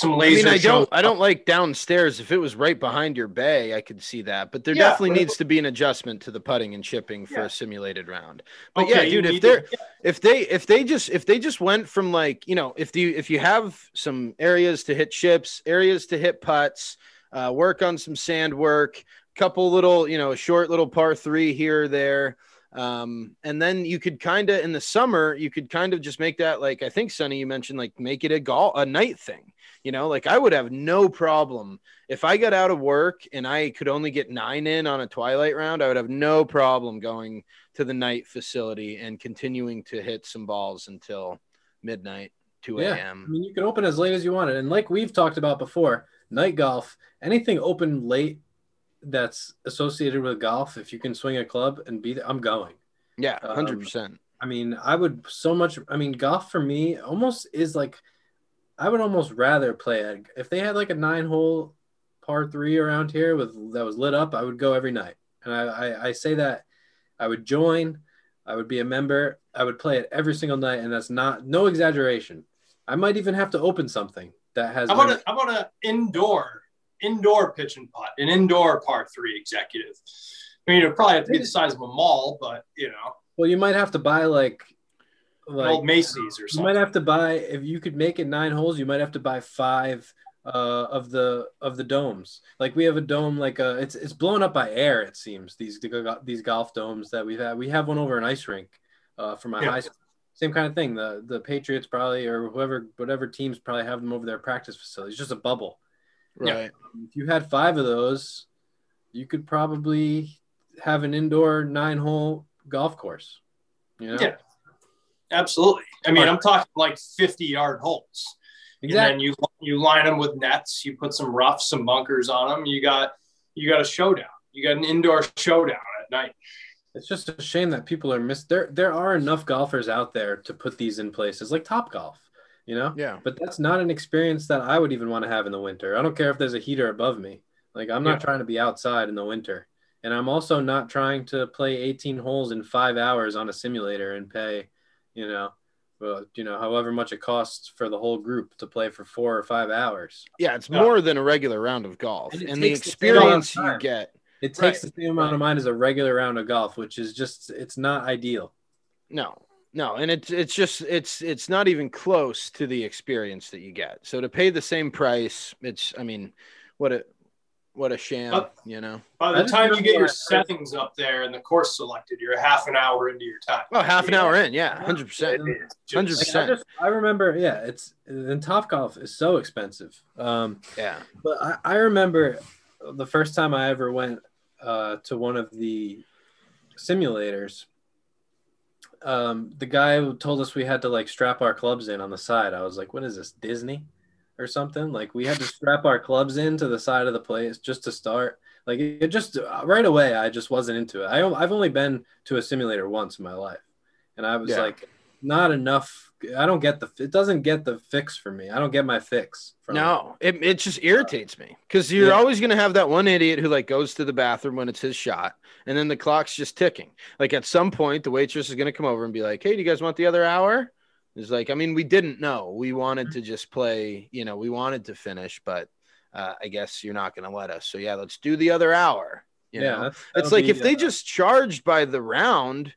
Some 0.00 0.14
I 0.14 0.30
mean, 0.30 0.48
I 0.48 0.56
don't, 0.56 0.88
I 0.90 1.02
don't 1.02 1.18
like 1.18 1.44
downstairs. 1.44 2.20
If 2.20 2.32
it 2.32 2.38
was 2.38 2.56
right 2.56 2.80
behind 2.80 3.18
your 3.18 3.28
bay, 3.28 3.74
I 3.74 3.82
could 3.82 4.02
see 4.02 4.22
that. 4.22 4.50
But 4.50 4.64
there 4.64 4.74
Yeah, 4.74 4.84
definitely 4.88 5.10
but 5.10 5.18
needs 5.18 5.36
to 5.36 5.44
be 5.44 5.58
an 5.58 5.66
adjustment 5.66 6.22
to 6.22 6.30
the 6.30 6.40
putting 6.40 6.74
and 6.74 6.82
chipping 6.82 7.26
for 7.26 7.40
Yeah. 7.40 7.44
a 7.44 7.50
simulated 7.50 8.08
round. 8.08 8.42
But 8.74 8.84
Okay, 8.84 9.04
yeah, 9.04 9.10
dude, 9.10 9.26
if 9.26 9.42
they're 9.42 9.60
to- 9.60 9.78
if 10.02 10.20
they 10.22 10.40
if 10.48 10.64
they 10.64 10.84
just 10.84 11.10
if 11.10 11.26
they 11.26 11.38
just 11.38 11.60
went 11.60 11.86
from 11.86 12.12
like 12.12 12.48
you 12.48 12.54
know 12.54 12.72
if 12.78 12.96
you 12.96 13.10
if 13.14 13.28
you 13.28 13.40
have 13.40 13.78
some 13.92 14.34
areas 14.38 14.84
to 14.84 14.94
hit 14.94 15.10
chips, 15.10 15.60
areas 15.66 16.06
to 16.06 16.16
hit 16.16 16.40
putts, 16.40 16.96
uh, 17.32 17.52
work 17.54 17.82
on 17.82 17.98
some 17.98 18.16
sand 18.16 18.54
work, 18.54 19.04
couple 19.36 19.70
little 19.70 20.08
you 20.08 20.16
know 20.16 20.34
short 20.34 20.70
little 20.70 20.88
par 20.88 21.14
three 21.14 21.52
here 21.52 21.82
or 21.82 21.88
there. 21.88 22.36
Um, 22.72 23.34
and 23.42 23.60
then 23.60 23.84
you 23.84 23.98
could 23.98 24.20
kind 24.20 24.48
of 24.48 24.60
in 24.64 24.72
the 24.72 24.80
summer, 24.80 25.34
you 25.34 25.50
could 25.50 25.68
kind 25.68 25.92
of 25.92 26.00
just 26.00 26.20
make 26.20 26.38
that 26.38 26.60
like 26.60 26.82
I 26.82 26.88
think 26.88 27.10
Sonny, 27.10 27.38
you 27.38 27.46
mentioned 27.46 27.78
like 27.78 27.98
make 28.00 28.24
it 28.24 28.32
a 28.32 28.40
golf 28.40 28.72
a 28.76 28.86
night 28.86 29.18
thing. 29.18 29.52
You 29.82 29.92
know, 29.92 30.08
like 30.08 30.26
I 30.26 30.36
would 30.36 30.52
have 30.52 30.70
no 30.70 31.08
problem 31.08 31.80
if 32.08 32.22
I 32.22 32.36
got 32.36 32.52
out 32.52 32.70
of 32.70 32.80
work 32.80 33.22
and 33.32 33.46
I 33.46 33.70
could 33.70 33.88
only 33.88 34.10
get 34.10 34.30
nine 34.30 34.66
in 34.66 34.86
on 34.86 35.00
a 35.00 35.06
twilight 35.06 35.56
round. 35.56 35.82
I 35.82 35.88
would 35.88 35.96
have 35.96 36.10
no 36.10 36.44
problem 36.44 37.00
going 37.00 37.44
to 37.74 37.84
the 37.84 37.94
night 37.94 38.26
facility 38.26 38.98
and 38.98 39.18
continuing 39.18 39.82
to 39.84 40.02
hit 40.02 40.26
some 40.26 40.44
balls 40.44 40.88
until 40.88 41.40
midnight, 41.82 42.32
2 42.62 42.80
a.m. 42.80 42.96
Yeah. 42.96 43.10
I 43.10 43.14
mean, 43.26 43.42
you 43.42 43.54
can 43.54 43.64
open 43.64 43.84
as 43.86 43.98
late 43.98 44.12
as 44.12 44.22
you 44.24 44.32
wanted. 44.32 44.56
And 44.56 44.68
like 44.68 44.90
we've 44.90 45.12
talked 45.12 45.38
about 45.38 45.58
before, 45.58 46.06
night 46.30 46.56
golf, 46.56 46.98
anything 47.22 47.58
open 47.58 48.06
late 48.06 48.38
that's 49.02 49.54
associated 49.64 50.20
with 50.20 50.40
golf, 50.40 50.76
if 50.76 50.92
you 50.92 50.98
can 50.98 51.14
swing 51.14 51.38
a 51.38 51.44
club 51.44 51.80
and 51.86 52.02
be 52.02 52.14
there, 52.14 52.28
I'm 52.28 52.40
going. 52.40 52.74
Yeah, 53.16 53.38
Um, 53.42 53.66
100%. 53.66 54.18
I 54.42 54.46
mean, 54.46 54.76
I 54.82 54.94
would 54.94 55.24
so 55.28 55.54
much. 55.54 55.78
I 55.88 55.96
mean, 55.96 56.12
golf 56.12 56.50
for 56.50 56.60
me 56.60 56.98
almost 56.98 57.46
is 57.52 57.74
like, 57.74 57.96
I 58.80 58.88
would 58.88 59.02
almost 59.02 59.32
rather 59.32 59.74
play 59.74 60.00
it. 60.00 60.26
If 60.36 60.48
they 60.48 60.60
had 60.60 60.74
like 60.74 60.88
a 60.88 60.94
nine 60.94 61.26
hole 61.26 61.74
par 62.24 62.50
three 62.50 62.78
around 62.78 63.12
here 63.12 63.36
with 63.36 63.52
that 63.74 63.84
was 63.84 63.98
lit 63.98 64.14
up, 64.14 64.34
I 64.34 64.42
would 64.42 64.58
go 64.58 64.72
every 64.72 64.90
night. 64.90 65.16
And 65.44 65.52
I, 65.54 65.62
I, 65.64 66.06
I 66.08 66.12
say 66.12 66.34
that 66.34 66.64
I 67.18 67.28
would 67.28 67.44
join, 67.44 67.98
I 68.46 68.56
would 68.56 68.68
be 68.68 68.80
a 68.80 68.84
member, 68.84 69.38
I 69.54 69.64
would 69.64 69.78
play 69.78 69.98
it 69.98 70.08
every 70.10 70.34
single 70.34 70.56
night. 70.56 70.78
And 70.80 70.90
that's 70.90 71.10
not, 71.10 71.46
no 71.46 71.66
exaggeration. 71.66 72.44
I 72.88 72.96
might 72.96 73.18
even 73.18 73.34
have 73.34 73.50
to 73.50 73.60
open 73.60 73.86
something 73.86 74.32
that 74.54 74.74
has. 74.74 74.88
How 74.88 74.94
about 74.94 75.10
a, 75.10 75.22
how 75.26 75.38
about 75.38 75.58
an 75.58 75.66
indoor 75.82 76.62
indoor 77.02 77.52
pitch 77.52 77.76
and 77.76 77.90
putt, 77.92 78.10
an 78.18 78.28
indoor 78.28 78.80
par 78.80 79.06
three 79.14 79.38
executive? 79.38 79.94
I 80.66 80.72
mean, 80.72 80.82
it'd 80.82 80.96
probably 80.96 81.16
have 81.16 81.26
to 81.26 81.32
be 81.32 81.38
the 81.38 81.46
size 81.46 81.74
of 81.74 81.80
a 81.80 81.86
mall, 81.86 82.38
but 82.40 82.64
you 82.76 82.88
know, 82.88 83.14
well, 83.36 83.48
you 83.48 83.56
might 83.56 83.74
have 83.74 83.90
to 83.92 83.98
buy 83.98 84.24
like, 84.24 84.62
like 85.50 85.70
old 85.70 85.84
Macy's 85.84 86.38
or 86.40 86.48
something. 86.48 86.58
You 86.58 86.62
might 86.74 86.76
have 86.80 86.92
to 86.92 87.00
buy 87.00 87.32
if 87.34 87.62
you 87.62 87.80
could 87.80 87.96
make 87.96 88.18
it 88.18 88.26
nine 88.26 88.52
holes. 88.52 88.78
You 88.78 88.86
might 88.86 89.00
have 89.00 89.12
to 89.12 89.18
buy 89.20 89.40
five 89.40 90.12
uh, 90.46 90.48
of 90.90 91.10
the 91.10 91.48
of 91.60 91.76
the 91.76 91.84
domes. 91.84 92.40
Like 92.58 92.74
we 92.76 92.84
have 92.84 92.96
a 92.96 93.00
dome, 93.02 93.38
like 93.38 93.58
a 93.58 93.76
it's 93.78 93.94
it's 93.94 94.12
blown 94.12 94.42
up 94.42 94.54
by 94.54 94.70
air. 94.70 95.02
It 95.02 95.16
seems 95.16 95.56
these 95.56 95.78
these 96.24 96.42
golf 96.42 96.72
domes 96.74 97.10
that 97.10 97.26
we've 97.26 97.38
had. 97.40 97.58
We 97.58 97.68
have 97.70 97.88
one 97.88 97.98
over 97.98 98.16
an 98.18 98.24
ice 98.24 98.46
rink 98.48 98.68
uh, 99.18 99.36
for 99.36 99.48
my 99.48 99.62
Yeah. 99.62 99.70
high 99.70 99.80
school. 99.80 99.96
Same 100.34 100.52
kind 100.52 100.66
of 100.66 100.74
thing. 100.74 100.94
The 100.94 101.22
the 101.26 101.40
Patriots 101.40 101.86
probably 101.86 102.26
or 102.26 102.48
whoever 102.48 102.86
whatever 102.96 103.26
teams 103.26 103.58
probably 103.58 103.84
have 103.84 104.00
them 104.00 104.12
over 104.12 104.24
their 104.24 104.38
practice 104.38 104.76
facilities. 104.76 105.18
Just 105.18 105.32
a 105.32 105.36
bubble. 105.36 105.78
yeah. 106.42 106.52
Right. 106.54 106.70
If 107.08 107.16
you 107.16 107.26
had 107.26 107.50
five 107.50 107.76
of 107.76 107.84
those, 107.84 108.46
you 109.12 109.26
could 109.26 109.46
probably 109.46 110.38
have 110.82 111.02
an 111.04 111.12
indoor 111.12 111.64
nine 111.64 111.98
hole 111.98 112.46
golf 112.68 112.96
course. 112.96 113.40
You 113.98 114.12
know? 114.12 114.18
Yeah. 114.18 114.36
Absolutely. 115.30 115.84
I 116.06 116.10
mean, 116.12 116.28
I'm 116.28 116.38
talking 116.38 116.70
like 116.76 116.98
50 116.98 117.44
yard 117.46 117.80
holes. 117.80 118.36
Exactly. 118.82 119.12
And 119.12 119.12
then 119.12 119.20
you 119.20 119.34
you 119.60 119.80
line 119.80 120.06
them 120.06 120.18
with 120.18 120.36
nets. 120.36 120.84
You 120.84 120.96
put 120.96 121.12
some 121.14 121.34
roughs, 121.34 121.68
some 121.68 121.84
bunkers 121.84 122.28
on 122.28 122.48
them. 122.48 122.66
You 122.66 122.80
got 122.82 123.12
you 123.54 123.68
got 123.68 123.80
a 123.80 123.84
showdown. 123.84 124.24
You 124.52 124.66
got 124.66 124.76
an 124.78 124.84
indoor 124.84 125.22
showdown 125.36 125.76
at 126.02 126.10
night. 126.10 126.32
It's 126.94 127.06
just 127.06 127.28
a 127.28 127.40
shame 127.40 127.70
that 127.70 127.86
people 127.86 128.12
are 128.12 128.18
miss. 128.18 128.44
There, 128.44 128.68
there 128.72 128.92
are 128.92 129.14
enough 129.14 129.46
golfers 129.46 129.88
out 129.88 130.12
there 130.12 130.38
to 130.38 130.54
put 130.54 130.76
these 130.76 130.98
in 130.98 131.12
places, 131.12 131.52
like 131.52 131.62
Top 131.62 131.92
Golf, 131.92 132.18
you 132.66 132.74
know. 132.74 132.92
Yeah. 132.96 133.20
But 133.22 133.38
that's 133.38 133.60
not 133.60 133.78
an 133.80 133.90
experience 133.90 134.48
that 134.48 134.62
I 134.62 134.76
would 134.78 134.92
even 134.92 135.08
want 135.08 135.24
to 135.24 135.30
have 135.30 135.46
in 135.46 135.52
the 135.52 135.60
winter. 135.60 135.96
I 135.96 136.02
don't 136.02 136.16
care 136.16 136.30
if 136.30 136.38
there's 136.38 136.54
a 136.54 136.58
heater 136.58 136.88
above 136.88 137.18
me. 137.20 137.42
Like 137.76 137.90
I'm 137.90 138.02
not 138.02 138.14
Yeah. 138.20 138.24
trying 138.24 138.38
to 138.40 138.44
be 138.44 138.58
outside 138.58 139.08
in 139.08 139.14
the 139.14 139.24
winter, 139.24 139.68
and 140.02 140.12
I'm 140.12 140.28
also 140.28 140.60
not 140.60 140.88
trying 140.90 141.26
to 141.26 141.46
play 141.46 141.76
18 141.76 142.18
holes 142.18 142.50
in 142.50 142.64
five 142.64 142.96
hours 142.96 143.36
on 143.36 143.48
a 143.48 143.52
simulator 143.52 144.16
and 144.16 144.28
pay, 144.28 144.68
you 145.14 145.26
know, 145.28 145.50
well, 146.00 146.24
you 146.34 146.44
know, 146.44 146.58
however 146.58 146.92
much 146.92 147.12
it 147.12 147.20
costs 147.20 147.72
for 147.76 147.88
the 147.88 147.98
whole 147.98 148.18
group 148.18 148.56
to 148.56 148.66
play 148.66 148.90
for 148.90 149.04
four 149.04 149.36
or 149.36 149.42
five 149.42 149.70
hours. 149.70 150.24
Yeah, 150.38 150.54
it's 150.54 150.70
Yeah. 150.70 150.82
more 150.82 151.00
than 151.00 151.16
a 151.16 151.22
regular 151.22 151.60
round 151.60 151.84
of 151.84 151.98
golf. 151.98 152.32
And 152.34 152.42
And, 152.48 152.62
the 152.62 152.70
takes 152.70 152.80
the 152.80 152.96
same 152.98 153.16
amount 153.16 153.32
of 153.32 153.38
experience 153.38 153.56
you 153.56 153.78
get. 153.78 154.14
It 154.40 154.58
Right. 154.58 154.68
takes 154.68 154.80
the 154.80 154.92
same 154.96 155.10
amount 155.10 155.34
of 155.34 155.38
mine 155.38 155.58
as 155.58 155.66
a 155.66 155.74
regular 155.74 156.14
round 156.14 156.38
of 156.38 156.46
golf, 156.46 156.78
which 156.78 156.98
is 156.98 157.12
just 157.12 157.50
it's 157.50 157.76
not 157.76 158.04
ideal. 158.04 158.54
No, 159.10 159.34
no, 159.74 159.96
and 159.96 160.10
it's 160.10 160.30
it's 160.30 160.54
just 160.54 160.80
it's 160.82 161.20
it's 161.20 161.50
not 161.50 161.68
even 161.68 161.90
close 161.90 162.50
to 162.52 162.66
the 162.66 162.82
experience 162.82 163.50
that 163.50 163.60
you 163.60 163.72
get. 163.72 163.98
So 164.02 164.20
to 164.22 164.28
pay 164.30 164.48
the 164.48 164.62
same 164.62 164.90
price, 164.90 165.54
it's 165.60 165.92
I 165.98 166.04
mean, 166.04 166.32
what 166.78 166.92
a 166.92 167.04
what 167.80 167.92
a 167.92 167.96
sham, 167.96 168.34
Uh, 168.34 168.44
you 168.66 168.78
know. 168.78 169.00
By 169.18 169.40
the 169.40 169.48
time 169.48 169.70
you 169.72 169.76
get 169.80 169.86
your 169.94 169.94
when 169.94 170.04
I 170.04 170.06
first- 170.08 170.26
settings 170.26 170.74
up 170.74 170.94
there 170.96 171.22
and 171.22 171.34
the 171.34 171.40
course 171.40 171.78
selected, 171.78 172.20
you're 172.20 172.38
half 172.38 172.68
an 172.68 172.76
hour 172.76 173.08
into 173.08 173.24
your 173.24 173.38
time. 173.38 173.62
Oh, 173.72 173.80
half 173.80 174.06
an 174.06 174.12
Yeah. 174.12 174.22
hour 174.22 174.34
in, 174.36 174.52
yeah, 174.52 174.84
hundred 174.84 175.06
percent. 175.08 175.40
100%. 175.90 176.62
I 176.78 176.86
remember, 176.88 177.34
yeah, 177.38 177.60
it's 177.64 177.94
and 178.06 178.42
Top 178.42 178.68
Golf 178.68 178.98
is 178.98 179.16
so 179.16 179.38
expensive. 179.38 179.98
Um, 180.18 180.60
Yeah, 180.76 180.96
but 181.24 181.40
I, 181.42 181.56
I 181.64 181.74
remember 181.76 182.38
the 182.82 183.06
first 183.06 183.34
time 183.34 183.54
I 183.54 183.70
ever 183.70 183.90
went 183.90 184.20
uh, 184.60 184.96
to 185.04 185.16
one 185.16 185.38
of 185.38 185.48
the 185.50 186.04
simulators. 186.76 187.64
Um, 189.02 189.54
the 189.56 189.64
guy 189.64 189.94
told 190.18 190.42
us 190.42 190.54
we 190.54 190.66
had 190.66 190.82
to 190.82 190.90
like 190.90 191.08
strap 191.08 191.40
our 191.40 191.54
clubs 191.54 191.88
in 191.88 192.02
on 192.02 192.10
the 192.10 192.18
side. 192.18 192.52
I 192.52 192.60
was 192.62 192.76
like, 192.76 192.92
"What 192.92 193.04
is 193.04 193.16
this, 193.16 193.32
Disney 193.32 193.84
or 194.40 194.46
something?" 194.46 194.90
Like 194.92 195.14
we 195.14 195.26
had 195.26 195.38
to 195.38 195.44
strap 195.44 195.84
our 195.84 195.98
clubs 196.00 196.36
in 196.38 196.56
to 196.56 196.66
the 196.68 196.78
side 196.78 197.06
of 197.06 197.12
the 197.12 197.20
place 197.20 197.58
just 197.58 197.84
to 197.84 197.92
start. 197.92 198.40
Like 198.66 198.80
it 198.80 199.08
just 199.08 199.36
uh, 199.38 199.62
right 199.64 199.84
away, 199.84 200.14
I 200.14 200.30
just 200.30 200.50
wasn't 200.50 200.78
into 200.78 201.02
it. 201.04 201.06
I, 201.06 201.26
I've 201.26 201.52
only 201.52 201.68
been 201.70 202.04
to 202.26 202.36
a 202.36 202.42
simulator 202.42 202.88
once 202.88 203.18
in 203.18 203.24
my 203.24 203.34
life, 203.34 203.62
and 204.16 204.26
I 204.26 204.36
was 204.36 204.50
Yeah. 204.50 204.60
like, 204.62 204.88
not 205.22 205.50
enough. 205.50 206.10
I 206.36 206.44
don't 206.46 206.60
get 206.60 206.80
the. 206.80 206.90
It 206.98 207.10
doesn't 207.10 207.42
get 207.42 207.64
the 207.64 207.78
fix 207.90 208.16
for 208.16 208.30
me. 208.30 208.50
I 208.50 208.58
don't 208.58 208.70
get 208.70 208.84
my 208.84 209.00
fix. 209.00 209.54
From 209.62 209.76
it. 209.76 209.80
no, 209.80 210.16
it, 210.20 210.42
it 210.44 210.58
just 210.58 210.78
irritates 210.82 211.38
me 211.38 211.56
because 211.66 211.90
you're 211.92 212.08
Yeah. 212.08 212.14
always 212.14 212.40
gonna 212.40 212.56
have 212.56 212.74
that 212.74 212.88
one 212.88 213.08
idiot 213.08 213.38
who 213.38 213.48
like 213.48 213.66
goes 213.66 213.94
to 213.94 214.04
the 214.04 214.12
bathroom 214.12 214.56
when 214.56 214.68
it's 214.68 214.80
his 214.80 214.96
shot, 214.96 215.34
and 215.66 215.76
then 215.76 215.88
the 215.88 215.96
clock's 215.96 216.34
just 216.36 216.56
ticking. 216.58 216.90
Like 217.18 217.32
at 217.32 217.44
some 217.46 217.70
point, 217.70 218.04
the 218.04 218.10
waitress 218.10 218.48
is 218.50 218.54
gonna 218.54 218.72
come 218.72 218.86
over 218.86 219.04
and 219.04 219.12
be 219.12 219.22
like, 219.22 219.42
"Hey, 219.42 219.52
do 219.52 219.58
you 219.58 219.64
guys 219.64 219.82
want 219.82 219.96
the 219.96 220.06
other 220.06 220.24
hour?" 220.24 220.70
It's 221.16 221.30
like, 221.30 221.50
I 221.50 221.54
mean, 221.54 221.74
we 221.74 221.84
didn't 221.84 222.20
know. 222.20 222.50
We 222.50 222.72
wanted 222.72 223.12
to 223.12 223.20
just 223.20 223.50
play, 223.50 224.08
you 224.12 224.24
know, 224.24 224.36
we 224.36 224.48
wanted 224.48 224.86
to 224.86 224.94
finish, 224.94 225.40
but 225.44 225.68
uh, 226.12 226.34
I 226.42 226.48
guess 226.48 226.84
you're 226.84 226.94
not 226.94 227.14
gonna 227.14 227.30
let 227.30 227.50
us. 227.50 227.66
So 227.66 227.78
yeah, 227.78 227.94
let's 227.94 228.18
do 228.18 228.36
the 228.36 228.50
other 228.50 228.72
hour. 228.72 229.24
You 229.52 229.62
yeah, 229.62 229.70
know? 229.70 229.90
It's 230.14 230.32
like 230.32 230.44
be, 230.44 230.50
if 230.50 230.62
they 230.62 230.74
uh, 230.74 230.78
just 230.78 231.06
charged 231.06 231.64
by 231.64 231.84
the 231.84 232.00
round, 232.00 232.72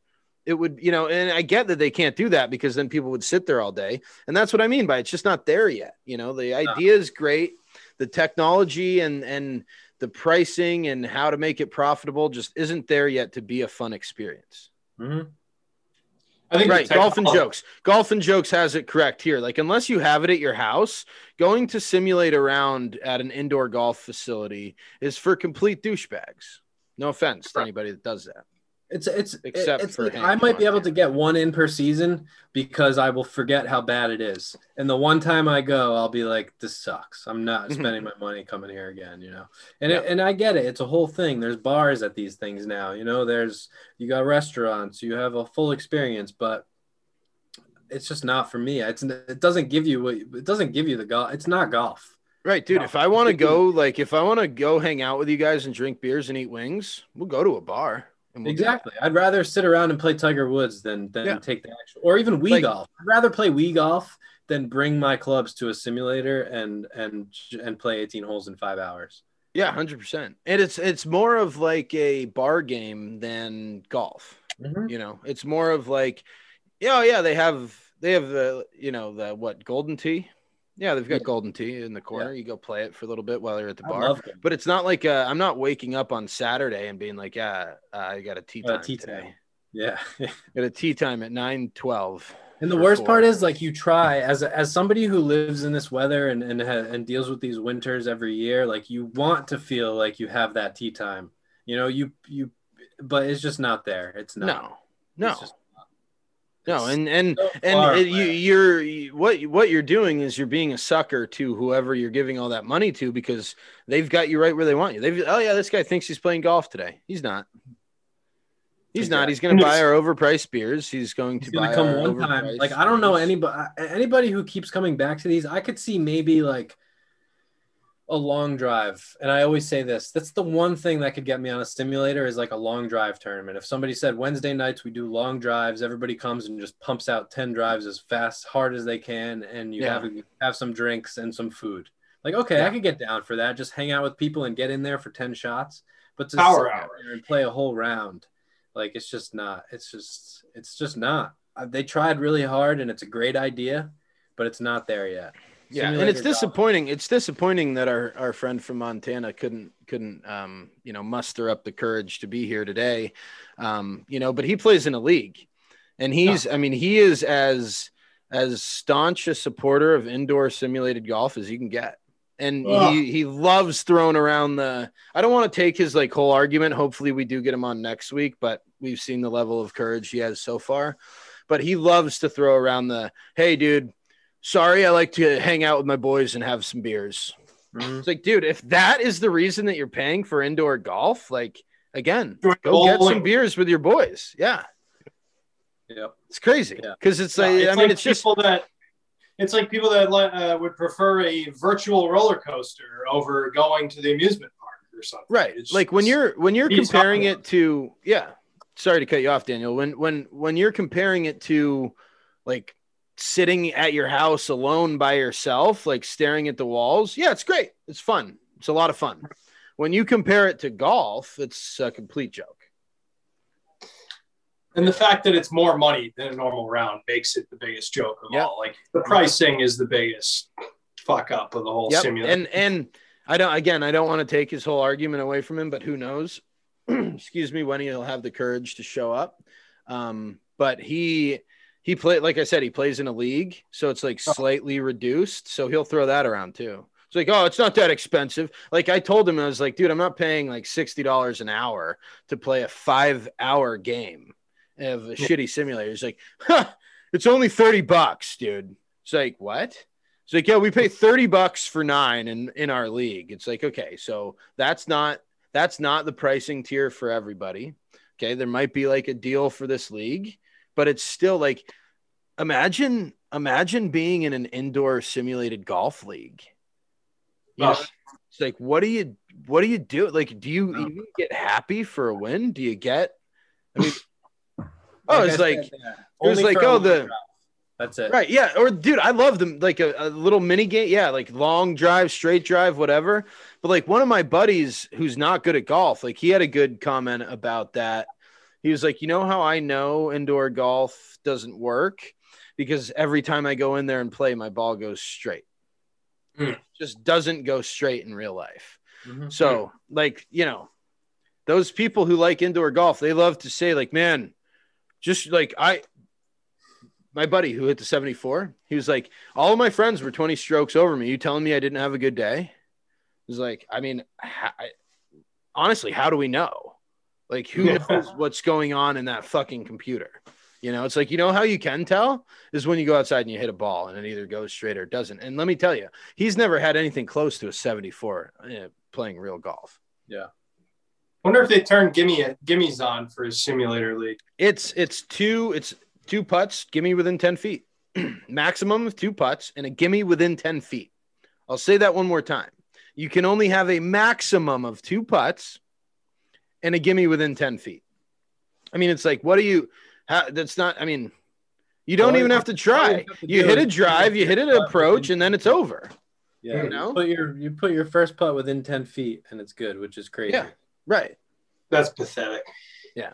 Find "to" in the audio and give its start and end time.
11.29-11.37, 13.33-13.41, 21.67-21.79, 27.53-27.61, 30.81-30.91, 53.27-53.33, 54.41-54.49, 57.41-57.55, 65.55-65.69, 99.49-99.57, 111.27-111.55, 112.93-113.11, 119.57-119.63, 121.39-121.45, 125.19-125.27, 146.29-146.37, 162.19-162.27, 175.51-175.55, 182.19-182.29, 185.13-185.39, 203.89-204.01, 207.45-207.93, 208.99-209.05, 211.41-211.93, 220.59-220.69, 234.27-234.35, 238.75-238.83, 252.29-252.37, 313.39-313.49, 337.39-337.49, 362.45-362.53, 363.19-363.27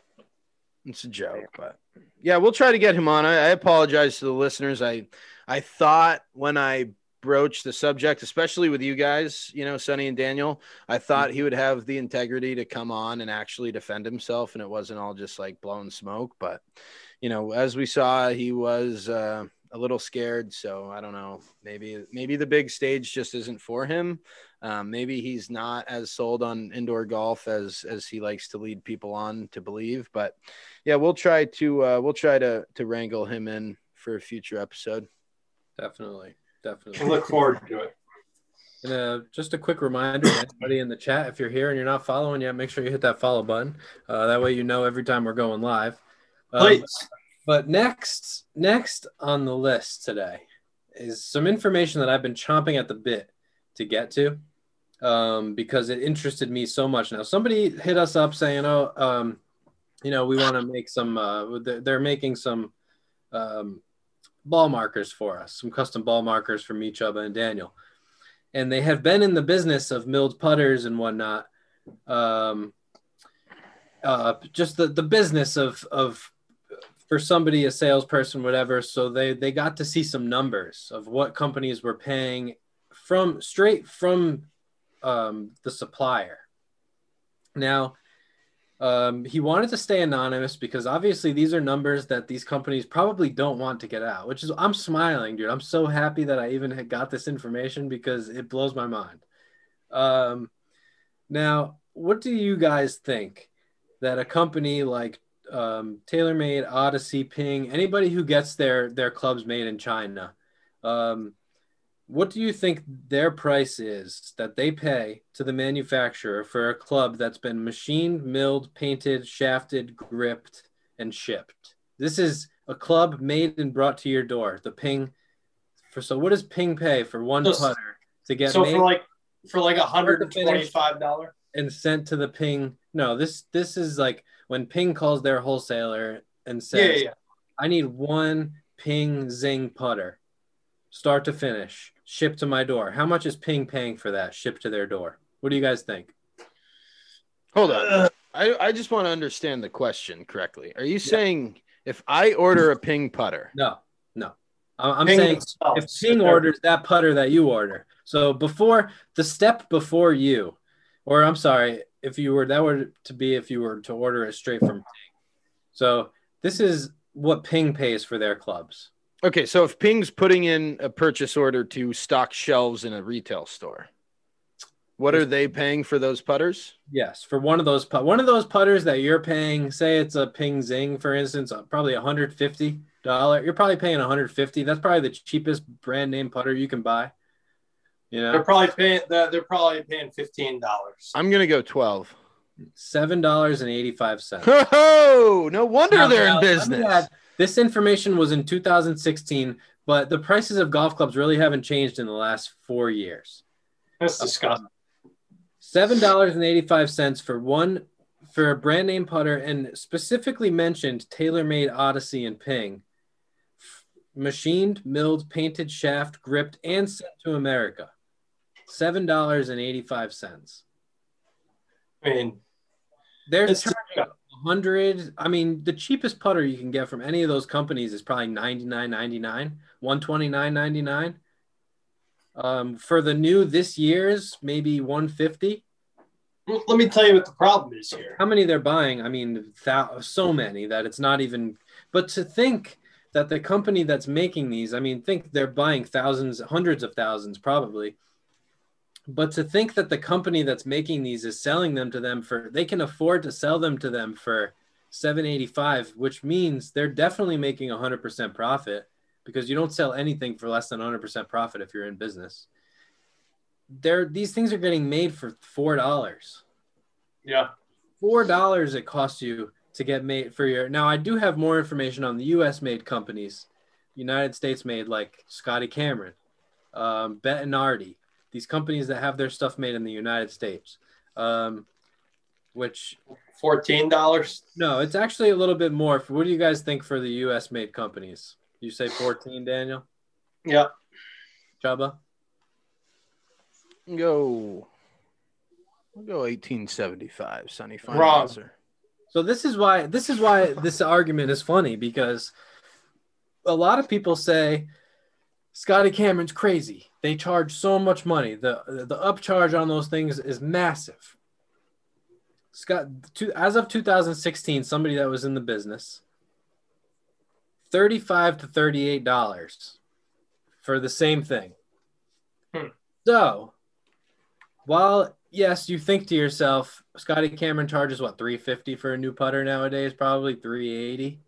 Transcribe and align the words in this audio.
it's 0.86 1.04
a 1.04 1.08
joke, 1.08 1.46
but 1.56 1.78
yeah, 2.22 2.38
we'll 2.38 2.52
try 2.52 2.72
to 2.72 2.80
get 2.80 2.96
him 2.96 3.08
on. 3.08 3.26
I, 3.26 3.34
I 3.34 3.48
apologize 3.50 4.20
to 4.20 4.26
the 4.26 4.34
listeners. 4.34 4.82
I 4.82 5.08
I 5.48 5.60
thought 5.60 6.22
when 6.34 6.58
I 6.58 6.90
broached 7.22 7.64
the 7.64 7.74
subject, 7.74 8.24
especially 8.24 8.70
with 8.70 8.82
you 8.82 8.96
guys, 8.96 9.52
you 9.54 9.66
know, 9.66 9.78
Sonny 9.78 10.08
and 10.08 10.18
Daniel, 10.18 10.62
I 10.88 10.98
thought 10.98 11.32
he 11.32 11.44
would 11.44 11.54
have 11.54 11.86
the 11.86 11.98
integrity 11.98 12.56
to 12.56 12.66
come 12.66 12.92
on 12.92 13.22
and 13.22 13.30
actually 13.30 13.72
defend 13.72 14.06
himself, 14.06 14.56
and 14.56 14.62
it 14.62 14.70
wasn't 14.70 15.00
all 15.00 15.14
just 15.14 15.40
like 15.40 15.62
blowing 15.62 15.90
smoke. 15.90 16.36
But 16.40 16.62
you 17.22 17.30
know, 17.30 17.52
as 17.52 17.76
we 17.76 17.86
saw, 17.86 18.30
he 18.30 18.52
was 18.52 19.10
uh, 19.10 19.46
a 19.72 19.78
little 19.78 20.00
scared. 20.00 20.54
So 20.54 20.90
I 20.90 21.02
don't 21.02 21.14
know. 21.14 21.42
Maybe 21.64 22.04
maybe 22.12 22.36
the 22.36 22.46
big 22.46 22.70
stage 22.70 23.14
just 23.14 23.36
isn't 23.36 23.62
for 23.62 23.86
him. 23.86 24.20
Um, 24.62 24.92
maybe 24.92 25.22
he's 25.22 25.50
not 25.50 25.88
as 25.88 26.12
sold 26.12 26.44
on 26.44 26.72
indoor 26.74 27.06
golf 27.06 27.48
as 27.48 27.86
as 27.88 28.06
he 28.06 28.20
likes 28.20 28.50
to 28.50 28.58
lead 28.58 28.84
people 28.84 29.14
on 29.14 29.50
to 29.52 29.62
believe. 29.62 30.10
But 30.12 30.36
yeah, 30.86 30.96
we'll 30.96 31.14
try 31.14 31.46
to 31.46 31.86
uh, 31.86 32.00
we'll 32.02 32.14
try 32.14 32.40
to 32.40 32.66
to 32.76 32.86
wrangle 32.86 33.26
him 33.26 33.48
in 33.48 33.78
for 33.96 34.16
a 34.16 34.22
future 34.22 34.60
episode. 34.60 35.08
Definitely, 35.80 36.36
I 36.66 36.70
definitely. 36.70 37.08
look 37.08 37.26
forward 37.28 37.60
to 37.68 37.80
it. 37.80 37.96
And 38.84 38.94
uh, 38.94 39.20
just 39.34 39.54
a 39.54 39.58
quick 39.58 39.82
reminder, 39.82 40.30
anybody 40.30 40.80
in 40.80 40.88
the 40.88 40.96
chat, 40.96 41.28
if 41.28 41.40
you're 41.40 41.50
here 41.50 41.70
and 41.70 41.76
you're 41.76 41.86
not 41.86 42.06
following 42.06 42.42
yet, 42.42 42.56
make 42.56 42.70
sure 42.70 42.84
you 42.84 42.92
hit 42.92 43.02
that 43.02 43.20
follow 43.20 43.44
button. 43.44 43.76
Uh, 44.08 44.28
that 44.28 44.42
way, 44.42 44.54
you 44.54 44.64
know 44.64 44.86
every 44.86 45.04
time 45.04 45.26
we're 45.26 45.34
going 45.34 45.62
live. 45.62 45.98
Um, 46.54 46.68
Please. 46.68 47.08
But 47.46 47.68
next, 47.68 48.46
next 48.56 49.08
on 49.20 49.46
the 49.46 49.56
list 49.56 50.06
today 50.06 50.42
is 50.96 51.24
some 51.26 51.48
information 51.48 52.00
that 52.00 52.10
I've 52.10 52.22
been 52.22 52.34
chomping 52.36 52.80
at 52.80 52.88
the 52.88 52.94
bit 52.94 53.30
to 53.76 53.86
get 53.86 54.12
to 54.12 54.38
um, 55.02 55.56
because 55.56 55.90
it 55.90 56.02
interested 56.02 56.50
me 56.50 56.66
so 56.66 56.88
much. 56.88 57.12
Now, 57.12 57.24
somebody 57.24 57.70
hit 57.70 57.98
us 57.98 58.16
up 58.16 58.34
saying, 58.36 58.66
"Oh, 58.66 58.92
um, 58.96 59.40
you 60.04 60.12
know, 60.12 60.26
we 60.26 60.38
want 60.38 60.54
to 60.54 60.62
make 60.62 60.90
some. 60.90 61.18
Uh, 61.18 61.60
they're- 61.60 61.82
they're 61.82 62.00
making 62.00 62.36
some 62.36 62.72
um, 63.32 63.82
ball 64.46 64.70
markers 64.70 65.12
for 65.12 65.40
us, 65.40 65.54
some 65.54 65.72
custom 65.72 66.04
ball 66.04 66.22
markers 66.22 66.64
for 66.64 66.74
me, 66.74 66.92
Chubba, 66.92 67.26
and 67.26 67.36
Daniel." 67.36 67.74
And 68.54 68.72
they 68.72 68.82
have 68.82 69.04
been 69.04 69.22
in 69.22 69.34
the 69.34 69.42
business 69.42 69.92
of 69.92 70.08
milled 70.08 70.40
putters 70.40 70.86
and 70.86 70.98
whatnot. 70.98 71.48
Um, 72.08 72.74
uh, 74.04 74.36
just 74.54 74.78
the, 74.78 74.88
the 74.88 75.04
business 75.04 75.58
of 75.58 75.84
of 75.92 76.32
for 77.08 77.20
somebody 77.20 77.66
a 77.66 77.72
salesperson 77.72 78.44
whatever 78.44 78.82
so 78.82 79.10
they 79.10 79.34
they 79.34 79.52
got 79.52 79.78
to 79.78 79.86
see 79.86 80.04
some 80.04 80.30
numbers 80.30 80.92
of 80.94 81.08
what 81.08 81.34
companies 81.34 81.82
were 81.82 81.96
paying 81.98 82.56
from 82.94 83.42
straight 83.42 83.88
from 83.88 84.44
um, 85.02 85.52
the 85.64 85.72
supplier 85.72 86.40
now 87.56 87.96
um, 88.80 89.26
he 89.26 89.40
wanted 89.40 89.70
to 89.70 89.78
stay 89.78 90.02
anonymous 90.02 90.56
because 90.56 90.88
obviously 90.88 91.34
these 91.34 91.54
are 91.54 91.62
numbers 91.62 92.08
that 92.08 92.28
these 92.28 92.44
companies 92.44 92.86
probably 92.86 93.30
don't 93.30 93.60
want 93.60 93.80
to 93.82 93.88
get 93.88 94.02
out 94.02 94.28
which 94.28 94.44
is 94.44 94.52
i'm 94.58 94.74
smiling 94.74 95.36
dude. 95.36 95.50
I'm 95.50 95.62
so 95.62 95.86
happy 95.86 96.24
that 96.26 96.40
i 96.40 96.52
even 96.52 96.88
got 96.88 97.10
this 97.10 97.28
information 97.28 97.90
because 97.90 98.30
it 98.30 98.50
blows 98.50 98.76
my 98.76 98.88
mind. 98.88 99.20
Um, 99.92 100.50
now 101.30 101.80
what 101.94 102.22
do 102.22 102.32
you 102.32 102.56
guys 102.56 102.96
think 102.96 103.50
that 104.02 104.20
a 104.20 104.26
company 104.26 104.84
like 104.84 105.20
um, 105.52 106.00
TaylorMade, 106.06 106.72
Odyssey, 106.72 107.24
Ping, 107.24 107.72
anybody 107.72 108.10
who 108.10 108.24
gets 108.24 108.56
their 108.56 108.90
their 108.90 109.12
clubs 109.12 109.46
made 109.46 109.68
in 109.68 109.78
China, 109.78 110.34
um, 110.84 111.34
what 112.10 112.32
do 112.32 112.42
you 112.42 112.52
think 112.52 112.82
their 113.08 113.30
price 113.30 113.80
is 113.80 114.34
that 114.40 114.58
they 114.58 114.72
pay 114.72 115.22
to 115.36 115.44
the 115.44 115.54
manufacturer 115.54 116.44
for 116.44 116.70
a 116.70 116.76
club 116.76 117.18
that's 117.20 117.38
been 117.38 117.64
machined, 117.64 118.24
milled, 118.26 118.74
painted, 118.74 119.28
shafted, 119.28 119.96
gripped, 119.96 120.64
and 120.98 121.14
shipped? 121.14 121.76
This 122.00 122.18
is 122.18 122.50
a 122.68 122.74
club 122.74 123.20
made 123.20 123.60
and 123.60 123.72
brought 123.74 124.00
to 124.00 124.10
your 124.10 124.24
door. 124.24 124.60
The 124.64 124.72
Ping. 124.72 125.12
For 125.92 126.02
so, 126.02 126.18
what 126.18 126.30
does 126.30 126.42
Ping 126.42 126.76
pay 126.76 127.04
for 127.04 127.24
one 127.24 127.46
So- 127.46 127.54
putter 127.60 127.98
to 128.26 128.36
get 128.36 128.52
So 128.54 128.64
made? 128.64 128.72
for 128.74 128.80
like 128.84 129.04
for 129.50 129.62
like 129.62 129.78
a 129.78 129.84
hundred 129.86 130.22
and 130.24 130.32
twenty-five 130.32 131.00
dollar. 131.00 131.36
and 131.54 131.72
sent 131.72 132.08
to 132.08 132.16
the 132.18 132.28
ping 132.28 132.78
no 132.94 133.16
this 133.16 133.44
this 133.54 133.78
is 133.78 133.98
like 133.98 134.24
when 134.48 134.66
ping 134.66 134.94
calls 134.94 135.22
their 135.22 135.40
wholesaler 135.40 136.24
and 136.46 136.58
Yeah, 136.58 136.62
says 136.68 136.98
yeah, 136.98 137.04
yeah. 137.06 137.14
i 137.58 137.68
need 137.70 137.86
one 137.86 138.56
ping 138.78 139.30
zing 139.32 139.70
putter 139.70 140.20
start 140.90 141.24
to 141.26 141.34
finish 141.34 141.94
shipped 142.10 142.40
to 142.40 142.48
my 142.48 142.64
door? 142.64 142.90
How 142.90 143.06
much 143.06 143.28
is 143.28 143.36
ping 143.36 143.68
paying 143.68 143.96
for 143.96 144.12
that 144.12 144.34
shipped 144.34 144.64
to 144.64 144.70
their 144.72 144.88
door? 144.88 145.20
What 145.42 145.52
do 145.52 145.56
you 145.56 145.62
guys 145.62 145.84
think? 145.84 146.12
Hold 147.54 147.72
on. 147.72 147.86
Uh, 147.88 148.10
I, 148.34 148.56
I 148.60 148.72
just 148.72 148.90
want 148.90 149.06
to 149.06 149.12
understand 149.12 149.64
the 149.64 149.70
question 149.70 150.26
correctly. 150.26 150.74
Are 150.76 150.84
you 150.84 150.98
saying 150.98 151.62
if 151.86 152.02
I 152.08 152.34
order 152.34 152.72
a 152.72 152.76
ping 152.80 153.10
putter, 153.12 153.52
no 153.56 153.78
no. 154.16 154.32
I- 154.78 154.92
i'm 154.92 155.08
Ping 155.08 155.18
saying 155.20 155.40
themselves. 155.40 156.02
if 156.02 156.10
ping 156.10 156.22
orders 156.22 156.60
that 156.64 156.84
putter 156.84 157.14
that 157.16 157.32
you 157.32 157.48
order. 157.50 157.86
So 158.06 158.34
before 158.34 158.92
the 159.16 159.24
step 159.24 159.70
before 159.70 160.14
you 160.14 160.58
or 161.06 161.24
i'm 161.24 161.36
sorry 161.36 161.84
if 162.02 162.18
you 162.18 162.34
were 162.34 162.46
that 162.48 162.64
were 162.64 162.92
to 163.06 163.14
be 163.14 163.36
if 163.36 163.50
you 163.52 163.62
were 163.62 163.82
to 163.82 163.94
order 163.94 164.26
it 164.26 164.34
straight 164.34 164.62
from 164.62 164.78
ping. 164.78 165.12
So 165.74 166.10
this 166.42 166.60
is 166.60 166.92
what 167.14 167.44
ping 167.44 167.74
pays 167.74 168.04
for 168.04 168.18
their 168.18 168.36
clubs 168.36 168.90
okay, 169.24 169.46
so 169.46 169.64
if 169.64 169.80
Ping's 169.80 170.10
putting 170.10 170.44
in 170.44 170.78
a 170.80 170.90
purchase 170.90 171.36
order 171.38 171.64
to 171.66 171.94
stock 171.94 172.34
shelves 172.34 172.86
in 172.86 172.94
a 172.94 173.02
retail 173.02 173.46
store, 173.46 173.88
what 174.98 175.16
are 175.16 175.26
they 175.26 175.48
paying 175.48 175.84
for 175.84 175.98
those 176.00 176.22
putters? 176.22 176.74
yes 176.92 177.24
for 177.24 177.38
one 177.40 177.60
of 177.60 177.66
those 177.66 177.86
put 177.86 178.04
one 178.04 178.20
of 178.20 178.26
those 178.26 178.46
putters 178.46 178.84
that 178.84 179.00
you're 179.00 179.20
paying 179.20 179.70
say 179.72 180.00
it's 180.00 180.16
a 180.16 180.26
ping 180.26 180.60
zing 180.62 180.98
for 180.98 181.14
instance 181.14 181.52
uh, 181.52 181.62
probably 181.64 181.94
150 181.94 182.80
dollar 183.04 183.44
you're 183.44 183.54
probably 183.54 183.76
paying 183.78 184.00
150 184.00 184.64
that's 184.64 184.80
probably 184.80 185.02
the 185.02 185.10
cheapest 185.12 185.64
brand 185.82 186.10
name 186.10 186.32
putter 186.32 186.52
you 186.52 186.68
can 186.68 186.82
buy 186.82 187.12
you 188.10 188.22
know 188.22 188.32
They're 188.32 188.44
probably 188.44 188.70
paying. 188.76 189.02
They're 189.08 189.30
they're 189.30 189.44
probably 189.44 189.84
paying 189.84 190.10
fifteen 190.10 190.60
dollars. 190.60 191.12
I'm 191.14 191.30
gonna 191.30 191.46
go 191.46 191.62
12. 191.62 192.12
seven 192.74 193.22
dollars 193.22 193.62
and 193.62 193.70
85 193.70 194.22
cents 194.22 194.46
Oh, 194.48 195.48
no 195.54 195.64
wonder 195.66 195.96
Now, 195.98 196.08
they're 196.08 196.26
now, 196.26 196.40
in 196.40 196.44
let 196.46 196.58
me 196.70 196.78
business. 196.78 196.86
add, 196.92 197.10
this 197.40 197.58
information 197.58 198.18
was 198.18 198.34
in 198.34 198.44
2016, 198.44 199.56
but 199.88 200.10
the 200.10 200.20
prices 200.20 200.58
of 200.58 200.70
golf 200.70 200.98
clubs 200.98 201.16
really 201.16 201.38
haven't 201.38 201.64
changed 201.64 201.98
in 201.98 202.06
the 202.06 202.12
last 202.12 202.54
four 202.68 202.90
years. 202.90 203.44
That's 204.00 204.20
disgusting. 204.20 204.68
Seven 205.60 206.00
dollars 206.00 206.36
and 206.36 206.44
eighty-five 206.44 206.90
cents 206.90 207.22
for 207.22 207.40
one 207.40 207.86
for 208.34 208.52
a 208.52 208.58
brand 208.58 208.88
name 208.88 209.06
putter, 209.06 209.38
and 209.38 209.72
specifically 209.74 210.52
mentioned 210.52 211.06
TaylorMade 211.10 211.74
Odyssey 211.74 212.26
and 212.26 212.38
Ping, 212.38 212.82
machined, 214.16 214.86
milled, 214.86 215.30
painted, 215.30 215.72
shaft, 215.72 216.22
gripped, 216.22 216.58
and 216.64 216.90
sent 216.90 217.12
to 217.24 217.36
America. 217.36 217.90
Seven 218.68 219.06
dollars 219.06 219.48
and 219.48 219.62
eighty-five 219.62 220.14
cents. 220.14 220.64
I 222.04 222.10
mean, 222.10 222.40
They're 223.30 223.48
charging 223.48 224.12
a 224.40 224.48
hundred. 224.48 225.14
I 225.18 225.28
mean, 225.28 225.64
the 225.64 225.74
cheapest 225.74 226.20
putter 226.20 226.46
you 226.46 226.58
can 226.58 226.72
get 226.72 226.90
from 226.90 227.02
any 227.02 227.24
of 227.24 227.30
those 227.30 227.46
companies 227.46 227.94
is 227.94 228.02
probably 228.02 228.28
ninety 228.28 228.66
nine 228.66 228.90
ninety 228.90 229.20
nine, 229.20 229.60
one 229.80 230.00
twenty 230.00 230.30
nine 230.30 230.54
ninety 230.54 230.82
nine. 230.82 231.16
Um, 232.36 232.78
for 232.78 233.02
the 233.02 233.14
new 233.14 233.46
this 233.46 233.78
year's, 233.78 234.38
maybe 234.42 234.80
one 234.82 235.08
fifty. 235.08 235.64
let 236.68 236.78
me 236.78 236.88
tell 236.88 237.08
you 237.08 237.16
what 237.16 237.26
the 237.26 237.32
problem 237.32 237.78
is 237.78 237.92
here. 237.92 238.16
How 238.18 238.26
many 238.26 238.46
they're 238.46 238.60
buying? 238.60 239.02
I 239.02 239.10
mean, 239.10 239.54
thou- 239.66 240.00
so 240.00 240.34
many 240.34 240.66
that 240.68 240.86
it's 240.86 241.00
not 241.00 241.22
even. 241.22 241.58
But 241.92 242.08
to 242.10 242.24
think 242.24 242.80
that 243.14 243.30
the 243.30 243.40
company 243.40 243.84
that's 243.84 244.08
making 244.08 244.50
these, 244.50 244.74
I 244.74 244.80
mean, 244.80 245.02
think 245.02 245.32
they're 245.32 245.48
buying 245.48 245.84
thousands, 245.84 246.40
hundreds 246.40 246.84
of 246.84 246.94
thousands, 246.94 247.38
probably. 247.38 247.96
But 249.16 249.32
to 249.34 249.44
think 249.44 249.74
that 249.74 249.90
the 249.90 249.98
company 249.98 250.44
that's 250.44 250.66
making 250.66 251.02
these 251.04 251.26
is 251.26 251.42
selling 251.42 251.74
them 251.74 251.90
to 251.92 252.00
them 252.00 252.22
for, 252.22 252.50
they 252.52 252.66
can 252.66 252.82
afford 252.82 253.24
to 253.24 253.32
sell 253.32 253.58
them 253.58 253.78
to 253.80 253.90
them 253.90 254.14
for 254.16 254.54
785, 254.92 255.94
which 255.96 256.24
means 256.24 256.72
they're 256.72 256.88
definitely 256.88 257.38
making 257.38 257.70
100% 257.70 258.34
profit 258.36 258.88
because 259.24 259.50
you 259.50 259.56
don't 259.56 259.74
sell 259.74 259.94
anything 259.94 260.38
for 260.38 260.48
less 260.48 260.70
than 260.70 260.80
100% 260.80 261.28
profit 261.28 261.62
if 261.62 261.74
you're 261.74 261.88
in 261.88 261.96
business. 261.96 262.48
They're, 263.70 264.06
these 264.06 264.32
things 264.34 264.54
are 264.54 264.58
getting 264.58 264.90
made 264.90 265.14
for 265.14 265.38
$4 265.58 266.44
Yeah. 267.24 267.50
four 268.00 268.24
dollars 268.24 268.76
it 268.76 268.86
costs 268.86 269.22
you 269.22 269.52
to 269.74 269.84
get 269.84 270.04
made 270.06 270.34
for 270.34 270.46
your 270.46 270.70
now 270.70 270.88
i 270.88 270.98
do 270.98 271.18
have 271.18 271.38
more 271.38 271.60
information 271.60 272.04
on 272.04 272.18
the 272.18 272.24
us 272.26 272.62
made 272.62 272.86
companies 272.86 273.46
united 273.94 274.34
states 274.34 274.64
made 274.66 274.88
like 274.88 275.24
scotty 275.28 275.68
cameron 275.68 276.14
um, 276.74 277.20
bettinardi 277.22 277.96
these 278.32 278.46
companies 278.46 278.88
that 278.88 279.02
have 279.02 279.18
their 279.18 279.30
stuff 279.30 279.58
made 279.58 279.76
in 279.76 279.84
the 279.84 279.92
United 279.92 280.32
States. 280.32 280.78
Um, 281.18 281.66
which 282.54 282.98
Fourteen 283.40 283.88
dollars. 283.90 284.44
no, 284.58 284.80
it's 284.80 284.96
actually 284.96 285.30
a 285.30 285.36
little 285.36 285.56
bit 285.56 285.72
more. 285.72 286.04
What 286.08 286.26
do 286.26 286.30
you 286.30 286.38
guys 286.38 286.62
think 286.62 286.84
for 286.84 287.00
the 287.00 287.10
U.S. 287.26 287.52
made 287.52 287.72
companies? 287.74 288.36
You 288.60 288.70
say 288.72 288.90
14, 288.90 289.46
Daniel? 289.46 289.86
Yeah. 290.44 290.66
Chubba? 291.64 291.96
Go. 293.96 294.68
We'll 295.96 296.06
go 296.06 296.20
1875, 296.20 297.50
Sonny. 297.50 297.78
Final 297.78 298.02
Wrong. 298.02 298.22
answer. 298.24 298.54
So 299.10 299.22
this 299.24 299.46
is 299.46 299.58
why 299.58 299.88
this 299.88 300.10
is 300.10 300.20
why 300.20 300.54
this 300.54 300.82
argument 300.96 301.32
is 301.32 301.42
funny 301.42 301.76
because 301.76 302.32
a 303.46 303.56
lot 303.56 303.80
of 303.80 303.88
people 303.90 304.16
say 304.16 304.68
Scotty 305.60 305.92
Cameron's 305.92 306.32
crazy. 306.32 306.88
They 307.02 307.18
charge 307.18 307.54
so 307.54 307.78
much 307.78 308.06
money. 308.06 308.36
The 308.36 308.64
the 308.66 308.96
upcharge 308.96 309.54
on 309.54 309.68
those 309.68 309.90
things 309.90 310.18
is 310.18 310.40
massive. 310.40 311.18
Scott, 312.54 312.88
to, 313.16 313.34
as 313.34 313.58
of 313.58 313.68
2016, 313.68 314.64
somebody 314.64 314.96
that 314.96 315.10
was 315.10 315.26
in 315.26 315.34
the 315.34 315.42
business, 315.42 316.00
35 317.74 318.38
to 318.38 318.48
38 318.48 319.04
dollars 319.04 319.80
for 320.62 320.80
the 320.80 320.88
same 320.88 321.24
thing. 321.24 321.52
Hmm. 322.56 322.68
So, 323.06 323.52
while 324.66 325.14
yes, 325.30 325.68
you 325.68 325.78
think 325.78 326.08
to 326.08 326.16
yourself, 326.16 326.82
Scotty 326.96 327.28
Cameron 327.28 327.68
charges 327.68 328.02
what 328.02 328.18
350 328.18 328.78
for 328.78 328.94
a 328.94 328.98
new 328.98 329.12
putter 329.12 329.44
nowadays, 329.44 329.92
probably 329.92 330.36
380. 330.36 331.20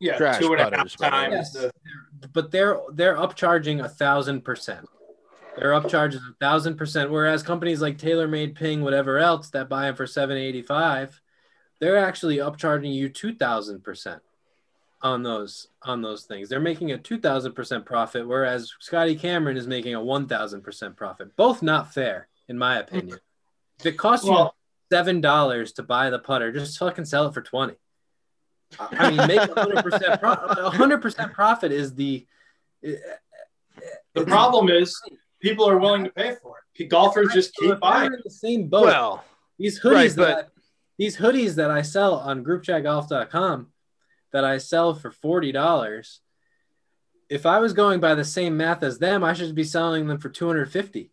Yeah. 0.00 0.16
Trash 0.16 0.38
two 0.38 0.52
and 0.52 0.60
a 0.60 0.64
half 0.64 0.72
putters, 0.72 0.96
by 0.96 1.10
the 1.10 1.16
way. 1.16 1.22
times. 1.22 1.32
Yes. 1.34 1.52
the- 1.52 2.28
But 2.32 2.50
they're 2.50 2.78
they're 2.92 3.16
upcharging 3.16 3.84
a 3.84 3.88
thousand 3.88 4.42
percent. 4.44 4.88
Their 5.56 5.70
upcharge 5.72 6.10
is 6.14 6.20
a 6.22 6.34
thousand 6.40 6.76
percent. 6.76 7.10
Whereas 7.10 7.42
companies 7.42 7.80
like 7.82 7.98
TaylorMade, 7.98 8.54
Ping, 8.54 8.82
whatever 8.82 9.18
else 9.18 9.50
that 9.50 9.68
buy 9.68 9.86
them 9.86 9.96
for 9.96 10.06
seven 10.06 10.36
eighty 10.36 10.62
five, 10.62 11.20
they're 11.80 11.96
actually 11.96 12.36
upcharging 12.36 12.94
you 12.94 13.08
two 13.08 13.34
thousand 13.34 13.82
percent 13.82 14.22
on 15.02 15.22
those 15.24 15.68
on 15.82 16.00
those 16.02 16.24
things. 16.24 16.48
They're 16.48 16.60
making 16.60 16.92
a 16.92 16.98
two 16.98 17.18
thousand 17.18 17.52
percent 17.54 17.84
profit, 17.86 18.26
whereas 18.26 18.72
Scotty 18.78 19.16
Cameron 19.16 19.56
is 19.56 19.66
making 19.66 19.94
a 19.94 20.02
one 20.02 20.28
thousand 20.28 20.62
percent 20.62 20.96
profit. 20.96 21.34
Both 21.36 21.60
not 21.62 21.92
fair, 21.92 22.28
in 22.48 22.56
my 22.56 22.78
opinion. 22.78 23.18
If 23.80 23.86
it 23.86 23.98
costs 23.98 24.26
you 24.26 24.32
seven 24.92 25.20
dollars 25.20 25.72
to 25.72 25.82
buy 25.82 26.10
the 26.10 26.18
putter, 26.20 26.52
just 26.52 26.78
fucking 26.78 27.04
sell 27.04 27.26
it 27.26 27.34
for 27.34 27.42
twenty. 27.42 27.74
I 28.78 28.88
I 28.92 29.08
mean, 29.10 29.26
make 29.28 29.40
a 29.40 29.54
hundred 29.60 29.82
percent. 29.82 30.20
Profit. 30.20 30.58
A 30.58 30.70
hundred 30.70 31.00
percent 31.02 31.32
profit 31.32 31.72
is 31.72 31.94
the. 31.94 32.26
the 32.82 34.24
problem 34.26 34.68
is 34.68 35.00
people 35.40 35.68
are 35.68 35.78
willing 35.78 36.04
to 36.04 36.10
pay 36.10 36.34
for 36.42 36.56
it. 36.78 36.88
Golfers 36.88 37.32
just 37.32 37.54
So 37.56 37.64
if 37.66 37.70
keep 37.72 37.80
buying. 37.80 38.10
they're 38.10 38.18
in 38.18 38.22
the 38.24 38.30
same 38.30 38.68
boat. 38.68 38.84
Well, 38.84 39.24
these 39.58 39.80
hoodies 39.80 39.92
right, 39.94 40.10
that 40.16 40.38
I, 40.38 40.42
these 40.96 41.16
hoodies 41.16 41.56
that 41.56 41.70
I 41.70 41.82
sell 41.82 42.14
on 42.14 42.44
groupchatgolf.com 42.44 43.68
that 44.32 44.44
I 44.44 44.58
sell 44.58 44.94
for 44.94 45.10
forty 45.10 45.50
dollars. 45.52 46.20
If 47.28 47.44
I 47.46 47.58
was 47.58 47.72
going 47.74 48.00
by 48.00 48.14
the 48.14 48.24
same 48.24 48.56
math 48.56 48.82
as 48.82 48.98
them, 48.98 49.22
I 49.22 49.34
should 49.34 49.54
be 49.54 49.64
selling 49.64 50.06
them 50.06 50.18
for 50.18 50.28
two 50.28 50.46
hundred 50.46 50.70
fifty. 50.70 51.10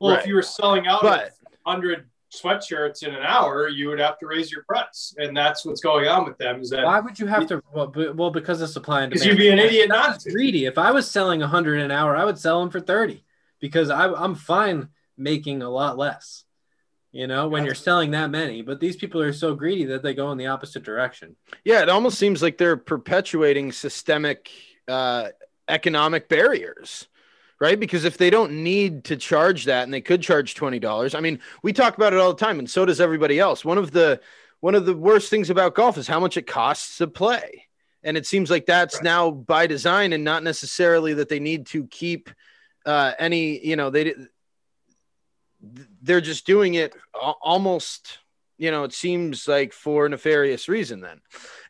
Well, 0.00 0.12
Right. 0.14 0.20
if 0.20 0.26
you 0.26 0.34
were 0.34 0.42
selling 0.42 0.86
out 0.86 1.02
But- 1.02 1.30
hundred 1.64 2.08
sweatshirts 2.32 3.02
in 3.02 3.14
an 3.14 3.22
hour, 3.22 3.68
you 3.68 3.88
would 3.88 3.98
have 3.98 4.18
to 4.18 4.26
raise 4.26 4.50
your 4.50 4.62
price, 4.64 5.14
and 5.18 5.36
that's 5.36 5.64
what's 5.64 5.80
going 5.80 6.08
on 6.08 6.24
with 6.24 6.38
them. 6.38 6.60
Is 6.60 6.70
that 6.70 6.84
Why 6.84 7.00
would 7.00 7.18
you 7.18 7.26
have 7.26 7.46
to? 7.48 7.62
Well, 7.72 7.86
be- 7.88 8.08
well 8.08 8.30
because 8.30 8.60
of 8.60 8.70
supply 8.70 9.02
and 9.02 9.10
because 9.10 9.22
demand. 9.22 9.38
you'd 9.38 9.44
be 9.44 9.50
an 9.50 9.58
idiot 9.58 9.88
not 9.88 10.20
to? 10.20 10.30
greedy. 10.32 10.64
If 10.64 10.78
I 10.78 10.90
was 10.92 11.10
selling 11.10 11.40
100 11.40 11.80
an 11.80 11.90
hour, 11.90 12.16
I 12.16 12.24
would 12.24 12.38
sell 12.38 12.60
them 12.60 12.70
for 12.70 12.80
30 12.80 13.22
because 13.60 13.90
I, 13.90 14.10
I'm 14.12 14.34
fine 14.34 14.88
making 15.16 15.62
a 15.62 15.68
lot 15.68 15.98
less, 15.98 16.44
you 17.12 17.26
know, 17.26 17.48
when 17.48 17.64
you're 17.64 17.74
selling 17.74 18.12
that 18.12 18.30
many. 18.30 18.62
But 18.62 18.80
these 18.80 18.96
people 18.96 19.20
are 19.20 19.32
so 19.32 19.54
greedy 19.54 19.84
that 19.86 20.02
they 20.02 20.14
go 20.14 20.32
in 20.32 20.38
the 20.38 20.46
opposite 20.46 20.82
direction. 20.82 21.36
yeah, 21.64 21.82
it 21.82 21.88
almost 21.88 22.18
seems 22.18 22.42
like 22.42 22.56
they're 22.58 22.76
perpetuating 22.78 23.72
systemic 23.72 24.50
uh, 24.88 25.28
economic 25.68 26.28
barriers, 26.28 27.06
right? 27.62 27.78
Because 27.78 28.04
if 28.04 28.18
they 28.18 28.28
don't 28.28 28.64
need 28.64 29.04
to 29.04 29.16
charge 29.16 29.66
that 29.66 29.84
and 29.84 29.94
they 29.94 30.00
could 30.00 30.20
charge 30.20 30.56
$20, 30.56 31.14
I 31.14 31.20
mean, 31.20 31.38
we 31.62 31.72
talk 31.72 31.96
about 31.96 32.12
it 32.12 32.18
all 32.18 32.34
the 32.34 32.44
time 32.44 32.58
and 32.58 32.68
so 32.68 32.84
does 32.84 33.00
everybody 33.00 33.38
else. 33.38 33.64
One 33.64 33.78
of 33.78 33.92
the 33.92 34.20
one 34.58 34.74
of 34.74 34.84
the 34.84 34.96
worst 34.96 35.30
things 35.30 35.48
about 35.48 35.76
golf 35.76 35.96
is 35.96 36.08
how 36.08 36.18
much 36.18 36.36
it 36.36 36.48
costs 36.48 36.98
to 36.98 37.06
play. 37.06 37.68
And 38.02 38.16
it 38.16 38.26
seems 38.26 38.50
like 38.50 38.66
that's 38.66 38.96
Right. 38.96 39.04
now 39.04 39.30
by 39.30 39.68
design 39.68 40.12
and 40.12 40.24
not 40.24 40.42
necessarily 40.42 41.14
that 41.14 41.28
they 41.28 41.38
need 41.38 41.66
to 41.66 41.86
keep 41.86 42.30
uh, 42.84 43.12
any, 43.16 43.64
you 43.64 43.76
know, 43.76 43.90
they 43.90 44.12
they're 46.02 46.20
just 46.20 46.44
doing 46.44 46.74
it 46.74 46.96
almost, 47.14 48.18
you 48.58 48.72
know, 48.72 48.82
it 48.82 48.92
seems 48.92 49.46
like 49.46 49.72
for 49.72 50.08
nefarious 50.08 50.68
reason 50.68 51.00
then. 51.00 51.20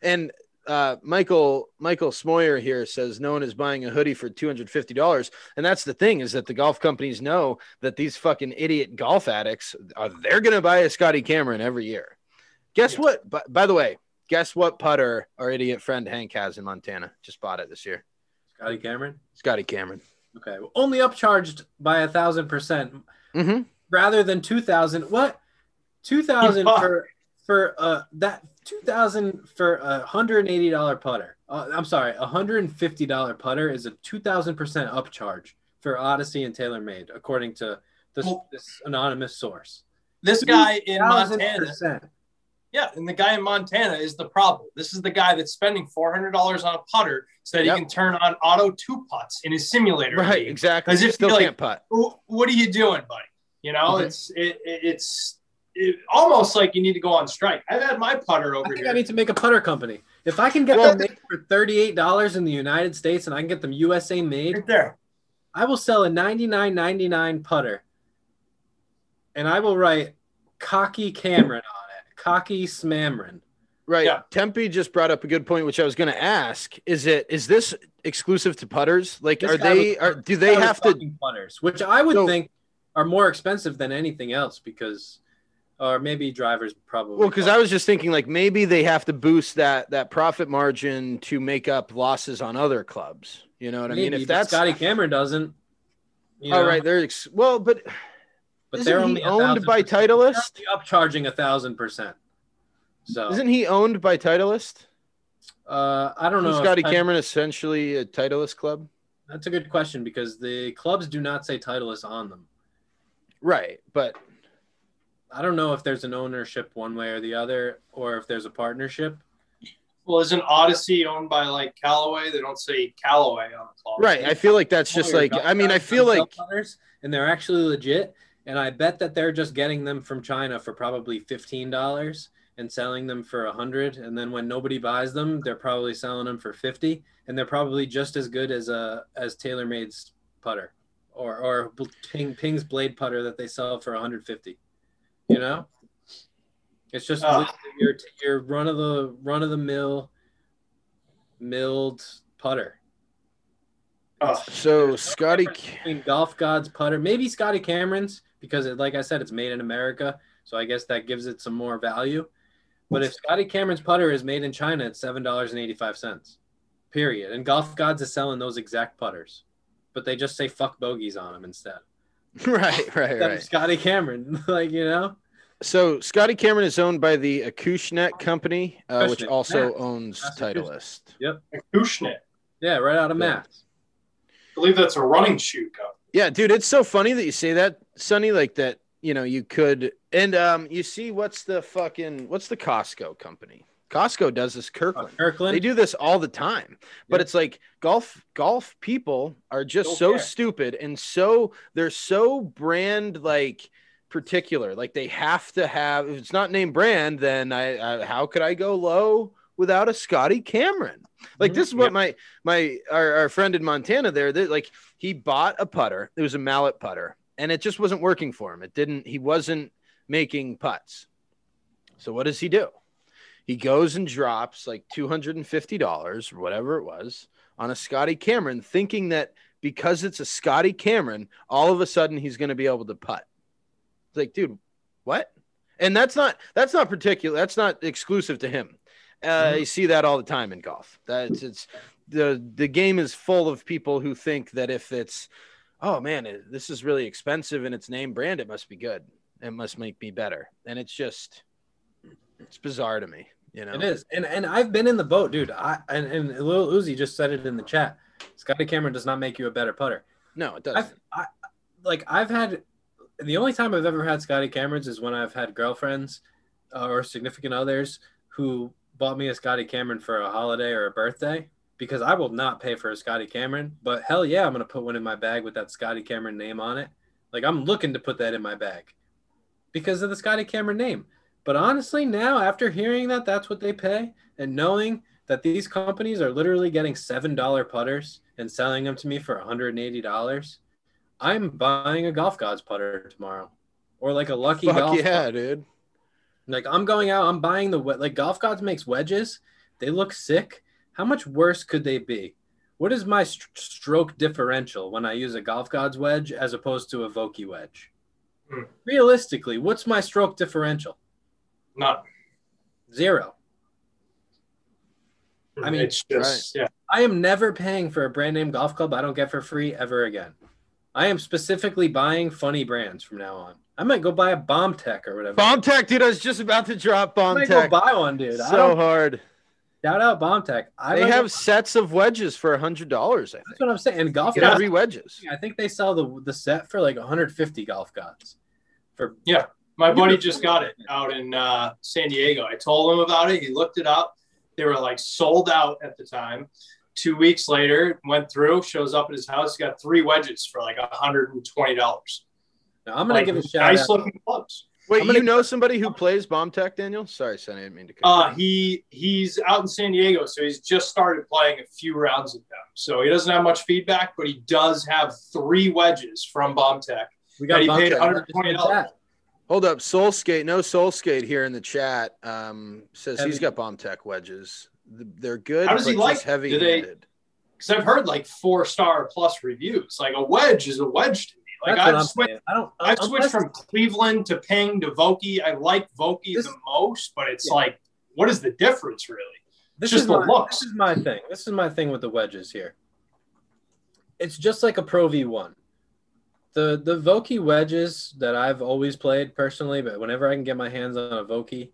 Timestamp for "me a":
269.17-269.35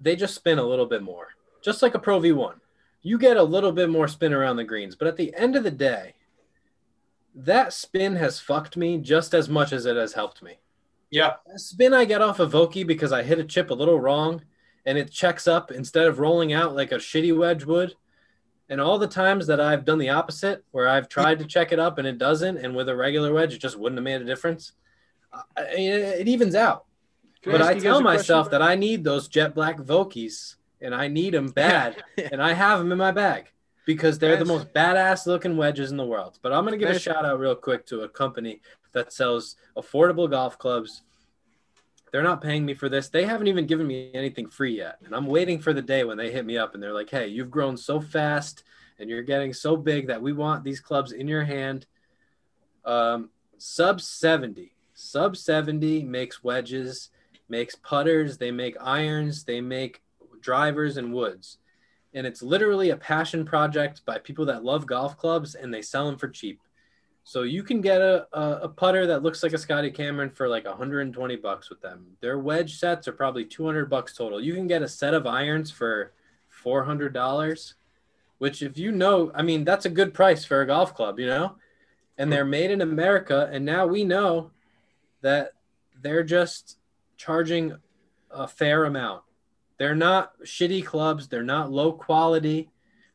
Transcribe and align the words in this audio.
they 0.00 0.16
just 0.16 0.34
spin 0.34 0.58
a 0.58 0.64
little 0.64 0.86
bit 0.86 1.02
more. 1.02 1.28
Just 1.62 1.82
like 1.82 1.94
a 1.94 1.98
Pro 1.98 2.20
V1. 2.20 2.54
You 3.02 3.18
get 3.18 3.36
a 3.36 3.42
little 3.42 3.72
bit 3.72 3.88
more 3.88 4.08
spin 4.08 4.32
around 4.32 4.56
the 4.56 4.64
greens, 4.64 4.96
but 4.96 5.08
at 5.08 5.16
the 5.16 5.34
end 5.36 5.54
of 5.54 5.62
the 5.62 5.70
day, 5.70 6.14
that 7.36 7.72
spin 7.72 8.16
has 8.16 8.40
fucked 8.40 8.76
me 8.76 8.98
just 8.98 9.34
as 9.34 9.48
much 9.48 9.72
as 9.72 9.86
it 9.86 9.96
has 9.96 10.14
helped 10.14 10.42
me. 10.42 10.58
Yeah, 11.10 11.34
The 11.46 11.58
spin 11.58 11.94
I 11.94 12.04
get 12.04 12.22
off 12.22 12.40
of 12.40 12.52
Vokey 12.52 12.86
because 12.86 13.12
I 13.12 13.22
hit 13.22 13.38
a 13.38 13.44
chip 13.44 13.70
a 13.70 13.74
little 13.74 14.00
wrong 14.00 14.42
and 14.86 14.98
it 14.98 15.10
checks 15.10 15.46
up 15.46 15.70
instead 15.70 16.06
of 16.06 16.18
rolling 16.18 16.52
out 16.52 16.74
like 16.74 16.92
a 16.92 16.96
shitty 16.96 17.36
wedge 17.36 17.64
would. 17.64 17.94
And 18.68 18.80
all 18.80 18.98
the 18.98 19.06
times 19.06 19.46
that 19.46 19.60
I've 19.60 19.84
done 19.84 19.98
the 19.98 20.08
opposite, 20.08 20.64
where 20.72 20.88
I've 20.88 21.08
tried 21.08 21.38
to 21.38 21.44
check 21.44 21.70
it 21.72 21.78
up 21.78 21.98
and 21.98 22.06
it 22.06 22.18
doesn't, 22.18 22.58
and 22.58 22.74
with 22.74 22.88
a 22.88 22.96
regular 22.96 23.32
wedge, 23.32 23.54
it 23.54 23.60
just 23.60 23.78
wouldn't 23.78 23.98
have 23.98 24.04
made 24.04 24.20
a 24.20 24.24
difference. 24.24 24.72
Uh, 25.32 25.42
it 25.56 26.20
it 26.20 26.28
evens 26.28 26.54
out. 26.54 26.84
Can 27.42 27.52
but 27.52 27.60
ask 27.60 27.70
I 27.70 27.78
tell 27.78 28.00
myself 28.00 28.50
that 28.50 28.62
I 28.62 28.74
need 28.74 29.04
those 29.04 29.28
jet 29.28 29.54
black 29.54 29.78
Vokeys 29.78 30.56
and 30.80 30.94
I 30.94 31.06
need 31.08 31.34
them 31.34 31.48
bad 31.48 32.02
and 32.32 32.42
I 32.42 32.54
have 32.54 32.80
them 32.80 32.90
in 32.90 32.98
my 32.98 33.12
bag. 33.12 33.52
because 33.86 34.18
they're 34.18 34.36
the 34.36 34.44
most 34.44 34.74
badass 34.74 35.26
looking 35.26 35.56
wedges 35.56 35.92
in 35.92 35.96
the 35.96 36.04
world. 36.04 36.38
But 36.42 36.52
I'm 36.52 36.64
gonna 36.64 36.76
give 36.76 36.90
a 36.90 36.98
shout 36.98 37.24
out 37.24 37.38
real 37.38 37.54
quick 37.54 37.86
to 37.86 38.00
a 38.00 38.08
company 38.08 38.60
that 38.92 39.12
sells 39.12 39.56
affordable 39.76 40.28
golf 40.28 40.58
clubs. 40.58 41.02
They're 42.12 42.22
not 42.22 42.40
paying 42.40 42.64
me 42.64 42.74
for 42.74 42.88
this. 42.88 43.08
They 43.08 43.24
haven't 43.24 43.48
even 43.48 43.66
given 43.66 43.86
me 43.86 44.10
anything 44.14 44.48
free 44.48 44.76
yet. 44.76 44.98
And 45.04 45.14
I'm 45.14 45.26
waiting 45.26 45.58
for 45.58 45.72
the 45.72 45.82
day 45.82 46.04
when 46.04 46.16
they 46.16 46.30
hit 46.30 46.46
me 46.46 46.56
up 46.56 46.74
and 46.74 46.82
they're 46.82 46.94
like, 46.94 47.10
hey, 47.10 47.26
you've 47.26 47.50
grown 47.50 47.76
so 47.76 48.00
fast 48.00 48.62
and 48.98 49.10
you're 49.10 49.22
getting 49.22 49.52
so 49.52 49.76
big 49.76 50.06
that 50.06 50.22
we 50.22 50.32
want 50.32 50.64
these 50.64 50.80
clubs 50.80 51.12
in 51.12 51.28
your 51.28 51.44
hand. 51.44 51.86
Um, 52.84 53.30
sub 53.58 54.00
70. 54.00 54.72
Sub 54.94 55.36
70 55.36 56.04
makes 56.04 56.42
wedges, 56.42 57.10
makes 57.48 57.74
putters, 57.74 58.38
they 58.38 58.50
make 58.50 58.76
irons, 58.80 59.44
they 59.44 59.60
make 59.60 60.02
drivers 60.40 60.96
and 60.96 61.12
woods. 61.12 61.58
And 62.14 62.26
it's 62.26 62.42
literally 62.42 62.90
a 62.90 62.96
passion 62.96 63.44
project 63.44 64.02
by 64.06 64.18
people 64.18 64.46
that 64.46 64.64
love 64.64 64.86
golf 64.86 65.18
clubs 65.18 65.54
and 65.54 65.74
they 65.74 65.82
sell 65.82 66.06
them 66.06 66.16
for 66.16 66.28
cheap. 66.28 66.60
So 67.28 67.42
you 67.42 67.64
can 67.64 67.80
get 67.80 68.00
a, 68.00 68.28
a, 68.32 68.68
putter 68.68 69.04
that 69.08 69.24
looks 69.24 69.42
like 69.42 69.52
a 69.52 69.58
Scotty 69.58 69.90
Cameron 69.90 70.30
for 70.30 70.48
like 70.48 70.64
120 70.64 71.34
bucks 71.34 71.68
with 71.68 71.80
them. 71.80 72.06
Their 72.20 72.38
wedge 72.38 72.78
sets 72.78 73.08
are 73.08 73.12
probably 73.12 73.44
200 73.44 73.90
bucks 73.90 74.16
total. 74.16 74.40
You 74.40 74.54
can 74.54 74.68
get 74.68 74.80
a 74.80 74.86
set 74.86 75.12
of 75.12 75.26
irons 75.26 75.72
for 75.72 76.12
$400, 76.64 77.74
which 78.38 78.62
if 78.62 78.78
you 78.78 78.92
know, 78.92 79.32
I 79.34 79.42
mean, 79.42 79.64
that's 79.64 79.86
a 79.86 79.90
good 79.90 80.14
price 80.14 80.44
for 80.44 80.60
a 80.60 80.66
golf 80.68 80.94
club, 80.94 81.18
you 81.18 81.26
know? 81.26 81.56
And 82.16 82.32
they're 82.32 82.44
made 82.44 82.70
in 82.70 82.80
America. 82.80 83.50
And 83.50 83.64
now 83.64 83.88
we 83.88 84.04
know 84.04 84.52
that 85.22 85.50
they're 86.00 86.22
just 86.22 86.78
charging 87.16 87.76
a 88.30 88.46
fair 88.46 88.84
amount. 88.84 89.24
They're 89.78 89.96
not 89.96 90.38
shitty 90.44 90.84
clubs. 90.86 91.26
They're 91.26 91.42
not 91.42 91.72
low 91.72 91.90
quality. 91.90 92.70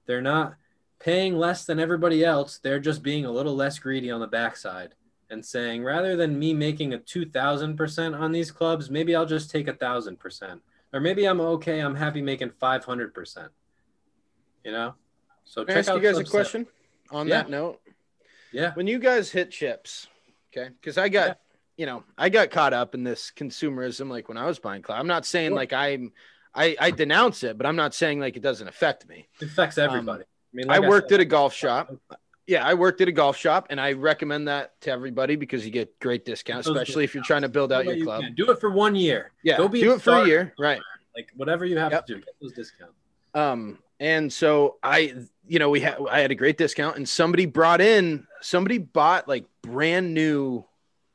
They're 0.06 0.22
not 0.22 0.56
paying 1.03 1.36
less 1.36 1.65
than 1.65 1.80
everybody 1.80 2.23
else. 2.23 2.60
They're 2.60 2.80
just 2.80 3.02
being 3.03 3.26
a 3.26 3.32
little 3.32 3.56
less 3.56 3.80
greedy 3.80 4.11
on 4.11 4.22
the 4.22 4.28
backside 4.28 4.94
and 5.30 5.44
saying, 5.45 5.84
rather 5.84 6.15
than 6.15 6.38
me 6.38 6.53
making 6.53 6.94
a 6.94 6.99
2000% 6.99 8.19
on 8.19 8.32
these 8.32 8.52
clubs, 8.52 8.90
maybe 8.90 9.15
I'll 9.15 9.26
just 9.26 9.49
take 9.49 9.68
a 9.68 9.73
thousand 9.73 10.19
percent. 10.19 10.61
Or 10.94 10.99
maybe 10.99 11.26
I'm 11.26 11.40
okay. 11.41 11.80
I'm 11.80 11.95
happy 11.95 12.22
making 12.22 12.49
500%. 12.61 13.48
You 14.64 14.72
know? 14.72 14.94
So 15.45 15.65
Can 15.65 15.76
I 15.76 15.80
ask 15.80 15.91
you 15.91 15.99
guys 15.99 16.18
a 16.18 16.23
question 16.23 16.68
on 17.10 17.28
Yeah. 17.28 17.44
that 17.44 17.49
note? 17.49 17.82
Yeah. 18.52 18.73
When 18.73 18.88
you 18.88 18.99
guys 18.99 19.32
hit 19.32 19.52
chips, 19.52 20.07
okay? 20.52 20.69
Because 20.69 20.98
I 20.98 21.10
got, 21.10 21.28
Yeah. 21.28 21.34
you 21.78 21.86
know, 21.86 22.03
I 22.18 22.30
got 22.30 22.52
caught 22.52 22.73
up 22.73 22.94
in 22.94 23.03
this 23.03 23.32
consumerism 23.36 24.10
like 24.10 24.28
when 24.28 24.38
I 24.38 24.45
was 24.45 24.60
buying 24.60 24.82
cloud. 24.82 24.99
I'm 24.99 25.07
not 25.07 25.26
saying 25.26 25.52
Sure. 25.52 25.56
like 25.57 25.73
I'm, 25.73 26.11
I, 26.53 26.76
I 26.80 26.91
denounce 26.91 27.44
it, 27.44 27.57
but 27.57 27.65
I'm 27.65 27.78
not 27.78 27.94
saying 27.95 28.19
like 28.19 28.36
it 28.36 28.44
doesn't 28.44 28.68
affect 28.68 29.07
me. 29.07 29.30
It 29.40 29.45
affects 29.45 29.78
um, 29.78 29.86
everybody. 29.86 30.23
I 30.23 30.28
mean, 30.53 30.69
I 30.69 30.78
like 30.78 30.90
worked 30.90 31.10
said, 31.10 31.15
at 31.15 31.22
a 31.22 31.26
golf 31.26 31.53
shop. 31.53 31.91
Yeah, 32.48 32.65
I 32.65 32.73
worked 32.73 32.99
at 32.99 33.07
a 33.07 33.14
golf 33.14 33.38
shop, 33.38 33.68
and 33.69 33.80
I 33.80 33.94
recommend 33.94 34.48
that 34.49 34.73
to 34.82 34.91
everybody 34.91 35.38
because 35.38 35.64
you 35.64 35.72
get 35.72 35.98
great 35.99 36.26
discounts, 36.26 36.68
especially 36.68 37.06
if 37.06 37.14
you're 37.14 37.23
trying 37.23 37.44
to 37.44 37.49
build 37.49 37.72
out 37.72 37.86
your 37.86 37.94
you 37.94 38.03
club. 38.03 38.23
can. 38.23 38.34
Do 38.34 38.49
it 38.49 38.60
for 38.60 38.72
one 38.72 38.94
year. 38.94 39.32
Yeah, 39.44 39.57
Go 39.57 39.69
be 39.69 39.80
do 39.80 39.94
it 39.94 40.02
for 40.02 40.15
a 40.15 40.26
year, 40.26 40.53
right? 40.60 40.82
Like 41.15 41.30
whatever 41.38 41.65
you 41.65 41.78
have 41.78 41.91
Yep. 41.94 42.07
to 42.07 42.15
do, 42.15 42.19
get 42.19 42.36
those 42.41 42.52
discounts. 42.52 42.95
Um, 43.36 43.80
and 44.02 44.34
so 44.34 44.78
I, 44.84 45.14
you 45.48 45.60
know, 45.60 45.69
we 45.69 45.80
had 45.80 45.98
I 46.10 46.19
had 46.19 46.32
a 46.32 46.36
great 46.36 46.57
discount, 46.57 46.98
and 46.98 47.07
somebody 47.07 47.45
brought 47.45 47.80
in 47.80 48.26
somebody 48.41 48.80
bought 48.80 49.30
like 49.30 49.45
brand 49.61 50.14
new 50.14 50.65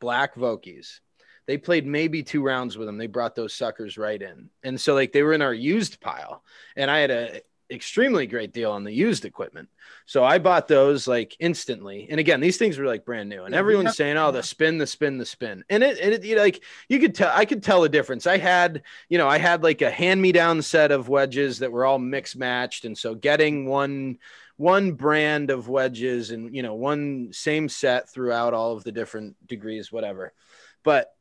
black 0.00 0.36
Vokeys. 0.36 1.00
They 1.46 1.58
played 1.58 1.86
maybe 1.86 2.22
two 2.22 2.42
rounds 2.42 2.78
with 2.78 2.86
them. 2.86 2.96
They 2.98 3.08
brought 3.08 3.34
those 3.34 3.52
suckers 3.52 3.98
right 3.98 4.22
in, 4.22 4.48
and 4.62 4.80
so 4.80 4.94
like 4.94 5.12
they 5.12 5.22
were 5.24 5.34
in 5.34 5.42
our 5.42 5.52
used 5.52 6.00
pile, 6.00 6.42
and 6.76 6.90
I 6.90 7.00
had 7.00 7.10
a 7.10 7.40
extremely 7.70 8.26
great 8.26 8.52
deal 8.52 8.70
on 8.70 8.84
the 8.84 8.92
used 8.92 9.24
equipment. 9.24 9.68
So 10.04 10.22
I 10.22 10.38
bought 10.38 10.68
those 10.68 11.08
like 11.08 11.36
instantly. 11.40 12.06
And 12.10 12.20
again, 12.20 12.40
these 12.40 12.58
things 12.58 12.78
were 12.78 12.86
like 12.86 13.04
brand 13.04 13.28
new, 13.28 13.44
and 13.44 13.52
Yeah, 13.52 13.58
everyone's 13.58 13.88
have- 13.88 13.94
saying, 13.96 14.16
"Oh, 14.16 14.30
the 14.30 14.42
spin, 14.42 14.78
the 14.78 14.86
spin, 14.86 15.18
the 15.18 15.26
spin," 15.26 15.64
and 15.68 15.82
it, 15.82 15.98
and 15.98 16.14
it, 16.14 16.24
you 16.24 16.36
know, 16.36 16.42
like 16.42 16.62
you 16.88 17.00
could 17.00 17.14
tell, 17.14 17.32
I 17.34 17.44
could 17.44 17.62
tell 17.62 17.82
a 17.84 17.88
difference. 17.88 18.26
I 18.26 18.38
had, 18.38 18.82
you 19.08 19.18
know, 19.18 19.26
I 19.28 19.38
had 19.38 19.62
like 19.62 19.82
a 19.82 19.90
hand-me-down 19.90 20.62
set 20.62 20.92
of 20.92 21.08
wedges 21.08 21.58
that 21.58 21.72
were 21.72 21.84
all 21.84 21.98
mix 21.98 22.36
matched, 22.36 22.84
and 22.84 22.96
so 22.96 23.14
getting 23.14 23.66
one 23.66 24.18
one 24.58 24.92
brand 24.92 25.50
of 25.50 25.68
wedges 25.68 26.30
and 26.30 26.54
you 26.54 26.62
know 26.62 26.74
one 26.74 27.30
same 27.32 27.68
set 27.68 28.08
throughout 28.08 28.54
all 28.54 28.72
of 28.72 28.84
the 28.84 28.92
different 28.92 29.36
degrees, 29.46 29.90
whatever. 29.92 30.32
But 30.82 31.12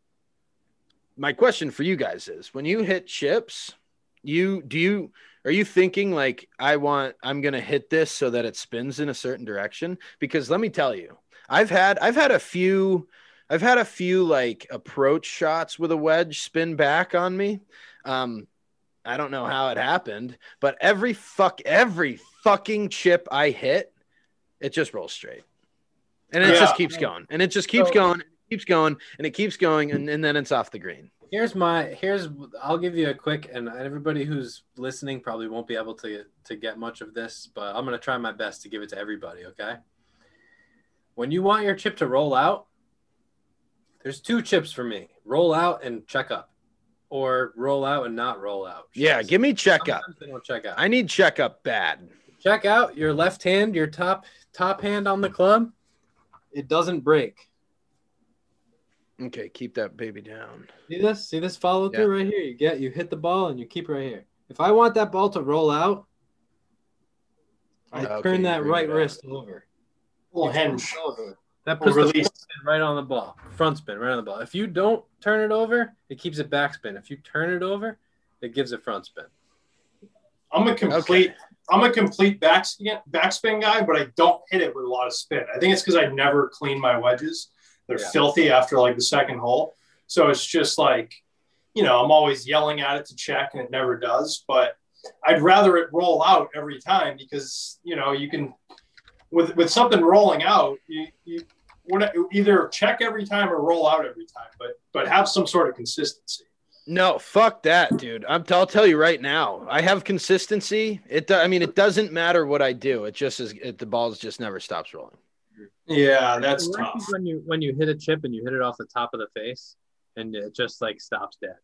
my 1.17 1.33
question 1.33 1.71
for 1.71 1.83
you 1.83 1.95
guys 1.95 2.27
is: 2.27 2.53
when 2.53 2.65
you 2.65 2.83
hit 2.83 3.07
chips, 3.07 3.73
you 4.23 4.61
do 4.61 4.77
you 4.77 5.11
are 5.45 5.51
you 5.51 5.63
thinking 5.63 6.11
like 6.11 6.49
I 6.59 6.77
want 6.77 7.15
I'm 7.23 7.41
gonna 7.41 7.61
hit 7.61 7.89
this 7.89 8.11
so 8.11 8.31
that 8.31 8.45
it 8.45 8.55
spins 8.57 8.99
in 8.99 9.09
a 9.09 9.13
certain 9.13 9.45
direction? 9.45 9.97
Because 10.19 10.49
let 10.49 10.59
me 10.59 10.69
tell 10.69 10.93
you, 10.95 11.17
I've 11.47 11.69
had 11.69 11.99
I've 11.99 12.15
had 12.15 12.31
a 12.31 12.39
few 12.39 13.07
I've 13.49 13.61
had 13.61 13.77
a 13.77 13.85
few 13.85 14.23
like 14.23 14.65
approach 14.71 15.25
shots 15.27 15.77
with 15.77 15.91
a 15.91 15.97
wedge 15.97 16.41
spin 16.41 16.75
back 16.75 17.13
on 17.15 17.37
me. 17.37 17.59
Um, 18.03 18.47
I 19.05 19.17
don't 19.17 19.29
know 19.29 19.45
how 19.45 19.69
it 19.69 19.77
happened, 19.77 20.35
but 20.59 20.77
every 20.81 21.13
fuck 21.13 21.61
every 21.63 22.19
fucking 22.43 22.89
chip 22.89 23.27
I 23.31 23.51
hit, 23.51 23.93
it 24.59 24.73
just 24.73 24.95
rolls 24.95 25.13
straight. 25.13 25.43
And 26.33 26.43
it 26.43 26.55
Yeah. 26.55 26.59
just 26.59 26.75
keeps 26.75 26.97
going. 26.97 27.27
And 27.29 27.39
it 27.41 27.47
just 27.51 27.67
keeps 27.67 27.89
So- 27.89 27.93
going, 27.93 28.23
keeps 28.49 28.65
going, 28.65 28.97
and 29.19 29.27
it 29.27 29.31
keeps 29.31 29.57
going, 29.57 29.91
and, 29.91 30.09
and 30.09 30.23
then 30.23 30.35
it's 30.35 30.51
off 30.51 30.71
the 30.71 30.79
green. 30.79 31.11
Here's 31.35 31.53
my 31.53 31.83
here's 31.99 32.29
I'll 32.63 32.77
give 32.77 32.95
you 32.95 33.09
a 33.09 33.13
quick 33.13 33.49
and 33.51 33.67
everybody 33.67 34.23
who's 34.23 34.63
listening 34.77 35.19
probably 35.19 35.49
won't 35.49 35.67
be 35.67 35.75
able 35.75 35.93
to 35.95 36.23
to 36.45 36.55
get 36.55 36.79
much 36.79 37.01
of 37.01 37.13
this, 37.13 37.49
but 37.53 37.75
I'm 37.75 37.83
gonna 37.83 37.97
try 37.97 38.17
my 38.17 38.31
best 38.31 38.61
to 38.61 38.69
give 38.69 38.81
it 38.81 38.87
to 38.91 38.97
everybody. 38.97 39.45
Okay. 39.47 39.73
When 41.15 41.31
you 41.31 41.43
want 41.43 41.65
your 41.65 41.75
chip 41.75 41.97
to 41.97 42.07
roll 42.07 42.33
out, 42.33 42.67
there's 44.01 44.21
two 44.21 44.41
chips 44.41 44.71
for 44.71 44.85
me: 44.85 45.09
roll 45.25 45.53
out 45.53 45.83
and 45.83 46.07
check 46.07 46.31
up, 46.31 46.53
or 47.09 47.51
roll 47.57 47.83
out 47.83 48.05
and 48.05 48.15
not 48.15 48.39
roll 48.39 48.65
out. 48.65 48.87
Yeah, 48.93 49.21
give 49.21 49.41
me 49.41 49.53
check 49.53 49.89
up. 49.89 50.03
They 50.21 50.27
don't 50.27 50.41
check 50.41 50.65
out. 50.65 50.75
I 50.77 50.87
need 50.87 51.09
check 51.09 51.41
up 51.41 51.61
bad. 51.63 52.07
check 52.39 52.63
out 52.63 52.95
your 52.95 53.13
left 53.13 53.43
hand, 53.43 53.75
your 53.75 53.87
top 53.87 54.23
top 54.53 54.79
hand 54.79 55.05
on 55.05 55.19
the 55.19 55.29
club. 55.29 55.69
It 56.53 56.69
doesn't 56.69 57.01
break. 57.01 57.49
Okay, 59.21 59.47
keep 59.49 59.75
that 59.75 59.95
baby 59.95 60.21
down. 60.21 60.67
See 60.89 61.01
this? 61.01 61.29
See 61.29 61.39
this 61.39 61.55
follow 61.55 61.89
through 61.89 62.17
right 62.17 62.25
here? 62.25 62.39
You 62.39 62.53
get 62.53 62.79
you 62.79 62.89
hit 62.89 63.09
the 63.09 63.15
ball 63.15 63.47
and 63.47 63.59
you 63.59 63.65
keep 63.65 63.87
right 63.87 64.03
here. 64.03 64.25
If 64.49 64.59
I 64.59 64.71
want 64.71 64.93
that 64.95 65.11
ball 65.11 65.29
to 65.29 65.41
roll 65.41 65.71
out, 65.71 66.05
I 67.93 68.05
Okay, 68.05 68.21
turn 68.29 68.41
that 68.43 68.65
right 68.65 68.89
wrist 68.89 69.21
over. 69.25 69.65
Oh, 70.33 70.45
Little 70.45 70.53
You 70.53 70.69
hinge. 70.69 70.93
over. 71.05 71.37
That 71.65 71.79
puts 71.79 71.95
the 71.95 72.07
spin 72.09 72.65
right 72.65 72.81
on 72.81 72.95
the 72.95 73.01
ball. 73.01 73.37
Front 73.51 73.77
spin 73.77 73.97
right 73.97 74.11
on 74.11 74.17
the 74.17 74.23
ball. 74.23 74.39
If 74.39 74.53
you 74.53 74.67
don't 74.67 75.03
turn 75.21 75.41
it 75.41 75.53
over, 75.53 75.95
it 76.09 76.19
keeps 76.19 76.37
it 76.37 76.49
backspin. 76.51 76.97
If 76.97 77.09
you 77.09 77.17
turn 77.17 77.51
it 77.51 77.63
over, 77.63 77.97
it 78.41 78.53
gives 78.53 78.71
a 78.71 78.77
front 78.77 79.05
spin. 79.05 79.25
I'm 80.51 80.67
a 80.67 80.75
complete 80.75 81.33
I'm 81.69 81.81
a 81.83 81.91
complete 81.91 82.39
backspin 82.39 83.01
backspin 83.09 83.61
guy, 83.61 83.81
but 83.81 83.95
I 83.95 84.07
don't 84.15 84.41
hit 84.51 84.61
it 84.61 84.75
with 84.75 84.85
a 84.85 84.87
lot 84.87 85.07
of 85.07 85.13
spin. 85.13 85.43
I 85.53 85.57
think 85.57 85.73
it's 85.73 85.81
because 85.81 85.95
I 85.95 86.05
never 86.07 86.49
clean 86.49 86.79
my 86.79 86.97
wedges. 86.97 87.49
They're 87.87 87.99
Yeah. 87.99 88.09
filthy 88.11 88.49
after 88.49 88.79
like 88.79 88.95
the 88.95 89.01
second 89.01 89.39
hole. 89.39 89.75
So 90.07 90.29
it's 90.29 90.45
just 90.45 90.77
like, 90.77 91.13
you 91.73 91.83
know, 91.83 92.03
I'm 92.03 92.11
always 92.11 92.47
yelling 92.47 92.81
at 92.81 92.97
it 92.97 93.05
to 93.07 93.15
check 93.15 93.51
and 93.53 93.61
it 93.61 93.71
never 93.71 93.97
does. 93.97 94.43
But 94.47 94.77
I'd 95.25 95.41
rather 95.41 95.77
it 95.77 95.89
roll 95.91 96.23
out 96.23 96.49
every 96.55 96.79
time 96.79 97.17
because, 97.17 97.79
you 97.83 97.95
know, 97.95 98.11
you 98.11 98.29
can 98.29 98.53
with 99.31 99.55
with 99.55 99.69
something 99.69 100.01
rolling 100.01 100.43
out, 100.43 100.77
you 100.87 101.07
you 101.25 101.41
wanna 101.87 102.11
either 102.31 102.67
check 102.69 102.99
every 103.01 103.25
time 103.25 103.49
or 103.49 103.61
roll 103.61 103.87
out 103.87 104.05
every 104.05 104.25
time, 104.25 104.47
but 104.57 104.79
but 104.93 105.07
have 105.07 105.27
some 105.27 105.45
sort 105.45 105.69
of 105.69 105.75
consistency. 105.75 106.45
No, 106.87 107.17
fuck 107.17 107.63
that, 107.63 107.97
dude. 107.97 108.23
I'm, 108.29 108.43
I'll 108.51 108.67
tell 108.67 108.85
you 108.85 108.95
right 108.97 109.19
now. 109.19 109.65
I 109.67 109.81
have 109.81 110.03
consistency. 110.03 111.01
It. 111.09 111.25
do- 111.25 111.33
I 111.35 111.47
mean, 111.47 111.63
it 111.63 111.75
doesn't 111.75 112.11
matter 112.11 112.45
what 112.45 112.61
I 112.61 112.73
do. 112.73 113.05
It 113.05 113.15
just 113.15 113.39
is. 113.39 113.53
It, 113.53 113.79
the 113.79 113.87
balls 113.87 114.19
just 114.19 114.39
never 114.39 114.59
stops 114.59 114.93
rolling. 114.93 115.17
Yeah, 115.87 116.39
that's 116.39 116.69
tough. 116.69 117.03
When 117.09 117.25
you 117.25 117.41
when 117.45 117.61
you 117.61 117.75
hit 117.75 117.89
a 117.89 117.95
chip 117.95 118.23
and 118.23 118.33
you 118.33 118.43
hit 118.43 118.53
it 118.53 118.61
off 118.61 118.77
the 118.77 118.85
top 118.85 119.11
of 119.13 119.19
the 119.19 119.27
face, 119.39 119.75
and 120.15 120.35
it 120.35 120.55
just 120.55 120.81
like 120.81 120.99
stops 121.01 121.37
dead, 121.41 121.55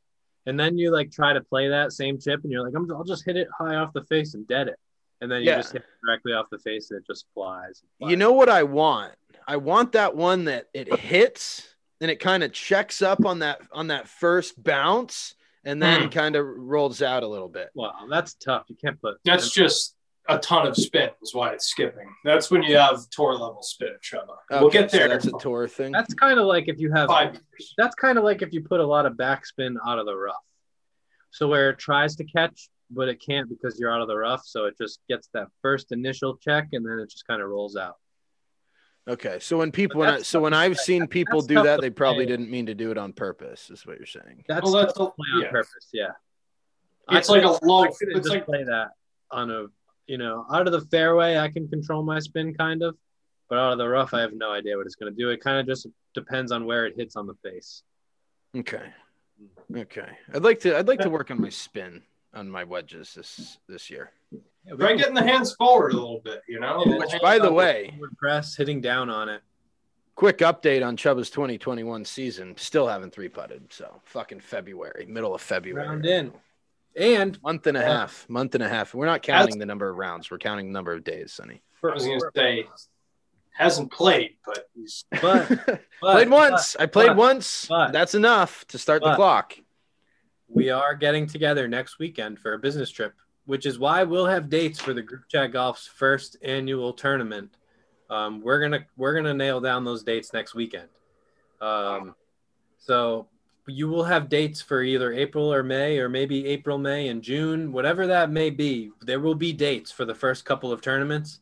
and 0.46 0.60
then 0.60 0.78
you 0.78 0.92
like 0.92 1.12
try 1.12 1.34
to 1.34 1.42
play 1.42 1.68
that 1.70 1.92
same 1.92 2.20
chip, 2.20 2.42
and 2.44 2.52
you're 2.52 2.64
like, 2.64 2.74
I'm, 2.76 2.90
I'll 2.92 3.04
just 3.04 3.26
hit 3.26 3.38
it 3.38 3.48
high 3.58 3.76
off 3.76 3.94
the 3.94 4.04
face 4.06 4.34
and 4.36 4.48
dead 4.48 4.68
it, 4.68 4.78
and 5.22 5.32
then 5.32 5.42
you 5.42 5.48
Yeah. 5.50 5.58
just 5.58 5.74
hit 5.74 5.82
it 5.82 6.06
directly 6.06 6.34
off 6.34 6.48
the 6.52 6.60
face 6.60 6.92
and 6.92 7.00
it 7.00 7.06
just 7.08 7.26
flies. 7.34 7.82
and 7.82 7.90
flies. 8.00 8.12
You 8.12 8.18
know 8.18 8.32
what 8.32 8.50
I 8.50 8.64
want? 8.64 9.14
I 9.48 9.58
want 9.58 9.94
that 9.94 10.16
one 10.16 10.46
that 10.46 10.68
it 10.74 10.94
hits 11.00 11.76
and 12.00 12.10
it 12.12 12.20
kind 12.20 12.44
of 12.44 12.52
checks 12.54 13.02
up 13.02 13.26
on 13.26 13.40
that 13.40 13.62
on 13.72 13.88
that 13.88 14.08
first 14.08 14.62
bounce 14.64 15.36
and 15.66 15.82
then 15.82 16.04
Hmm. 16.04 16.10
kind 16.10 16.36
of 16.36 16.46
rolls 16.46 17.02
out 17.02 17.24
a 17.24 17.28
little 17.28 17.50
bit. 17.50 17.70
Well, 17.76 17.94
that's 18.10 18.34
tough. 18.36 18.66
You 18.68 18.76
can't 18.76 19.00
put. 19.02 19.18
That's 19.26 19.52
just 19.52 19.96
a 20.30 20.38
ton 20.40 20.68
of 20.68 20.76
spin 20.76 21.10
is 21.22 21.34
why 21.34 21.52
it's 21.54 21.68
skipping. 21.68 22.08
That's 22.24 22.52
when 22.52 22.64
you 22.64 22.78
have 22.78 23.10
tour 23.10 23.34
level 23.34 23.62
spin, 23.64 23.96
Trevor. 24.02 24.28
we'll 24.50 24.66
Okay, 24.66 24.82
get 24.82 24.92
so 24.92 24.98
there. 24.98 25.08
that's 25.10 25.26
a 25.26 25.32
tour 25.40 25.68
thing. 25.68 25.92
That's 25.92 26.14
kind 26.14 26.40
of 26.40 26.46
like 26.46 26.68
if 26.68 26.80
you 26.80 26.92
have. 26.94 27.08
five 27.10 27.34
years. 27.34 27.74
That's 27.78 27.96
kind 27.96 28.18
of 28.18 28.24
like 28.24 28.42
if 28.42 28.54
you 28.54 28.62
put 28.62 28.80
a 28.80 28.86
lot 28.86 29.06
of 29.06 29.14
backspin 29.14 29.76
out 29.86 30.00
of 30.00 30.06
the 30.06 30.16
rough. 30.16 30.36
So 31.32 31.48
where 31.48 31.70
it 31.72 31.80
tries 31.80 32.16
to 32.18 32.24
catch 32.24 32.70
but 32.94 33.08
it 33.08 33.22
can't 33.26 33.48
because 33.48 33.80
you're 33.80 33.90
out 33.90 34.02
of 34.02 34.10
the 34.10 34.18
rough. 34.18 34.42
So 34.46 34.66
it 34.66 34.78
just 34.78 35.00
gets 35.08 35.30
that 35.34 35.48
first 35.62 35.94
initial 35.94 36.36
check, 36.36 36.68
and 36.74 36.86
then 36.86 37.00
it 37.00 37.10
just 37.10 37.26
kind 37.26 37.42
of 37.42 37.48
rolls 37.50 37.78
out. 37.78 37.96
Okay, 39.10 39.40
so 39.40 39.58
when 39.58 39.72
people, 39.72 40.02
when 40.02 40.10
I, 40.10 40.22
so 40.22 40.42
when 40.42 40.54
I've 40.54 40.76
say. 40.78 40.84
seen 40.84 41.08
people 41.08 41.40
That's 41.40 41.48
do 41.48 41.64
that, 41.64 41.80
they 41.82 41.90
probably 41.90 42.26
play. 42.26 42.36
didn't 42.36 42.52
mean 42.52 42.66
to 42.68 42.76
do 42.76 42.92
it 42.92 42.98
on 42.98 43.14
purpose. 43.14 43.70
Is 43.72 43.86
what 43.88 43.98
you're 43.98 44.06
saying? 44.06 44.44
That's, 44.48 44.64
Well, 44.64 44.74
that's 44.74 44.92
a- 44.94 45.06
play 45.06 45.26
on 45.36 45.42
yeah. 45.42 45.50
purpose. 45.52 45.88
Yeah, 45.94 46.10
It's 47.12 47.30
I 47.30 47.34
like 47.34 47.44
a 47.44 47.66
low. 47.66 47.86
It's 47.86 48.00
just 48.00 48.30
like 48.30 48.46
play 48.46 48.64
that 48.66 48.90
on 49.32 49.50
a 49.50 49.68
you 50.08 50.18
know 50.18 50.46
out 50.52 50.68
of 50.68 50.74
the 50.74 50.82
fairway. 50.82 51.38
I 51.38 51.50
can 51.50 51.68
control 51.68 52.04
my 52.04 52.20
spin 52.20 52.54
kind 52.54 52.84
of, 52.84 52.96
but 53.50 53.58
out 53.58 53.72
of 53.74 53.78
the 53.78 53.88
rough, 53.88 54.14
I 54.14 54.22
have 54.22 54.34
no 54.34 54.52
idea 54.52 54.78
what 54.78 54.86
it's 54.86 54.96
going 54.96 55.12
to 55.14 55.18
do. 55.18 55.30
It 55.30 55.42
kind 55.42 55.60
of 55.60 55.66
just 55.66 55.88
depends 56.14 56.52
on 56.52 56.66
where 56.66 56.86
it 56.86 56.96
hits 56.98 57.16
on 57.16 57.28
the 57.28 57.36
face. 57.44 57.84
Okay, 58.56 58.84
okay. 59.76 60.10
I'd 60.34 60.44
like 60.44 60.60
to, 60.62 60.78
I'd 60.78 60.88
like 60.88 61.00
to 61.00 61.10
work 61.10 61.32
on 61.32 61.40
my 61.40 61.50
spin 61.50 62.02
on 62.34 62.50
my 62.50 62.64
wedges 62.64 63.14
this 63.14 63.58
this 63.68 63.90
year. 63.90 64.12
Yeah, 64.32 64.74
we 64.74 64.78
try 64.78 64.96
getting 64.96 65.16
the 65.16 65.24
hands 65.24 65.54
forward 65.56 65.94
a 65.94 65.96
little 65.96 66.22
bit. 66.24 66.42
You 66.48 66.60
know. 66.60 66.84
Yeah, 66.86 66.98
Which, 66.98 67.14
by 67.22 67.40
the 67.40 67.52
way, 67.52 67.98
press 68.18 68.56
hitting 68.56 68.82
down 68.82 69.10
on 69.10 69.30
it. 69.30 69.42
quick 70.16 70.40
update 70.40 70.86
on 70.86 70.98
Chubba's 70.98 71.30
2021 71.30 72.06
season. 72.06 72.56
Still 72.58 72.88
haven't 72.88 73.14
three 73.14 73.30
putted. 73.30 73.72
So 73.72 74.02
fucking 74.06 74.42
February, 74.42 75.06
middle 75.08 75.34
of 75.34 75.42
February. 75.42 75.88
Round 75.88 76.06
in. 76.06 76.32
And 76.96 77.42
Month 77.42 77.68
and 77.68 77.78
a 77.78 77.80
Yeah. 77.82 78.00
half. 78.00 78.30
Month 78.30 78.56
and 78.56 78.64
a 78.64 78.70
half. 78.70 78.94
We're 78.94 79.06
not 79.06 79.22
counting 79.22 79.58
the 79.60 79.66
number 79.66 79.90
of 79.90 79.98
rounds. 79.98 80.30
We're 80.30 80.38
counting 80.40 80.68
the 80.68 80.74
number 80.74 80.94
of 80.94 81.04
days, 81.04 81.34
Sonny. 81.34 81.62
I 81.84 81.88
was 81.94 82.06
gonna 82.06 82.20
say 82.36 82.68
hasn't 83.54 83.92
played, 83.92 84.38
but 84.46 84.70
he's 84.76 85.06
but, 85.22 85.48
but 85.66 85.82
played 86.02 86.30
once. 86.30 86.76
I 86.78 86.86
played 86.86 87.08
but- 87.10 87.18
once. 87.18 87.66
but- 87.68 87.92
That's 87.92 88.16
enough 88.16 88.66
to 88.68 88.78
start 88.78 89.04
the 89.04 89.16
clock. 89.16 89.56
we 90.48 90.70
are 90.70 90.96
getting 90.96 91.28
together 91.28 91.68
next 91.68 91.98
weekend 92.00 92.40
for 92.40 92.54
a 92.54 92.60
business 92.60 92.90
trip, 92.92 93.14
which 93.46 93.66
is 93.66 93.80
why 93.80 94.04
we'll 94.04 94.26
have 94.26 94.50
dates 94.50 94.80
for 94.80 94.94
the 94.94 95.02
Group 95.02 95.24
Chat 95.30 95.52
Golf's 95.54 95.88
first 95.88 96.38
annual 96.44 96.92
tournament. 96.94 97.56
Um, 98.10 98.42
we're 98.42 98.60
gonna 98.62 98.86
we're 98.98 99.14
gonna 99.16 99.34
nail 99.34 99.62
down 99.62 99.86
those 99.86 100.04
dates 100.04 100.34
next 100.34 100.54
weekend. 100.56 100.90
Um, 101.62 102.16
so 102.78 103.28
you 103.68 103.88
will 103.88 104.04
have 104.04 104.30
dates 104.30 104.62
for 104.62 104.82
either 104.82 105.14
April 105.14 105.54
or 105.54 105.64
May, 105.64 106.00
or 106.00 106.10
maybe 106.10 106.48
April, 106.48 106.78
May, 106.78 107.08
and 107.10 107.22
June, 107.22 107.72
whatever 107.72 108.08
that 108.08 108.32
may 108.32 108.50
be. 108.50 108.92
There 109.02 109.20
will 109.20 109.36
be 109.36 109.54
dates 109.54 109.92
for 109.92 110.06
the 110.06 110.16
first 110.16 110.46
couple 110.46 110.72
of 110.72 110.82
tournaments 110.82 111.40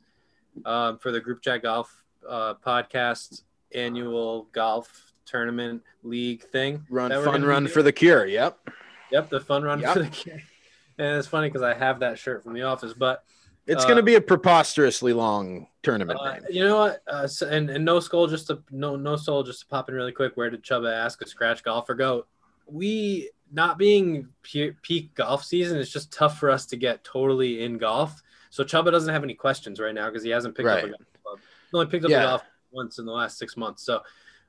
um, 0.65 0.97
for 0.97 1.11
the 1.11 1.19
Group 1.19 1.41
Chat 1.41 1.63
Golf 1.63 2.03
uh, 2.27 2.55
podcast 2.55 3.43
annual 3.73 4.47
golf 4.51 5.13
tournament 5.25 5.81
league 6.03 6.43
thing. 6.43 6.85
Run, 6.89 7.11
fun 7.23 7.43
run 7.45 7.67
for 7.67 7.83
the 7.83 7.91
cure. 7.91 8.25
Yep. 8.25 8.69
Yep, 9.11 9.29
the 9.29 9.39
fun 9.39 9.63
run 9.63 9.79
Yep. 9.79 9.93
for 9.93 9.99
the 9.99 10.09
cure. 10.09 10.39
And 10.97 11.17
it's 11.17 11.29
funny 11.29 11.47
because 11.47 11.61
I 11.61 11.73
have 11.73 12.01
that 12.01 12.19
shirt 12.19 12.43
from 12.43 12.51
the 12.53 12.63
office, 12.63 12.91
but 12.91 13.23
It's 13.69 13.83
Uh, 13.83 13.87
going 13.87 13.97
to 13.97 14.03
be 14.03 14.15
a 14.15 14.21
preposterously 14.21 15.13
long 15.13 15.67
tournament 15.83 16.19
uh, 16.19 16.35
you 16.49 16.63
know 16.63 16.77
what? 16.77 17.03
Uh, 17.07 17.27
so- 17.27 17.47
and, 17.47 17.69
and 17.69 17.85
no 17.85 17.99
skull, 17.99 18.25
just 18.27 18.47
to 18.47 18.61
no 18.71 18.95
no 18.95 19.15
soul, 19.15 19.43
just 19.43 19.59
to 19.61 19.65
pop 19.67 19.87
in 19.89 19.95
really 19.95 20.11
quick. 20.11 20.35
Where 20.35 20.49
did 20.49 20.63
Chubba 20.63 20.91
ask 20.91 21.21
a 21.21 21.27
scratch 21.27 21.63
golfer 21.63 21.93
go? 21.93 22.25
We 22.65 23.29
not 23.51 23.77
being 23.77 24.27
pe- 24.43 24.73
peak 24.81 25.13
golf 25.15 25.43
season, 25.43 25.77
it's 25.79 25.91
just 25.91 26.11
tough 26.11 26.39
for 26.39 26.49
us 26.49 26.65
to 26.67 26.75
get 26.77 27.03
totally 27.03 27.63
in 27.63 27.77
golf. 27.77 28.21
So 28.49 28.63
Chubba 28.63 28.91
doesn't 28.91 29.13
have 29.13 29.23
any 29.23 29.35
questions 29.35 29.79
right 29.79 29.93
now 29.93 30.07
because 30.09 30.23
he 30.23 30.29
hasn't 30.31 30.55
picked 30.55 30.67
up 30.67 30.79
a 30.79 30.81
Right. 30.87 30.91
golf 30.91 31.23
club. 31.23 31.39
He 31.71 31.77
only 31.77 31.85
picked 31.91 32.05
up 32.05 32.11
Yeah. 32.11 32.23
a 32.23 32.27
golf 32.27 32.43
once 32.71 32.97
in 32.99 33.05
the 33.05 33.11
last 33.11 33.37
six 33.37 33.55
months. 33.55 33.83
So 33.83 34.01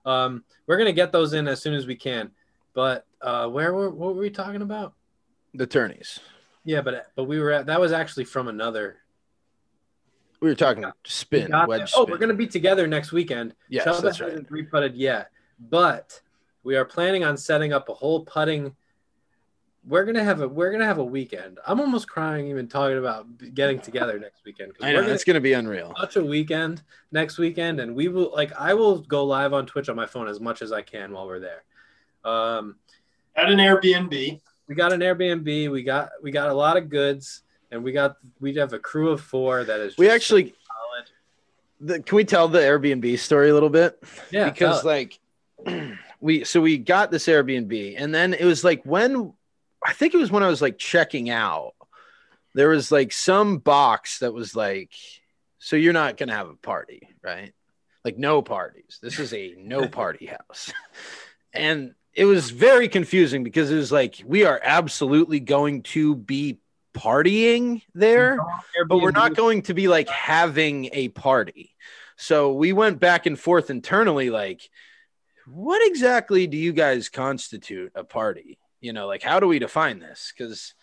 um, 0.07 0.45
we're 0.67 0.79
gonna 0.79 0.93
get 0.93 1.13
those 1.13 1.35
in 1.35 1.47
as 1.47 1.61
soon 1.61 1.75
as 1.75 1.87
we 1.87 1.95
can. 1.95 2.31
But 2.73 3.07
uh, 3.21 3.49
where 3.49 3.75
were 3.75 3.91
what 3.91 4.15
were 4.15 4.21
we 4.23 4.31
talking 4.31 4.63
about? 4.63 4.95
The 5.53 5.67
tourneys. 5.67 6.19
Yeah, 6.65 6.81
but 6.81 7.09
but 7.17 7.25
we 7.25 7.39
were 7.39 7.51
at 7.53 7.67
that 7.67 7.79
was 7.81 7.93
actually 7.93 8.25
from 8.25 8.49
another 8.49 8.97
We 10.41 10.49
were 10.49 10.55
talking 10.55 10.85
We 10.85 10.93
spin, 11.05 11.51
got 11.51 11.69
wedge 11.69 11.93
there. 11.93 12.01
Oh, 12.01 12.07
we're 12.09 12.19
gonna 12.19 12.35
be 12.35 12.47
together 12.47 12.87
next 12.87 13.13
weekend. 13.13 13.55
Yes, 13.69 13.87
Chubba 13.87 14.03
that's 14.03 14.21
right. 14.21 14.31
hasn't 14.31 14.51
re-putted 14.51 14.97
yet, 14.97 15.31
but 15.59 16.21
we 16.63 16.77
are 16.77 16.85
planning 16.85 17.25
on 17.25 17.37
setting 17.37 17.73
up 17.73 17.89
a 17.89 17.95
whole 17.95 18.25
putting. 18.25 18.75
We're 19.87 20.05
gonna 20.05 20.25
have 20.25 20.41
a 20.41 20.49
we're 20.49 20.73
gonna 20.73 20.87
have 20.87 20.99
a 20.99 21.05
weekend. 21.05 21.59
I'm 21.67 21.81
almost 21.81 22.09
crying 22.09 22.49
even 22.49 22.69
talking 22.69 22.99
about 22.99 23.27
getting 23.55 23.81
together 23.81 24.19
next 24.19 24.45
weekend 24.45 24.73
I 24.81 24.93
know 24.93 25.01
gonna 25.01 25.13
it's 25.13 25.25
going 25.25 25.35
to 25.35 25.41
be 25.41 25.55
unreal. 25.55 25.95
such 25.99 26.17
a 26.17 26.25
weekend 26.25 26.83
next 27.13 27.39
weekend, 27.39 27.81
and 27.81 27.95
we 27.95 28.09
will 28.09 28.31
like 28.35 28.53
I 28.59 28.75
will 28.75 28.99
go 28.99 29.25
live 29.25 29.55
on 29.55 29.67
Twitch 29.67 29.89
on 29.89 29.97
my 29.97 30.07
phone 30.07 30.29
as 30.29 30.39
much 30.39 30.61
as 30.61 30.71
I 30.71 30.83
can 30.83 31.13
while 31.13 31.27
we're 31.27 31.41
there. 31.41 31.65
Um, 32.25 32.77
at 33.37 33.51
an 33.51 33.59
Airbnb. 33.59 34.41
we 34.69 34.75
got 34.75 34.93
an 34.93 35.01
Airbnb. 35.01 35.71
We 35.71 35.83
got 35.83 36.11
we 36.23 36.31
got 36.31 36.51
a 36.51 36.55
lot 36.55 36.77
of 36.77 36.91
goods, 36.91 37.43
and 37.71 37.85
we 37.85 37.93
got 37.93 38.17
we'd 38.41 38.57
have 38.57 38.73
a 38.73 38.79
crew 38.79 39.11
of 39.11 39.21
four 39.21 39.65
that 39.65 39.81
is. 39.81 39.97
We 39.97 40.11
actually, 40.11 40.55
solid. 40.67 41.11
the, 41.81 42.03
can 42.03 42.17
we 42.17 42.25
tell 42.25 42.49
the 42.49 42.59
Airbnb 42.59 43.19
story 43.19 43.51
a 43.51 43.55
little 43.55 43.71
bit? 43.71 44.03
Yeah, 44.31 44.51
because 44.51 44.85
like 44.85 45.19
we 46.21 46.45
so 46.45 46.61
we 46.61 46.79
got 46.79 47.11
this 47.11 47.27
Airbnb 47.27 47.95
and 47.99 48.15
then 48.15 48.35
it 48.35 48.45
was 48.45 48.65
like 48.65 48.83
when 48.85 49.33
I 49.85 49.93
think 49.93 50.15
it 50.15 50.19
was 50.19 50.31
when 50.31 50.43
I 50.43 50.49
was 50.49 50.63
like 50.63 50.79
checking 50.79 51.31
out 51.31 51.75
there 52.55 52.69
was 52.69 52.91
like 52.91 53.13
some 53.13 53.59
box 53.59 54.19
that 54.21 54.33
was 54.33 54.55
like 54.55 54.93
so 55.59 55.77
you're 55.77 55.93
not 55.93 56.17
going 56.17 56.29
to 56.29 56.35
have 56.35 56.49
a 56.49 56.55
party 56.55 57.09
right 57.23 57.53
like 58.05 58.19
no 58.19 58.43
parties 58.43 58.99
this 59.03 59.19
is 59.19 59.33
a 59.33 59.55
no 59.59 59.89
party 60.01 60.27
house 60.27 60.73
and 61.53 61.95
it 62.13 62.25
was 62.25 62.51
very 62.51 62.89
confusing 62.89 63.45
because 63.45 63.71
it 63.71 63.77
was 63.77 63.93
like 63.93 64.23
we 64.25 64.45
are 64.45 64.61
absolutely 64.63 65.41
going 65.41 65.83
to 65.83 66.17
be 66.17 66.59
partying 66.93 67.83
there 67.95 68.39
but 68.89 68.99
we're 68.99 69.11
not 69.11 69.35
going 69.37 69.63
to 69.63 69.75
be 69.75 69.89
like 69.89 70.09
having 70.09 70.89
a 70.93 71.09
party. 71.09 71.75
So 72.17 72.53
we 72.53 72.73
went 72.75 73.01
back 73.01 73.25
and 73.25 73.39
forth 73.39 73.71
internally, 73.71 74.29
like, 74.29 74.69
what 75.47 75.81
exactly 75.87 76.47
do 76.47 76.59
you 76.59 76.73
guys 76.73 77.09
constitute 77.09 77.93
a 77.95 78.05
party? 78.05 78.59
You 78.81 78.93
know, 78.93 79.07
like, 79.07 79.23
how 79.23 79.41
do 79.41 79.47
we 79.47 79.59
define 79.59 80.01
this? 80.01 80.33
Because 80.37 80.75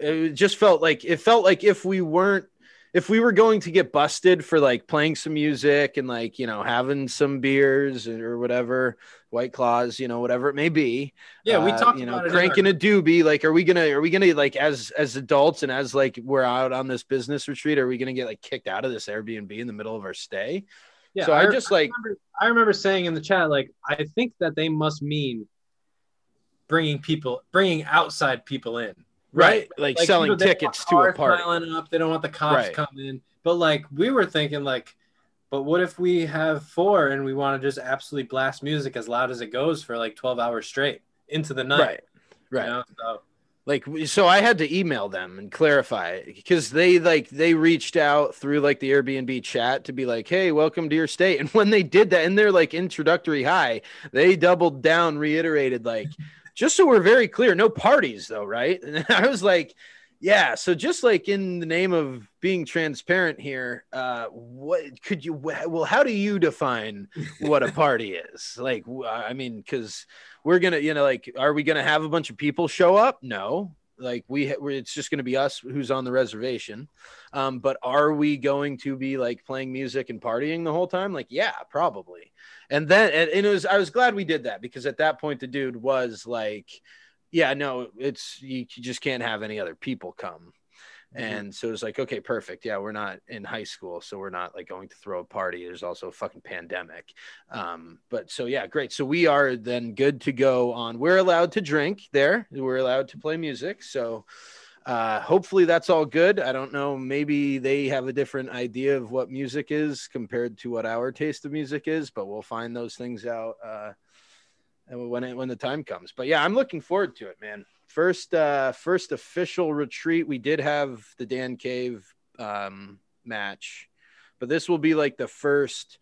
it 0.00 0.30
just 0.30 0.56
felt 0.56 0.82
like 0.82 1.04
it 1.04 1.18
felt 1.18 1.44
like 1.44 1.62
if 1.62 1.84
we 1.84 2.00
weren't, 2.00 2.46
if 2.92 3.08
we 3.08 3.20
were 3.20 3.32
going 3.32 3.60
to 3.60 3.70
get 3.70 3.92
busted 3.92 4.44
for 4.44 4.58
like 4.58 4.88
playing 4.88 5.14
some 5.14 5.34
music 5.34 5.96
and 5.98 6.08
like, 6.08 6.40
you 6.40 6.48
know, 6.48 6.62
having 6.62 7.06
some 7.06 7.40
beers 7.40 8.08
or 8.08 8.36
whatever, 8.38 8.98
white 9.32 9.52
claws, 9.52 9.98
you 9.98 10.08
know, 10.08 10.20
whatever 10.20 10.48
it 10.50 10.54
may 10.54 10.68
be, 10.68 11.12
Yeah, 11.44 11.64
we 11.64 11.72
uh, 11.72 11.78
talked 11.78 11.98
you 11.98 12.06
know 12.06 12.18
about 12.18 12.30
cranking 12.30 12.66
our- 12.66 12.72
a 12.72 12.74
doobie 12.74 13.24
like 13.24 13.44
are 13.44 13.52
we 13.52 13.64
gonna 13.64 13.88
are 13.88 14.00
we 14.00 14.10
gonna 14.10 14.34
like 14.34 14.56
as 14.56 14.90
as 14.90 15.16
adults 15.16 15.62
and 15.62 15.72
as 15.72 15.94
like 15.94 16.18
we're 16.22 16.42
out 16.42 16.72
on 16.72 16.86
this 16.86 17.02
business 17.02 17.48
retreat 17.48 17.78
are 17.78 17.86
we 17.88 17.96
gonna 17.96 18.12
get 18.12 18.26
like 18.26 18.42
kicked 18.42 18.68
out 18.68 18.84
of 18.84 18.92
this 18.92 19.06
airbnb 19.06 19.50
in 19.58 19.66
the 19.66 19.72
middle 19.72 19.96
of 19.96 20.04
our 20.04 20.12
stay 20.14 20.64
Yeah, 21.14 21.24
so 21.26 21.32
i 21.32 21.50
just 21.50 21.70
like 21.70 21.90
remember, 21.96 22.20
I 22.40 22.46
remember 22.46 22.72
saying 22.72 23.06
in 23.06 23.14
the 23.14 23.20
chat, 23.20 23.48
like, 23.50 23.70
I 23.88 24.04
think 24.14 24.34
that 24.40 24.54
they 24.54 24.68
must 24.68 25.00
mean 25.02 25.46
bringing 26.68 26.98
people, 26.98 27.42
bringing 27.52 27.84
outside 27.84 28.44
people 28.44 28.78
in, 28.78 28.94
right 29.32 29.68
like, 29.78 29.96
Like, 29.98 30.06
selling 30.06 30.30
you 30.30 30.36
know, 30.36 30.44
tickets 30.44 30.84
to 30.86 30.96
a 31.02 31.12
party 31.12 31.42
up. 31.42 31.88
They 31.90 31.98
don't 31.98 32.10
want 32.10 32.22
the 32.22 32.28
cops 32.28 32.66
Right. 32.66 32.74
coming. 32.74 33.20
But 33.44 33.54
like, 33.54 33.84
we 33.94 34.10
were 34.10 34.26
thinking, 34.26 34.62
like, 34.64 34.94
but 35.52 35.64
what 35.64 35.82
if 35.82 35.98
we 35.98 36.24
have 36.24 36.64
four 36.64 37.08
and 37.08 37.26
we 37.26 37.34
want 37.34 37.60
to 37.60 37.68
just 37.68 37.76
absolutely 37.76 38.26
blast 38.26 38.62
music 38.62 38.96
as 38.96 39.06
loud 39.06 39.30
as 39.30 39.42
it 39.42 39.52
goes 39.52 39.82
for 39.82 39.98
like 39.98 40.16
twelve 40.16 40.38
hours 40.40 40.66
straight 40.66 41.02
into 41.28 41.52
the 41.54 41.62
night? 41.62 41.78
right 41.80 42.00
right 42.50 42.64
You 42.64 42.70
know? 42.70 42.84
So, 42.98 43.20
like 43.66 43.84
so 44.06 44.26
i 44.26 44.40
had 44.40 44.58
to 44.58 44.76
email 44.76 45.08
them 45.08 45.38
and 45.38 45.52
clarify 45.52 46.22
because 46.24 46.70
they 46.70 46.98
like 46.98 47.28
they 47.28 47.54
reached 47.54 47.96
out 47.96 48.34
through 48.34 48.60
like 48.60 48.80
the 48.80 48.90
airbnb 48.90 49.42
chat 49.44 49.84
to 49.84 49.92
be 49.92 50.06
like 50.06 50.26
hey 50.26 50.50
welcome 50.52 50.88
to 50.88 50.96
your 50.96 51.06
state 51.06 51.38
and 51.40 51.48
when 51.50 51.70
they 51.70 51.82
did 51.82 52.10
that 52.10 52.24
in 52.24 52.34
their 52.34 52.50
like 52.50 52.74
introductory 52.74 53.44
hi 53.44 53.82
they 54.10 54.34
doubled 54.34 54.82
down 54.82 55.18
reiterated 55.18 55.84
like 55.84 56.08
just 56.54 56.76
so 56.76 56.86
we're 56.86 57.00
very 57.00 57.28
clear 57.28 57.54
no 57.54 57.68
parties 57.68 58.26
though 58.26 58.44
right 58.44 58.82
and 58.84 59.06
i 59.10 59.28
was 59.28 59.42
like 59.42 59.74
yeah 60.22 60.54
so 60.54 60.72
just 60.72 61.02
like 61.02 61.28
in 61.28 61.58
the 61.58 61.66
name 61.66 61.92
of 61.92 62.26
being 62.40 62.64
transparent 62.64 63.40
here 63.40 63.84
uh 63.92 64.26
what 64.26 64.80
could 65.02 65.24
you 65.24 65.32
well 65.32 65.84
how 65.84 66.04
do 66.04 66.12
you 66.12 66.38
define 66.38 67.08
what 67.40 67.62
a 67.62 67.72
party 67.72 68.14
is? 68.34 68.56
Like 68.58 68.84
i 69.06 69.32
mean 69.32 69.56
because 69.56 70.06
we're 70.44 70.60
gonna 70.60 70.78
you 70.78 70.94
know 70.94 71.02
like 71.02 71.30
are 71.36 71.52
we 71.52 71.64
gonna 71.64 71.82
have 71.82 72.04
a 72.04 72.08
bunch 72.08 72.30
of 72.30 72.36
people 72.36 72.68
show 72.68 72.96
up? 72.96 73.18
No. 73.22 73.74
Like 73.98 74.24
we 74.28 74.46
it's 74.46 74.94
just 74.94 75.10
gonna 75.10 75.22
be 75.24 75.36
us 75.36 75.58
who's 75.58 75.90
on 75.90 76.04
the 76.04 76.12
reservation. 76.12 76.88
Um 77.32 77.58
but 77.58 77.76
are 77.82 78.12
we 78.12 78.36
going 78.36 78.78
to 78.78 78.96
be 78.96 79.18
like 79.18 79.44
playing 79.44 79.72
music 79.72 80.08
and 80.08 80.20
partying 80.20 80.62
the 80.62 80.72
whole 80.72 80.86
time? 80.86 81.12
Like 81.12 81.28
yeah 81.30 81.54
probably. 81.68 82.32
And 82.70 82.88
then 82.88 83.12
and, 83.12 83.28
and 83.28 83.44
it 83.44 83.50
was 83.50 83.66
i 83.66 83.76
was 83.76 83.90
glad 83.90 84.14
we 84.14 84.24
did 84.24 84.44
that 84.44 84.62
because 84.62 84.86
at 84.86 84.98
that 84.98 85.20
point 85.20 85.40
the 85.40 85.48
dude 85.48 85.76
was 85.76 86.26
like 86.28 86.70
yeah 87.32 87.54
no 87.54 87.88
it's 87.98 88.40
you, 88.40 88.58
you 88.58 88.82
just 88.82 89.00
can't 89.00 89.22
have 89.22 89.42
any 89.42 89.58
other 89.58 89.74
people 89.74 90.12
come 90.12 90.52
and 91.14 91.54
so 91.54 91.68
it 91.68 91.72
was 91.72 91.82
like, 91.82 91.98
okay, 91.98 92.20
perfect. 92.20 92.64
Yeah, 92.64 92.78
we're 92.78 92.92
not 92.92 93.20
in 93.28 93.44
high 93.44 93.64
school, 93.64 94.00
so 94.00 94.18
we're 94.18 94.30
not 94.30 94.54
like 94.54 94.68
going 94.68 94.88
to 94.88 94.96
throw 94.96 95.20
a 95.20 95.24
party. 95.24 95.64
There's 95.64 95.82
also 95.82 96.08
a 96.08 96.12
fucking 96.12 96.40
pandemic. 96.40 97.12
Um, 97.50 97.98
but 98.08 98.30
so 98.30 98.46
yeah, 98.46 98.66
great. 98.66 98.92
So 98.92 99.04
we 99.04 99.26
are 99.26 99.56
then 99.56 99.94
good 99.94 100.22
to 100.22 100.32
go 100.32 100.72
on. 100.72 100.98
We're 100.98 101.18
allowed 101.18 101.52
to 101.52 101.60
drink 101.60 102.02
there. 102.12 102.46
We're 102.50 102.78
allowed 102.78 103.08
to 103.08 103.18
play 103.18 103.36
music. 103.36 103.82
So 103.82 104.24
uh, 104.86 105.20
hopefully 105.20 105.66
that's 105.66 105.90
all 105.90 106.06
good. 106.06 106.40
I 106.40 106.50
don't 106.50 106.72
know. 106.72 106.96
Maybe 106.96 107.58
they 107.58 107.88
have 107.88 108.08
a 108.08 108.12
different 108.12 108.48
idea 108.48 108.96
of 108.96 109.10
what 109.10 109.30
music 109.30 109.66
is 109.70 110.08
compared 110.08 110.56
to 110.58 110.70
what 110.70 110.86
our 110.86 111.12
taste 111.12 111.44
of 111.44 111.52
music 111.52 111.88
is, 111.88 112.10
but 112.10 112.26
we'll 112.26 112.42
find 112.42 112.74
those 112.74 112.94
things 112.94 113.26
out 113.26 113.56
uh, 113.64 113.92
when 114.92 115.24
it, 115.24 115.36
when 115.36 115.48
the 115.48 115.56
time 115.56 115.84
comes. 115.84 116.12
But 116.16 116.26
yeah, 116.26 116.44
I'm 116.44 116.54
looking 116.54 116.80
forward 116.80 117.16
to 117.16 117.28
it, 117.28 117.38
man. 117.40 117.64
First, 117.86 118.34
uh, 118.34 118.72
first 118.72 119.12
official 119.12 119.74
retreat. 119.74 120.26
We 120.26 120.38
did 120.38 120.60
have 120.60 121.04
the 121.18 121.26
Dan 121.26 121.56
Cave 121.56 122.06
um, 122.38 122.98
match, 123.24 123.88
but 124.38 124.48
this 124.48 124.68
will 124.68 124.78
be 124.78 124.94
like 124.94 125.16
the 125.16 125.28
first 125.28 125.98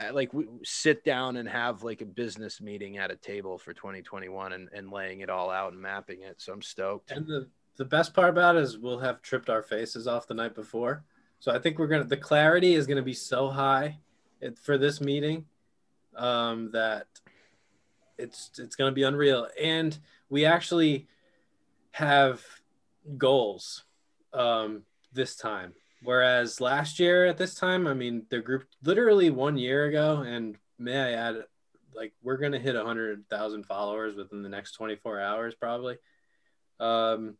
uh, 0.00 0.12
like 0.12 0.32
we 0.32 0.46
sit 0.62 1.04
down 1.04 1.36
and 1.36 1.48
have 1.48 1.82
like 1.82 2.00
a 2.00 2.06
business 2.06 2.60
meeting 2.60 2.98
at 2.98 3.10
a 3.10 3.16
table 3.16 3.58
for 3.58 3.72
2021 3.72 4.52
and, 4.52 4.68
and 4.74 4.90
laying 4.90 5.20
it 5.20 5.30
all 5.30 5.50
out 5.50 5.72
and 5.72 5.80
mapping 5.80 6.22
it. 6.22 6.40
So 6.40 6.52
I'm 6.52 6.62
stoked. 6.62 7.10
And 7.10 7.26
the, 7.26 7.48
the 7.76 7.84
best 7.84 8.14
part 8.14 8.30
about 8.30 8.56
it 8.56 8.62
is 8.62 8.78
we'll 8.78 8.98
have 8.98 9.22
tripped 9.22 9.50
our 9.50 9.62
faces 9.62 10.06
off 10.06 10.26
the 10.26 10.34
night 10.34 10.54
before. 10.54 11.04
So 11.40 11.52
I 11.52 11.58
think 11.58 11.78
we're 11.78 11.88
going 11.88 12.02
to, 12.02 12.08
the 12.08 12.16
clarity 12.16 12.74
is 12.74 12.86
going 12.86 12.96
to 12.96 13.02
be 13.02 13.14
so 13.14 13.48
high 13.48 13.98
for 14.60 14.78
this 14.78 15.00
meeting 15.00 15.44
um, 16.16 16.70
that 16.72 17.06
it's, 18.22 18.50
it's 18.58 18.76
going 18.76 18.90
to 18.90 18.94
be 18.94 19.02
unreal. 19.02 19.48
And 19.60 19.96
we 20.28 20.44
actually 20.44 21.08
have 21.92 22.42
goals 23.18 23.84
um, 24.32 24.82
this 25.12 25.36
time 25.36 25.74
Whereas 26.04 26.60
last 26.60 26.98
year 26.98 27.26
at 27.26 27.38
this 27.38 27.54
time, 27.54 27.86
I 27.86 27.94
mean, 27.94 28.26
the 28.28 28.40
group 28.40 28.64
literally 28.82 29.30
one 29.30 29.56
year 29.56 29.86
ago, 29.86 30.22
and 30.26 30.56
may 30.78 30.98
I 30.98 31.12
add, 31.12 31.44
like 31.94 32.12
we're 32.22 32.38
gonna 32.38 32.58
hit 32.58 32.74
a 32.74 32.84
hundred 32.84 33.28
thousand 33.28 33.66
followers 33.66 34.16
within 34.16 34.42
the 34.42 34.48
next 34.48 34.72
24 34.72 35.20
hours, 35.20 35.54
probably. 35.54 35.98
Um, 36.80 37.36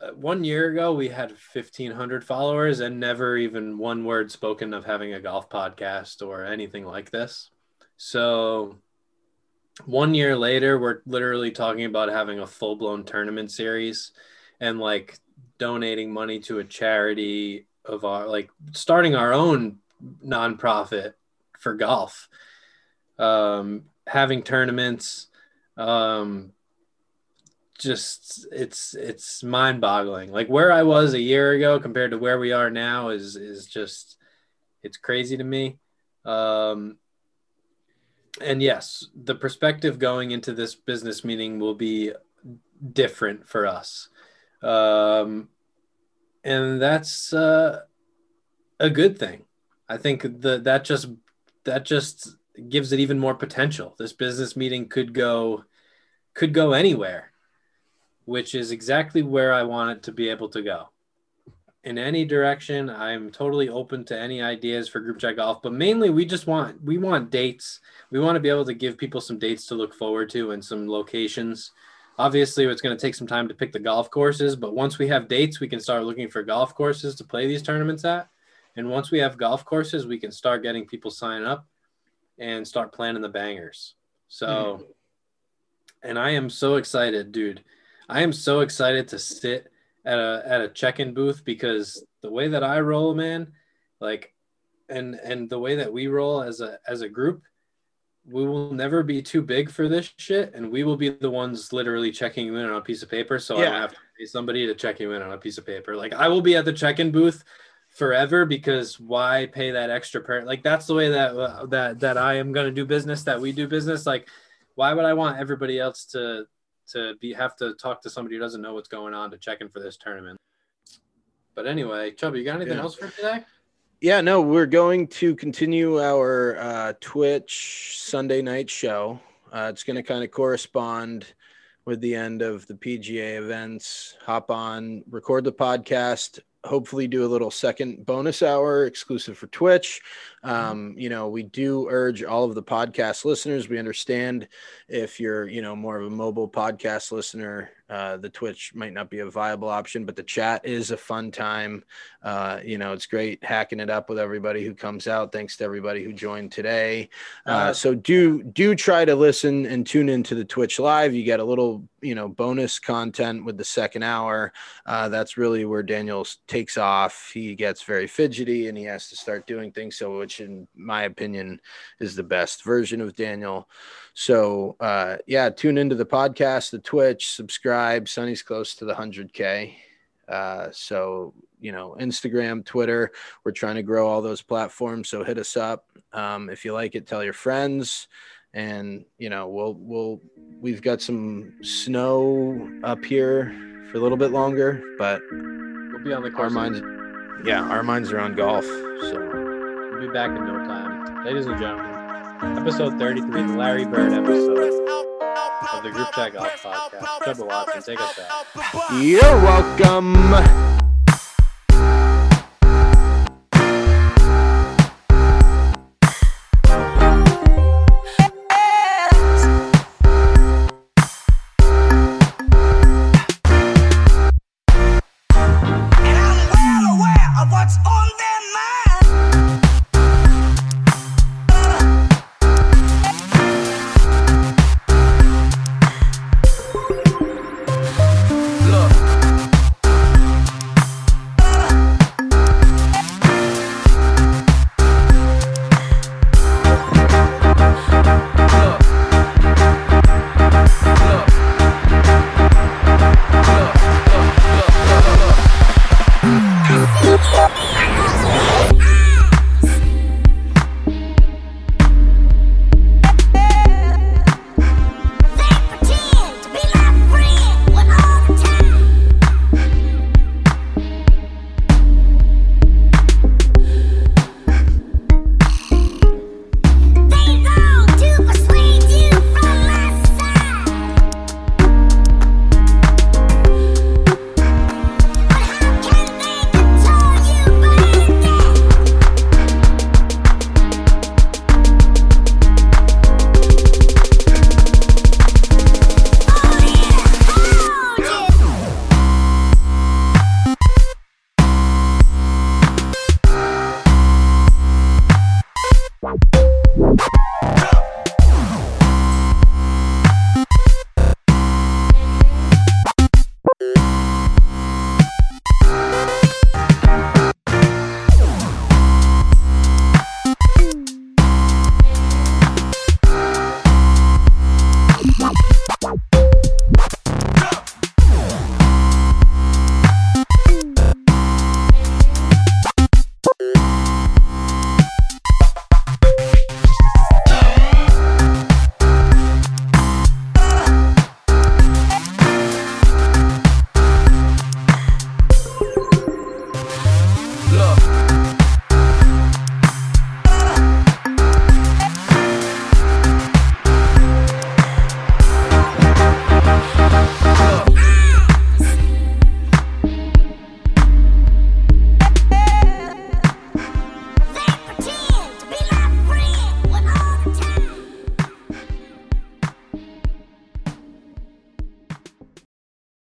uh, 0.00 0.12
one 0.12 0.44
year 0.44 0.70
ago, 0.70 0.94
we 0.94 1.08
had 1.08 1.30
1,500 1.30 2.24
followers 2.24 2.80
and 2.80 3.00
never 3.00 3.36
even 3.36 3.78
one 3.78 4.04
word 4.04 4.30
spoken 4.30 4.72
of 4.72 4.84
having 4.84 5.14
a 5.14 5.20
golf 5.20 5.48
podcast 5.48 6.26
or 6.26 6.44
anything 6.44 6.84
like 6.84 7.10
this. 7.10 7.50
So, 7.96 8.76
one 9.84 10.14
year 10.14 10.36
later, 10.36 10.78
we're 10.78 11.00
literally 11.06 11.50
talking 11.50 11.84
about 11.84 12.08
having 12.08 12.40
a 12.40 12.46
full 12.46 12.76
blown 12.76 13.04
tournament 13.04 13.50
series 13.50 14.12
and 14.60 14.80
like 14.80 15.18
donating 15.58 16.12
money 16.12 16.38
to 16.40 16.58
a 16.58 16.64
charity 16.64 17.66
of 17.84 18.04
our 18.04 18.26
like 18.26 18.50
starting 18.72 19.14
our 19.14 19.32
own 19.32 19.78
nonprofit 20.24 21.14
for 21.58 21.74
golf. 21.74 22.28
Um 23.18 23.84
having 24.06 24.42
tournaments 24.42 25.28
um 25.76 26.52
just 27.78 28.46
it's 28.52 28.94
it's 28.94 29.42
mind 29.42 29.80
boggling 29.80 30.30
like 30.32 30.48
where 30.48 30.72
i 30.72 30.82
was 30.82 31.12
a 31.12 31.20
year 31.20 31.52
ago 31.52 31.78
compared 31.78 32.12
to 32.12 32.18
where 32.18 32.38
we 32.38 32.52
are 32.52 32.70
now 32.70 33.10
is 33.10 33.36
is 33.36 33.66
just 33.66 34.16
it's 34.82 34.96
crazy 34.96 35.36
to 35.36 35.44
me. 35.44 35.78
Um 36.24 36.98
and 38.40 38.62
yes 38.62 39.06
the 39.24 39.34
perspective 39.34 39.98
going 39.98 40.30
into 40.30 40.52
this 40.52 40.74
business 40.74 41.24
meeting 41.24 41.58
will 41.58 41.74
be 41.74 42.12
different 42.92 43.48
for 43.48 43.66
us 43.66 44.08
um, 44.62 45.48
and 46.44 46.80
that's 46.80 47.32
uh, 47.32 47.80
a 48.78 48.90
good 48.90 49.18
thing. 49.18 49.44
I 49.88 49.96
think 49.96 50.22
that 50.22 50.64
that 50.64 50.84
just 50.84 51.08
that 51.64 51.84
just 51.84 52.36
gives 52.68 52.92
it 52.92 53.00
even 53.00 53.18
more 53.18 53.34
potential. 53.34 53.94
This 53.98 54.12
business 54.12 54.56
meeting 54.56 54.88
could 54.88 55.12
go 55.12 55.64
could 56.34 56.54
go 56.54 56.72
anywhere, 56.72 57.32
which 58.24 58.54
is 58.54 58.70
exactly 58.70 59.22
where 59.22 59.52
I 59.52 59.62
want 59.62 59.90
it 59.90 60.02
to 60.04 60.12
be 60.12 60.28
able 60.28 60.48
to 60.50 60.62
go. 60.62 60.88
In 61.86 61.98
any 61.98 62.24
direction, 62.24 62.90
I'm 62.90 63.30
totally 63.30 63.68
open 63.68 64.04
to 64.06 64.18
any 64.18 64.42
ideas 64.42 64.88
for 64.88 64.98
group 64.98 65.20
chat 65.20 65.36
golf, 65.36 65.62
but 65.62 65.72
mainly 65.72 66.10
we 66.10 66.24
just 66.24 66.48
want 66.48 66.82
we 66.82 66.98
want 66.98 67.30
dates. 67.30 67.78
We 68.10 68.18
want 68.18 68.34
to 68.34 68.40
be 68.40 68.48
able 68.48 68.64
to 68.64 68.74
give 68.74 68.98
people 68.98 69.20
some 69.20 69.38
dates 69.38 69.68
to 69.68 69.76
look 69.76 69.94
forward 69.94 70.28
to 70.30 70.50
and 70.50 70.64
some 70.64 70.88
locations. 70.88 71.70
Obviously 72.18 72.64
it's 72.64 72.80
going 72.82 72.96
to 72.96 73.00
take 73.00 73.14
some 73.14 73.28
time 73.28 73.46
to 73.46 73.54
pick 73.54 73.70
the 73.70 73.78
golf 73.78 74.10
courses 74.10 74.56
but 74.56 74.74
once 74.74 74.98
we 74.98 75.06
have 75.06 75.28
dates 75.28 75.60
we 75.60 75.68
can 75.68 75.78
start 75.78 76.02
looking 76.02 76.28
for 76.28 76.42
golf 76.42 76.74
courses 76.74 77.14
to 77.14 77.24
play 77.24 77.46
these 77.46 77.62
tournaments 77.62 78.04
at. 78.04 78.28
And 78.74 78.90
once 78.90 79.12
we 79.12 79.20
have 79.20 79.38
golf 79.38 79.64
courses 79.64 80.08
we 80.08 80.18
can 80.18 80.32
start 80.32 80.64
getting 80.64 80.86
people 80.86 81.12
sign 81.12 81.44
up 81.44 81.68
and 82.36 82.66
start 82.66 82.92
planning 82.92 83.22
the 83.22 83.28
bangers. 83.28 83.94
So 84.26 84.48
mm-hmm. 84.48 84.82
and 86.02 86.18
i 86.18 86.30
am 86.30 86.50
so 86.50 86.76
excited 86.76 87.30
dude. 87.30 87.62
I 88.08 88.22
am 88.22 88.32
so 88.32 88.58
excited 88.60 89.06
to 89.08 89.20
sit 89.20 89.70
at 90.06 90.18
a 90.18 90.42
at 90.46 90.60
a 90.60 90.68
check-in 90.68 91.12
booth 91.12 91.44
because 91.44 92.04
the 92.22 92.30
way 92.30 92.48
that 92.48 92.64
i 92.64 92.80
roll 92.80 93.14
man 93.14 93.52
like 94.00 94.32
and 94.88 95.14
and 95.16 95.50
the 95.50 95.58
way 95.58 95.76
that 95.76 95.92
we 95.92 96.06
roll 96.06 96.42
as 96.42 96.60
a 96.60 96.78
as 96.88 97.02
a 97.02 97.08
group 97.08 97.42
we 98.28 98.44
will 98.44 98.72
never 98.72 99.02
be 99.02 99.22
too 99.22 99.40
big 99.40 99.70
for 99.70 99.88
this 99.88 100.12
shit, 100.16 100.52
and 100.54 100.70
we 100.70 100.82
will 100.82 100.96
be 100.96 101.10
the 101.10 101.30
ones 101.30 101.72
literally 101.72 102.10
checking 102.10 102.46
you 102.46 102.56
in 102.56 102.66
on 102.66 102.76
a 102.76 102.80
piece 102.80 103.02
of 103.02 103.10
paper. 103.10 103.38
So 103.38 103.56
yeah. 103.56 103.60
I 103.60 103.64
don't 103.64 103.80
have 103.82 103.90
to 103.92 103.96
pay 104.18 104.24
somebody 104.24 104.66
to 104.66 104.74
check 104.74 104.98
you 104.98 105.12
in 105.12 105.22
on 105.22 105.32
a 105.32 105.38
piece 105.38 105.58
of 105.58 105.66
paper. 105.66 105.96
Like 105.96 106.12
I 106.12 106.28
will 106.28 106.40
be 106.40 106.56
at 106.56 106.64
the 106.64 106.72
check-in 106.72 107.12
booth 107.12 107.44
forever 107.90 108.44
because 108.44 108.98
why 108.98 109.46
pay 109.46 109.70
that 109.70 109.90
extra 109.90 110.20
per 110.20 110.42
like 110.42 110.62
that's 110.62 110.86
the 110.86 110.94
way 110.94 111.08
that 111.08 111.36
uh, 111.36 111.66
that 111.66 112.00
that 112.00 112.18
I 112.18 112.34
am 112.34 112.52
going 112.52 112.66
to 112.66 112.72
do 112.72 112.84
business 112.84 113.22
that 113.22 113.40
we 113.40 113.52
do 113.52 113.66
business 113.66 114.04
like 114.04 114.28
why 114.74 114.92
would 114.92 115.06
I 115.06 115.14
want 115.14 115.38
everybody 115.38 115.78
else 115.78 116.04
to 116.06 116.44
to 116.86 117.14
be 117.20 117.32
have 117.32 117.56
to 117.56 117.74
talk 117.74 118.00
to 118.02 118.10
somebody 118.10 118.36
who 118.36 118.40
doesn't 118.40 118.62
know 118.62 118.74
what's 118.74 118.88
going 118.88 119.14
on 119.14 119.30
to 119.30 119.38
check 119.38 119.60
in 119.60 119.68
for 119.68 119.80
this 119.80 119.96
tournament 119.96 120.38
but 121.54 121.66
anyway 121.66 122.10
Chubba 122.10 122.38
you 122.38 122.44
got 122.44 122.56
anything 122.56 122.76
yeah. 122.76 122.82
else 122.82 122.94
for 122.94 123.08
today 123.08 123.44
yeah, 124.02 124.20
no, 124.20 124.42
we're 124.42 124.66
going 124.66 125.06
to 125.08 125.34
continue 125.34 125.98
our 126.02 126.58
uh, 126.58 126.92
Twitch 127.00 127.96
Sunday 127.98 128.42
night 128.42 128.68
show. 128.68 129.18
Uh, 129.50 129.70
it's 129.72 129.84
going 129.84 129.96
to 129.96 130.02
kind 130.02 130.22
of 130.22 130.30
correspond 130.30 131.32
with 131.86 132.02
the 132.02 132.14
end 132.14 132.42
of 132.42 132.66
the 132.66 132.74
PGA 132.74 133.38
events. 133.38 134.14
Hop 134.26 134.50
on, 134.50 135.02
record 135.08 135.44
the 135.44 135.52
podcast, 135.52 136.40
hopefully 136.66 137.08
do 137.08 137.24
a 137.24 137.28
little 137.28 137.50
second 137.50 138.04
bonus 138.04 138.42
hour 138.42 138.86
exclusive 138.86 139.38
for 139.38 139.46
Twitch. 139.48 140.02
Um, 140.42 140.94
you 140.96 141.08
know, 141.08 141.28
we 141.28 141.42
do 141.42 141.88
urge 141.88 142.22
all 142.22 142.44
of 142.44 142.54
the 142.54 142.62
podcast 142.62 143.24
listeners. 143.24 143.68
We 143.68 143.78
understand 143.78 144.48
if 144.88 145.18
you're, 145.18 145.48
you 145.48 145.62
know, 145.62 145.74
more 145.74 145.98
of 145.98 146.06
a 146.06 146.14
mobile 146.14 146.48
podcast 146.48 147.12
listener, 147.12 147.70
uh, 147.88 148.16
the 148.16 148.28
Twitch 148.28 148.72
might 148.74 148.92
not 148.92 149.10
be 149.10 149.20
a 149.20 149.30
viable 149.30 149.68
option, 149.68 150.04
but 150.04 150.16
the 150.16 150.22
chat 150.22 150.64
is 150.64 150.90
a 150.90 150.96
fun 150.96 151.30
time. 151.30 151.84
Uh, 152.22 152.58
you 152.64 152.78
know, 152.78 152.92
it's 152.92 153.06
great 153.06 153.42
hacking 153.44 153.78
it 153.78 153.88
up 153.88 154.08
with 154.08 154.18
everybody 154.18 154.64
who 154.64 154.74
comes 154.74 155.06
out. 155.06 155.30
Thanks 155.30 155.56
to 155.58 155.64
everybody 155.64 156.02
who 156.02 156.12
joined 156.12 156.50
today. 156.50 157.08
Uh, 157.46 157.50
uh 157.50 157.72
so 157.72 157.94
do 157.94 158.42
do 158.42 158.74
try 158.74 159.04
to 159.04 159.14
listen 159.14 159.66
and 159.66 159.86
tune 159.86 160.08
into 160.08 160.34
the 160.34 160.44
Twitch 160.44 160.80
live. 160.80 161.14
You 161.14 161.22
get 161.22 161.38
a 161.38 161.44
little, 161.44 161.86
you 162.00 162.14
know, 162.14 162.28
bonus 162.28 162.78
content 162.80 163.44
with 163.44 163.56
the 163.56 163.64
second 163.64 164.02
hour. 164.02 164.52
Uh, 164.84 165.08
that's 165.08 165.36
really 165.36 165.64
where 165.64 165.84
Daniel 165.84 166.26
takes 166.48 166.76
off. 166.76 167.30
He 167.32 167.54
gets 167.54 167.84
very 167.84 168.08
fidgety 168.08 168.68
and 168.68 168.76
he 168.76 168.84
has 168.84 169.08
to 169.10 169.16
start 169.16 169.46
doing 169.46 169.70
things. 169.70 169.96
So 169.96 170.18
which 170.18 170.40
in 170.40 170.66
my 170.74 171.04
opinion 171.04 171.60
is 172.00 172.16
the 172.16 172.24
best 172.24 172.64
version 172.64 173.00
of 173.00 173.14
Daniel. 173.14 173.68
So 174.18 174.76
uh, 174.80 175.18
yeah, 175.26 175.50
tune 175.50 175.76
into 175.76 175.94
the 175.94 176.06
podcast, 176.06 176.70
the 176.70 176.78
Twitch, 176.78 177.28
subscribe. 177.28 178.08
Sonny's 178.08 178.42
close 178.42 178.74
to 178.76 178.86
the 178.86 178.94
hundred 178.94 179.30
K. 179.34 179.76
Uh, 180.26 180.68
so 180.72 181.34
you 181.60 181.70
know, 181.70 181.94
Instagram, 182.00 182.64
Twitter, 182.64 183.12
we're 183.44 183.52
trying 183.52 183.74
to 183.74 183.82
grow 183.82 184.08
all 184.08 184.22
those 184.22 184.40
platforms. 184.40 185.10
So 185.10 185.22
hit 185.22 185.36
us 185.36 185.54
up. 185.54 185.84
Um, 186.14 186.48
if 186.48 186.64
you 186.64 186.72
like 186.72 186.94
it, 186.94 187.06
tell 187.06 187.22
your 187.22 187.34
friends. 187.34 188.08
And 188.54 189.04
you 189.18 189.28
know, 189.28 189.48
we'll 189.48 189.74
we'll 189.74 190.22
we've 190.62 190.80
got 190.80 191.02
some 191.02 191.52
snow 191.62 192.70
up 192.84 193.04
here 193.04 193.54
for 193.90 193.98
a 193.98 194.00
little 194.00 194.16
bit 194.16 194.30
longer, 194.30 194.82
but 194.96 195.20
we'll 195.30 196.02
be 196.02 196.14
on 196.14 196.22
the 196.22 196.30
course. 196.30 196.44
Our 196.44 196.70
minds, 196.70 196.80
yeah, 197.44 197.60
our 197.60 197.82
minds 197.82 198.12
are 198.12 198.20
on 198.20 198.34
golf. 198.34 198.64
So 198.64 199.90
we'll 199.92 200.00
be 200.00 200.08
back 200.10 200.30
in 200.30 200.42
no 200.46 200.54
time, 200.64 201.22
ladies 201.26 201.44
and 201.44 201.60
gentlemen 201.60 201.95
episode 202.42 202.98
33, 202.98 203.42
the 203.42 203.56
Larry 203.56 203.84
Bird 203.84 204.12
episode 204.12 204.58
of 205.72 205.82
the 205.82 205.90
Group 205.90 206.12
Chat 206.12 206.32
Golf 206.32 206.62
Podcast. 206.62 207.22
Trevor 207.22 207.44
Watson, 207.46 207.82
take 207.82 208.00
us 208.00 208.16
back. 208.16 208.30
You're 208.92 209.20
welcome. 209.20 210.65